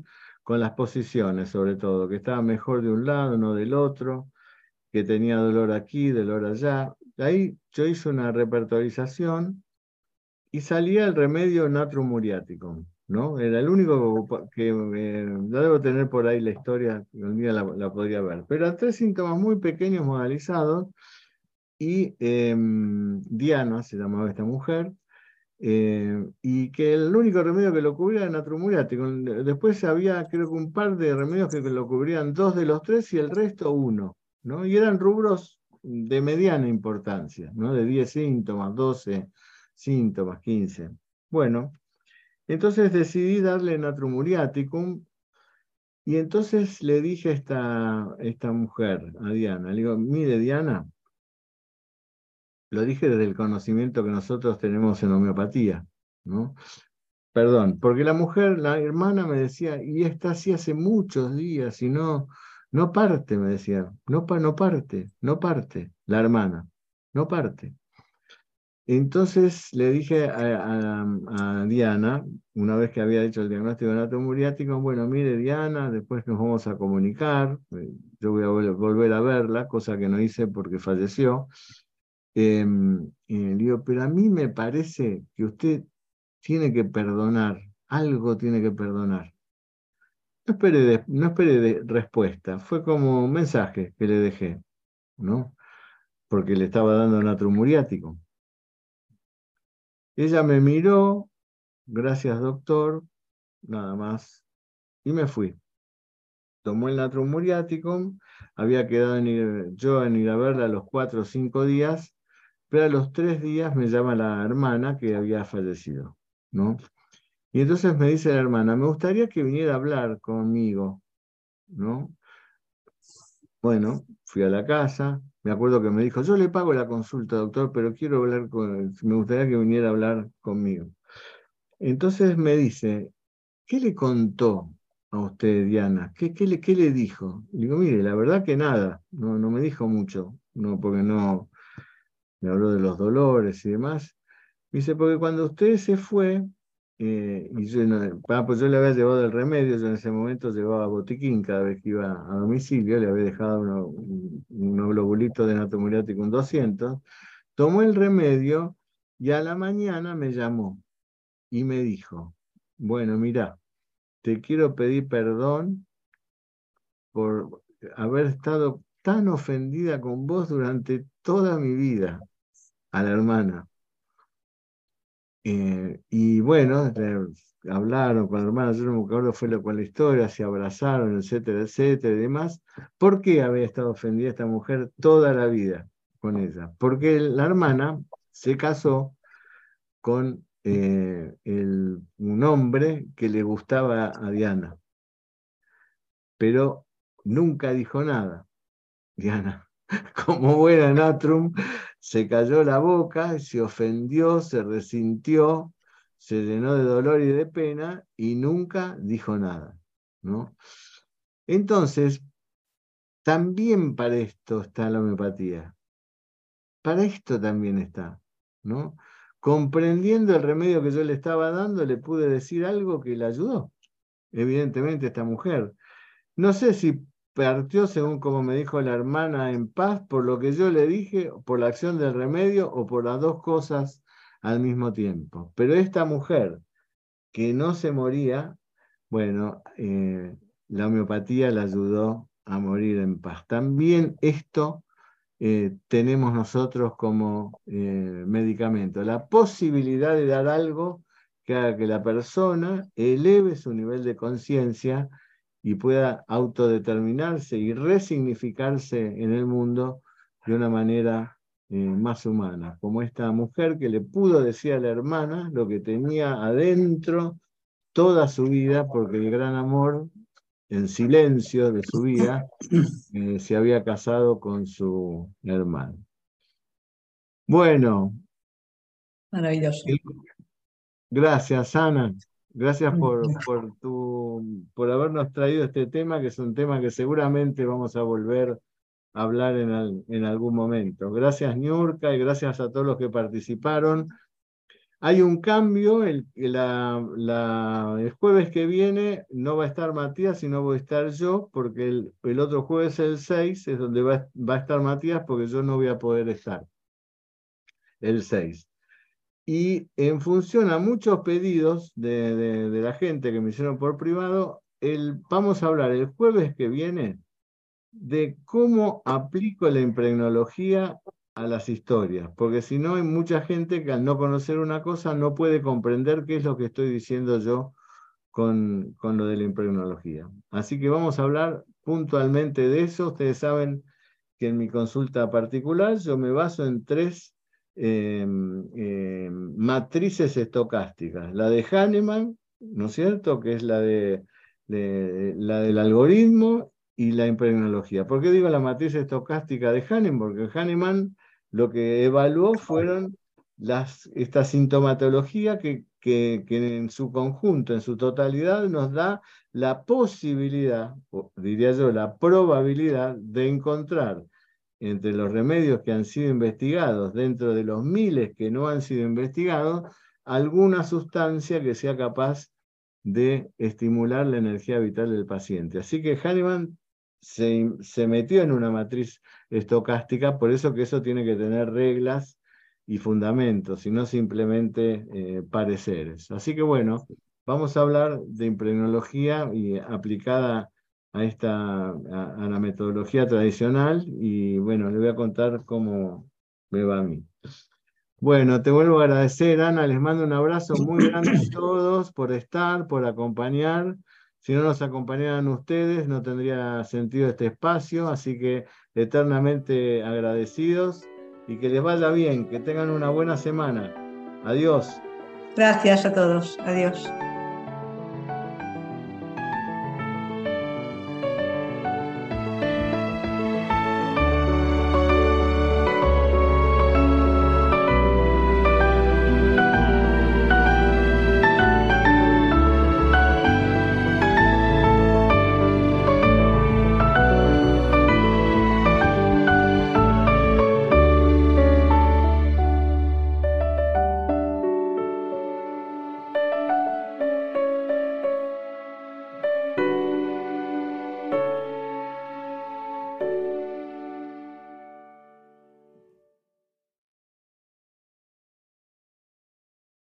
con 0.50 0.58
las 0.58 0.72
posiciones, 0.72 1.50
sobre 1.50 1.76
todo, 1.76 2.08
que 2.08 2.16
estaba 2.16 2.42
mejor 2.42 2.82
de 2.82 2.90
un 2.90 3.06
lado, 3.06 3.38
no 3.38 3.54
del 3.54 3.72
otro, 3.72 4.32
que 4.90 5.04
tenía 5.04 5.36
dolor 5.36 5.70
aquí, 5.70 6.10
dolor 6.10 6.44
allá. 6.44 6.92
Ahí 7.18 7.56
yo 7.70 7.86
hice 7.86 8.08
una 8.08 8.32
repertorización 8.32 9.62
y 10.50 10.62
salía 10.62 11.06
el 11.06 11.14
remedio 11.14 11.68
natrum 11.68 12.08
muriático. 12.08 12.84
¿no? 13.06 13.38
Era 13.38 13.60
el 13.60 13.68
único 13.68 14.26
que 14.52 14.70
eh, 14.70 15.38
ya 15.50 15.60
debo 15.60 15.80
tener 15.80 16.08
por 16.08 16.26
ahí 16.26 16.40
la 16.40 16.50
historia, 16.50 17.06
un 17.12 17.36
día 17.36 17.52
la, 17.52 17.92
podría 17.92 18.20
ver. 18.20 18.44
Pero 18.48 18.64
eran 18.64 18.76
tres 18.76 18.96
síntomas 18.96 19.38
muy 19.38 19.60
pequeños 19.60 20.04
modalizados 20.04 20.88
y 21.78 22.16
em, 22.18 23.20
Diana 23.20 23.84
se 23.84 23.96
llamaba 23.96 24.28
esta 24.28 24.42
mujer, 24.42 24.92
eh, 25.62 26.26
y 26.40 26.72
que 26.72 26.94
el 26.94 27.14
único 27.14 27.42
remedio 27.42 27.70
que 27.70 27.82
lo 27.82 27.94
cubría 27.94 28.22
era 28.22 28.30
natromuriático. 28.30 29.06
Después 29.10 29.84
había, 29.84 30.26
creo 30.26 30.48
que 30.48 30.54
un 30.54 30.72
par 30.72 30.96
de 30.96 31.14
remedios 31.14 31.50
que 31.50 31.60
lo 31.60 31.86
cubrían 31.86 32.32
dos 32.32 32.56
de 32.56 32.64
los 32.64 32.82
tres 32.82 33.12
y 33.12 33.18
el 33.18 33.30
resto 33.30 33.70
uno, 33.72 34.16
¿no? 34.42 34.64
Y 34.64 34.76
eran 34.76 34.98
rubros 34.98 35.60
de 35.82 36.20
mediana 36.22 36.66
importancia, 36.66 37.52
¿no? 37.54 37.74
De 37.74 37.84
10 37.84 38.10
síntomas, 38.10 38.74
12 38.74 39.28
síntomas, 39.74 40.40
15. 40.40 40.90
Bueno, 41.28 41.78
entonces 42.48 42.90
decidí 42.90 43.40
darle 43.42 43.76
natromuriaticum 43.76 45.04
y 46.06 46.16
entonces 46.16 46.82
le 46.82 47.02
dije 47.02 47.28
a 47.28 47.32
esta, 47.32 48.16
esta 48.18 48.50
mujer, 48.52 49.12
a 49.20 49.30
Diana, 49.30 49.70
le 49.70 49.76
digo, 49.76 49.98
mire 49.98 50.38
Diana, 50.38 50.86
lo 52.70 52.82
dije 52.82 53.08
desde 53.08 53.24
el 53.24 53.34
conocimiento 53.34 54.04
que 54.04 54.10
nosotros 54.10 54.58
tenemos 54.58 55.02
en 55.02 55.12
homeopatía, 55.12 55.86
¿no? 56.24 56.54
Perdón, 57.32 57.78
porque 57.80 58.04
la 58.04 58.12
mujer, 58.12 58.58
la 58.58 58.78
hermana 58.78 59.26
me 59.26 59.38
decía, 59.38 59.82
y 59.82 60.02
está 60.02 60.32
así 60.32 60.52
hace 60.52 60.74
muchos 60.74 61.36
días 61.36 61.80
y 61.82 61.88
no, 61.88 62.28
no 62.72 62.92
parte, 62.92 63.38
me 63.38 63.50
decía, 63.50 63.90
no, 64.08 64.26
no 64.28 64.56
parte, 64.56 65.10
no 65.20 65.38
parte, 65.38 65.92
la 66.06 66.20
hermana, 66.20 66.66
no 67.12 67.28
parte. 67.28 67.74
Entonces 68.86 69.72
le 69.72 69.92
dije 69.92 70.28
a, 70.28 71.64
Diana, 71.68 72.24
una 72.54 72.74
vez 72.74 72.90
que 72.90 73.00
había 73.00 73.22
hecho 73.22 73.42
el 73.42 73.48
diagnóstico 73.48 73.92
de 73.92 74.16
muriático, 74.18 74.80
bueno, 74.80 75.06
mire 75.06 75.36
Diana, 75.36 75.92
después 75.92 76.26
nos 76.26 76.38
vamos 76.38 76.66
a 76.66 76.76
comunicar, 76.76 77.56
eh, 77.70 77.92
yo 78.18 78.32
voy 78.32 78.42
a 78.42 78.72
volver 78.72 79.12
a 79.12 79.20
verla, 79.20 79.68
cosa 79.68 79.96
que 79.96 80.08
no 80.08 80.20
hice 80.20 80.48
porque 80.48 80.80
falleció. 80.80 81.46
Y 82.34 82.64
le 83.28 83.54
digo, 83.56 83.84
pero 83.84 84.02
a 84.02 84.08
mí 84.08 84.28
me 84.28 84.48
parece 84.48 85.24
que 85.34 85.44
usted 85.44 85.84
tiene 86.40 86.72
que 86.72 86.84
perdonar, 86.84 87.60
algo 87.88 88.36
tiene 88.36 88.62
que 88.62 88.70
perdonar. 88.70 89.34
No 90.46 90.58
no 91.06 91.26
espere 91.26 91.60
de 91.60 91.82
respuesta, 91.86 92.58
fue 92.58 92.82
como 92.82 93.24
un 93.24 93.32
mensaje 93.32 93.94
que 93.98 94.06
le 94.06 94.18
dejé, 94.18 94.62
¿no? 95.16 95.54
Porque 96.28 96.56
le 96.56 96.66
estaba 96.66 96.94
dando 96.94 97.22
natrium 97.22 97.54
muriático. 97.54 98.18
Ella 100.16 100.42
me 100.42 100.60
miró, 100.60 101.30
gracias 101.86 102.40
doctor, 102.40 103.04
nada 103.62 103.94
más, 103.94 104.44
y 105.04 105.12
me 105.12 105.26
fui. 105.26 105.58
Tomó 106.62 106.88
el 106.88 106.96
natrum 106.96 107.30
muriático, 107.30 108.12
había 108.54 108.86
quedado 108.86 109.18
yo 109.74 110.04
en 110.04 110.16
ir 110.16 110.28
a 110.28 110.36
verla 110.36 110.68
los 110.68 110.84
cuatro 110.84 111.22
o 111.22 111.24
cinco 111.24 111.64
días, 111.64 112.14
pero 112.70 112.84
a 112.84 112.88
los 112.88 113.12
tres 113.12 113.42
días 113.42 113.76
me 113.76 113.88
llama 113.88 114.14
la 114.14 114.42
hermana 114.44 114.96
que 114.96 115.16
había 115.16 115.44
fallecido, 115.44 116.16
¿no? 116.52 116.78
Y 117.52 117.62
entonces 117.62 117.98
me 117.98 118.08
dice 118.10 118.30
la 118.30 118.40
hermana, 118.40 118.76
me 118.76 118.86
gustaría 118.86 119.28
que 119.28 119.42
viniera 119.42 119.72
a 119.74 119.76
hablar 119.76 120.20
conmigo, 120.20 121.02
¿no? 121.68 122.10
Bueno, 123.62 124.06
fui 124.24 124.42
a 124.42 124.48
la 124.48 124.64
casa, 124.64 125.20
me 125.42 125.50
acuerdo 125.52 125.82
que 125.82 125.90
me 125.90 126.02
dijo, 126.04 126.22
yo 126.22 126.36
le 126.36 126.48
pago 126.48 126.72
la 126.72 126.86
consulta, 126.86 127.36
doctor, 127.36 127.72
pero 127.72 127.94
quiero 127.94 128.18
hablar 128.18 128.48
con 128.48 128.94
me 129.02 129.14
gustaría 129.16 129.48
que 129.48 129.56
viniera 129.56 129.88
a 129.88 129.90
hablar 129.90 130.30
conmigo. 130.40 130.88
Entonces 131.80 132.36
me 132.38 132.56
dice, 132.56 133.12
¿qué 133.66 133.80
le 133.80 133.94
contó 133.94 134.72
a 135.10 135.18
usted, 135.20 135.66
Diana? 135.66 136.12
¿Qué, 136.16 136.34
qué, 136.34 136.46
le, 136.46 136.60
qué 136.60 136.76
le 136.76 136.92
dijo? 136.92 137.44
digo, 137.52 137.78
mire, 137.78 138.02
la 138.02 138.14
verdad 138.14 138.44
que 138.44 138.56
nada, 138.56 139.02
no, 139.10 139.38
no 139.38 139.50
me 139.50 139.60
dijo 139.60 139.88
mucho, 139.88 140.38
no, 140.54 140.80
porque 140.80 141.02
no, 141.02 141.49
me 142.40 142.50
habló 142.50 142.72
de 142.72 142.80
los 142.80 142.98
dolores 142.98 143.64
y 143.64 143.70
demás. 143.70 144.16
dice, 144.72 144.96
porque 144.96 145.18
cuando 145.18 145.46
usted 145.46 145.76
se 145.76 145.96
fue, 145.96 146.44
eh, 146.98 147.50
y 147.56 147.66
yo, 147.66 147.80
pues 148.46 148.60
yo 148.60 148.68
le 148.68 148.76
había 148.76 148.92
llevado 148.92 149.24
el 149.24 149.32
remedio, 149.32 149.78
yo 149.78 149.86
en 149.86 149.94
ese 149.94 150.10
momento 150.10 150.50
llevaba 150.50 150.86
botiquín 150.86 151.42
cada 151.42 151.62
vez 151.62 151.82
que 151.82 151.90
iba 151.90 152.12
a 152.12 152.34
domicilio, 152.36 152.98
le 152.98 153.08
había 153.08 153.24
dejado 153.24 153.60
unos 153.60 153.86
uno 154.50 154.88
globulitos 154.88 155.46
de 155.48 155.54
natomuriático 155.54 156.20
un 156.22 156.30
200, 156.30 156.98
tomó 157.54 157.82
el 157.82 157.94
remedio 157.94 158.76
y 159.18 159.30
a 159.32 159.40
la 159.42 159.54
mañana 159.54 160.14
me 160.14 160.32
llamó 160.32 160.82
y 161.50 161.64
me 161.64 161.80
dijo, 161.80 162.34
bueno, 162.78 163.16
mira, 163.18 163.58
te 164.22 164.40
quiero 164.40 164.74
pedir 164.74 165.08
perdón 165.08 165.86
por 167.12 167.62
haber 167.96 168.26
estado 168.26 168.82
tan 169.02 169.28
ofendida 169.28 170.00
con 170.00 170.26
vos 170.26 170.48
durante 170.48 171.06
toda 171.22 171.58
mi 171.58 171.74
vida, 171.74 172.20
a 172.92 173.02
la 173.02 173.10
hermana. 173.10 173.66
Eh, 175.44 176.00
y 176.10 176.40
bueno, 176.40 176.92
hablaron 177.68 178.28
con 178.28 178.40
la 178.40 178.46
hermana, 178.46 178.72
yo 178.72 178.84
no 178.84 178.92
me 178.92 179.04
acuerdo 179.04 179.32
fue 179.32 179.48
lo, 179.48 179.62
con 179.62 179.76
la 179.76 179.82
historia, 179.82 180.28
se 180.28 180.44
abrazaron, 180.44 181.16
etcétera, 181.18 181.62
etcétera 181.62 182.14
y 182.14 182.18
demás. 182.20 182.62
¿Por 182.98 183.20
qué 183.20 183.42
había 183.42 183.64
estado 183.64 183.90
ofendida 183.90 184.28
esta 184.30 184.46
mujer 184.46 184.90
toda 185.00 185.32
la 185.32 185.46
vida 185.46 185.88
con 186.20 186.36
ella? 186.38 186.72
Porque 186.78 187.18
la 187.20 187.46
hermana 187.46 188.00
se 188.30 188.56
casó 188.56 189.16
con 190.00 190.46
eh, 190.64 191.34
un 191.44 192.44
hombre 192.44 193.06
que 193.16 193.28
le 193.28 193.42
gustaba 193.42 194.12
a 194.14 194.30
Diana, 194.30 194.76
pero 196.38 196.86
nunca 197.24 197.72
dijo 197.72 198.02
nada, 198.04 198.46
Diana. 199.16 199.68
Como 200.26 200.56
buena 200.56 200.92
Natrum, 200.92 201.52
se 202.00 202.26
cayó 202.26 202.64
la 202.64 202.78
boca, 202.78 203.38
se 203.38 203.60
ofendió, 203.60 204.40
se 204.40 204.62
resintió, 204.62 205.72
se 206.16 206.42
llenó 206.42 206.74
de 206.74 206.84
dolor 206.84 207.20
y 207.20 207.26
de 207.26 207.46
pena 207.46 208.04
y 208.16 208.34
nunca 208.34 208.96
dijo 208.98 209.38
nada. 209.38 209.78
¿no? 210.22 210.56
Entonces, 211.46 212.22
también 213.22 213.94
para 213.96 214.16
esto 214.16 214.62
está 214.62 214.88
la 214.90 215.00
homeopatía. 215.00 215.74
Para 216.82 217.04
esto 217.04 217.38
también 217.38 217.78
está. 217.78 218.20
¿no? 218.62 218.96
Comprendiendo 219.38 220.34
el 220.34 220.42
remedio 220.42 220.82
que 220.82 220.90
yo 220.90 221.04
le 221.04 221.12
estaba 221.12 221.50
dando, 221.50 221.84
le 221.84 221.98
pude 221.98 222.28
decir 222.28 222.64
algo 222.64 223.00
que 223.00 223.14
le 223.14 223.26
ayudó. 223.26 223.72
Evidentemente, 224.32 225.06
esta 225.06 225.24
mujer. 225.24 225.74
No 226.36 226.52
sé 226.52 226.72
si 226.72 227.06
partió, 227.34 227.86
según 227.86 228.20
como 228.20 228.42
me 228.42 228.56
dijo 228.56 228.80
la 228.80 228.94
hermana, 228.94 229.52
en 229.52 229.68
paz 229.68 230.02
por 230.08 230.24
lo 230.24 230.38
que 230.38 230.52
yo 230.52 230.70
le 230.70 230.86
dije, 230.86 231.30
por 231.44 231.60
la 231.60 231.68
acción 231.68 231.98
del 231.98 232.14
remedio 232.14 232.70
o 232.72 232.86
por 232.86 233.04
las 233.04 233.20
dos 233.20 233.42
cosas 233.42 234.02
al 234.42 234.60
mismo 234.60 234.92
tiempo. 234.92 235.52
Pero 235.54 235.74
esta 235.74 236.04
mujer 236.04 236.60
que 237.32 237.52
no 237.52 237.74
se 237.74 237.92
moría, 237.92 238.56
bueno, 239.08 239.62
eh, 239.76 240.36
la 240.68 240.86
homeopatía 240.86 241.50
la 241.50 241.62
ayudó 241.62 242.28
a 242.44 242.58
morir 242.58 242.98
en 242.98 243.20
paz. 243.20 243.46
También 243.46 244.16
esto 244.20 244.84
eh, 245.38 245.76
tenemos 245.88 246.34
nosotros 246.34 246.94
como 246.96 247.60
eh, 247.66 248.24
medicamento, 248.26 249.02
la 249.02 249.28
posibilidad 249.28 250.14
de 250.14 250.26
dar 250.26 250.48
algo 250.48 251.02
que 251.44 251.54
haga 251.54 251.76
que 251.76 251.86
la 251.86 252.02
persona 252.02 252.88
eleve 252.94 253.56
su 253.56 253.72
nivel 253.72 254.04
de 254.04 254.16
conciencia 254.16 255.08
y 255.62 255.74
pueda 255.74 256.24
autodeterminarse 256.28 257.58
y 257.58 257.74
resignificarse 257.74 259.00
en 259.00 259.32
el 259.32 259.46
mundo 259.46 260.02
de 260.46 260.54
una 260.54 260.68
manera 260.68 261.38
eh, 261.68 261.76
más 261.76 262.26
humana, 262.26 262.78
como 262.80 263.02
esta 263.02 263.30
mujer 263.30 263.78
que 263.78 263.88
le 263.88 264.00
pudo 264.00 264.42
decir 264.42 264.72
a 264.72 264.80
la 264.80 264.88
hermana 264.88 265.50
lo 265.52 265.68
que 265.68 265.80
tenía 265.80 266.32
adentro 266.32 267.38
toda 267.92 268.28
su 268.28 268.44
vida, 268.44 268.86
porque 268.86 269.18
el 269.18 269.30
gran 269.30 269.54
amor 269.54 270.08
en 270.68 270.88
silencio 270.88 271.72
de 271.72 271.82
su 271.82 272.02
vida 272.02 272.46
eh, 273.12 273.38
se 273.38 273.56
había 273.56 273.84
casado 273.84 274.40
con 274.40 274.66
su 274.66 275.32
hermano. 275.42 275.98
Bueno. 277.46 278.14
Maravilloso. 279.32 279.84
Gracias, 281.10 281.76
Ana. 281.76 282.14
Gracias 282.52 282.98
por, 282.98 283.22
por, 283.44 283.76
tu, 283.78 284.66
por 284.74 284.90
habernos 284.90 285.32
traído 285.32 285.64
este 285.64 285.86
tema, 285.86 286.20
que 286.20 286.28
es 286.28 286.38
un 286.38 286.54
tema 286.54 286.80
que 286.80 286.90
seguramente 286.90 287.64
vamos 287.64 287.94
a 287.94 288.02
volver 288.02 288.60
a 289.12 289.22
hablar 289.22 289.56
en, 289.56 290.04
en 290.08 290.24
algún 290.24 290.54
momento. 290.54 291.12
Gracias, 291.12 291.56
Niurka, 291.56 292.12
y 292.12 292.18
gracias 292.18 292.58
a 292.58 292.70
todos 292.70 292.86
los 292.86 292.96
que 292.96 293.08
participaron. 293.08 294.08
Hay 295.02 295.22
un 295.22 295.40
cambio, 295.40 296.02
el, 296.02 296.26
el, 296.34 298.10
jueves 298.18 298.50
que 298.50 298.66
viene 298.66 299.24
no 299.30 299.56
va 299.56 299.64
a 299.64 299.68
estar 299.68 299.94
Matías, 299.94 300.40
sino 300.40 300.62
voy 300.62 300.76
a 300.76 300.80
estar 300.80 301.08
yo, 301.10 301.48
porque 301.52 301.88
el, 301.88 302.12
el 302.22 302.38
otro 302.38 302.64
jueves, 302.64 302.98
el 302.98 303.18
6, 303.18 303.68
es 303.68 303.78
donde 303.78 304.02
va, 304.02 304.28
va, 304.36 304.56
a 304.56 304.58
estar 304.58 304.80
Matías, 304.82 305.22
porque 305.26 305.46
yo 305.46 305.62
no 305.62 305.76
voy 305.76 305.88
a 305.88 305.98
poder 305.98 306.28
estar. 306.28 306.66
El 308.00 308.22
6. 308.22 308.69
Y 309.46 309.88
en 309.96 310.20
función 310.20 310.70
a 310.70 310.78
muchos 310.78 311.20
pedidos 311.20 311.92
de, 311.94 312.36
de, 312.70 312.80
la 312.80 312.92
gente 312.92 313.32
que 313.32 313.40
me 313.40 313.50
hicieron 313.50 313.78
por 313.78 313.96
privado, 313.96 314.62
el, 314.80 315.20
vamos 315.28 315.62
a 315.62 315.66
hablar 315.66 315.92
el 315.92 316.06
jueves 316.06 316.54
que 316.54 316.68
viene 316.68 317.18
de 317.90 318.36
cómo 318.44 319.02
aplico 319.04 319.68
la 319.68 319.80
impregnología 319.80 321.00
a 321.34 321.46
las 321.46 321.68
historias, 321.68 322.30
porque 322.36 322.62
si 322.62 322.78
no 322.78 322.96
hay 322.96 323.02
mucha 323.02 323.40
gente 323.40 323.82
que 323.82 323.92
al 323.92 324.04
no 324.04 324.18
conocer 324.18 324.58
una 324.58 324.82
cosa 324.82 325.14
no 325.14 325.34
puede 325.34 325.62
comprender 325.62 326.24
qué 326.26 326.36
es 326.36 326.44
lo 326.44 326.56
que 326.56 326.66
estoy 326.66 326.90
diciendo 326.90 327.38
yo 327.38 327.72
con, 328.30 328.94
con 328.98 329.16
lo 329.16 329.26
de 329.26 329.36
la 329.36 329.44
impregnología. 329.44 330.28
Así 330.50 330.78
que 330.78 330.88
vamos 330.88 331.18
a 331.18 331.22
hablar 331.22 331.64
puntualmente 331.82 332.68
de 332.68 332.82
eso. 332.82 333.08
Ustedes 333.08 333.38
saben 333.38 333.82
que 334.38 334.48
en 334.48 334.58
mi 334.58 334.68
consulta 334.68 335.30
particular 335.30 335.98
yo 335.98 336.16
me 336.18 336.30
baso 336.30 336.66
en 336.66 336.84
tres 336.84 337.34
em, 337.76 338.64
em, 338.74 339.30
matrices 339.56 340.36
estocásticas. 340.36 341.34
La 341.34 341.50
de 341.50 341.64
Hahnemann, 341.70 342.38
¿no 342.60 342.86
es 342.86 342.92
cierto? 342.92 343.40
Que 343.40 343.54
es 343.54 343.62
la, 343.62 343.80
de, 343.80 344.24
la 344.68 345.60
del 345.60 345.78
algoritmo 345.78 346.72
y 346.96 347.12
la 347.12 347.26
impregnología. 347.26 348.06
¿Por 348.06 348.20
qué 348.20 348.30
digo 348.30 348.48
la 348.48 348.60
matriz 348.60 348.94
estocástica 348.94 349.72
de 349.72 349.84
Hahnemann? 349.88 350.18
Porque 350.18 350.58
Hahnemann 350.58 351.16
lo 351.50 351.70
que 351.70 352.04
evaluó 352.04 352.54
fueron 352.54 353.16
las, 353.56 354.10
esta 354.14 354.44
sintomatología 354.44 355.58
que, 355.58 355.84
que, 356.00 356.44
en 356.48 356.90
su 356.90 357.12
conjunto, 357.12 357.74
en 357.74 357.80
su 357.80 357.96
totalidad, 357.96 358.68
nos 358.68 358.92
da 358.92 359.20
la 359.52 359.84
posibilidad, 359.84 360.94
diría 361.36 361.72
yo, 361.72 361.92
la 361.92 362.16
probabilidad 362.16 363.16
de 363.16 363.48
encontrar 363.48 364.24
entre 364.80 365.12
los 365.12 365.30
remedios 365.30 365.82
que 365.82 365.92
han 365.92 366.04
sido 366.04 366.30
investigados, 366.30 367.12
dentro 367.12 367.54
de 367.54 367.64
los 367.64 367.84
miles 367.84 368.34
que 368.36 368.50
no 368.50 368.68
han 368.68 368.82
sido 368.82 369.06
investigados, 369.06 369.84
alguna 370.24 370.84
sustancia 370.84 371.62
que 371.62 371.74
sea 371.74 371.96
capaz 371.96 372.48
de 373.02 373.50
estimular 373.58 374.26
la 374.26 374.38
energía 374.38 374.78
vital 374.78 375.10
del 375.12 375.26
paciente. 375.26 375.78
Así 375.78 376.02
que 376.02 376.18
Hahnemann 376.22 376.78
se, 377.20 377.70
se, 377.80 378.06
metió 378.06 378.42
en 378.42 378.52
una 378.52 378.70
matriz 378.70 379.20
estocástica, 379.50 380.38
por 380.38 380.50
eso 380.50 380.74
que 380.74 380.82
eso 380.82 381.02
tiene 381.02 381.24
que 381.24 381.36
tener 381.36 381.70
reglas 381.70 382.38
y 382.86 382.98
fundamentos, 382.98 383.86
y 383.86 383.90
no 383.90 384.06
simplemente 384.06 385.06
eh, 385.12 385.42
pareceres. 385.48 386.30
Así 386.30 386.54
que 386.54 386.62
bueno, 386.62 387.06
vamos 387.46 387.76
a 387.76 387.82
hablar 387.82 388.20
de 388.20 388.46
impregnología 388.46 389.50
y 389.52 389.78
aplicada 389.78 390.70
a, 391.12 391.24
esta, 391.24 391.88
a, 391.90 392.48
la 392.48 392.60
metodología 392.60 393.26
tradicional, 393.26 394.04
y 394.06 394.58
bueno, 394.58 394.90
le 394.90 394.98
voy 394.98 395.08
a 395.08 395.14
contar 395.14 395.64
cómo 395.64 396.30
me 396.70 396.82
va 396.84 396.98
a 396.98 397.02
mí. 397.02 397.24
Bueno, 398.20 398.60
te 398.60 398.70
vuelvo 398.70 399.00
a 399.00 399.04
agradecer, 399.04 399.60
Ana, 399.62 399.86
les 399.86 399.98
mando 399.98 400.24
un 400.24 400.32
abrazo 400.32 400.74
muy 400.74 401.08
grande 401.08 401.30
a 401.30 401.50
todos 401.50 402.12
por 402.12 402.32
estar, 402.32 402.86
por 402.86 403.06
acompañar. 403.06 403.96
Si 404.40 404.52
no 404.52 404.62
nos 404.62 404.82
acompañaran 404.82 405.48
ustedes, 405.48 406.06
no 406.06 406.22
tendría 406.22 406.84
sentido 406.84 407.28
este 407.28 407.46
espacio, 407.46 408.08
así 408.08 408.38
que 408.38 408.64
eternamente 408.94 410.02
agradecidos 410.02 411.04
y 411.46 411.58
que 411.58 411.68
les 411.68 411.82
vaya 411.82 412.10
bien, 412.10 412.48
que 412.48 412.60
tengan 412.60 412.90
una 412.90 413.10
buena 413.10 413.36
semana. 413.36 413.94
Adiós. 414.44 415.00
Gracias 415.56 416.06
a 416.06 416.12
todos. 416.12 416.58
Adiós. 416.60 417.10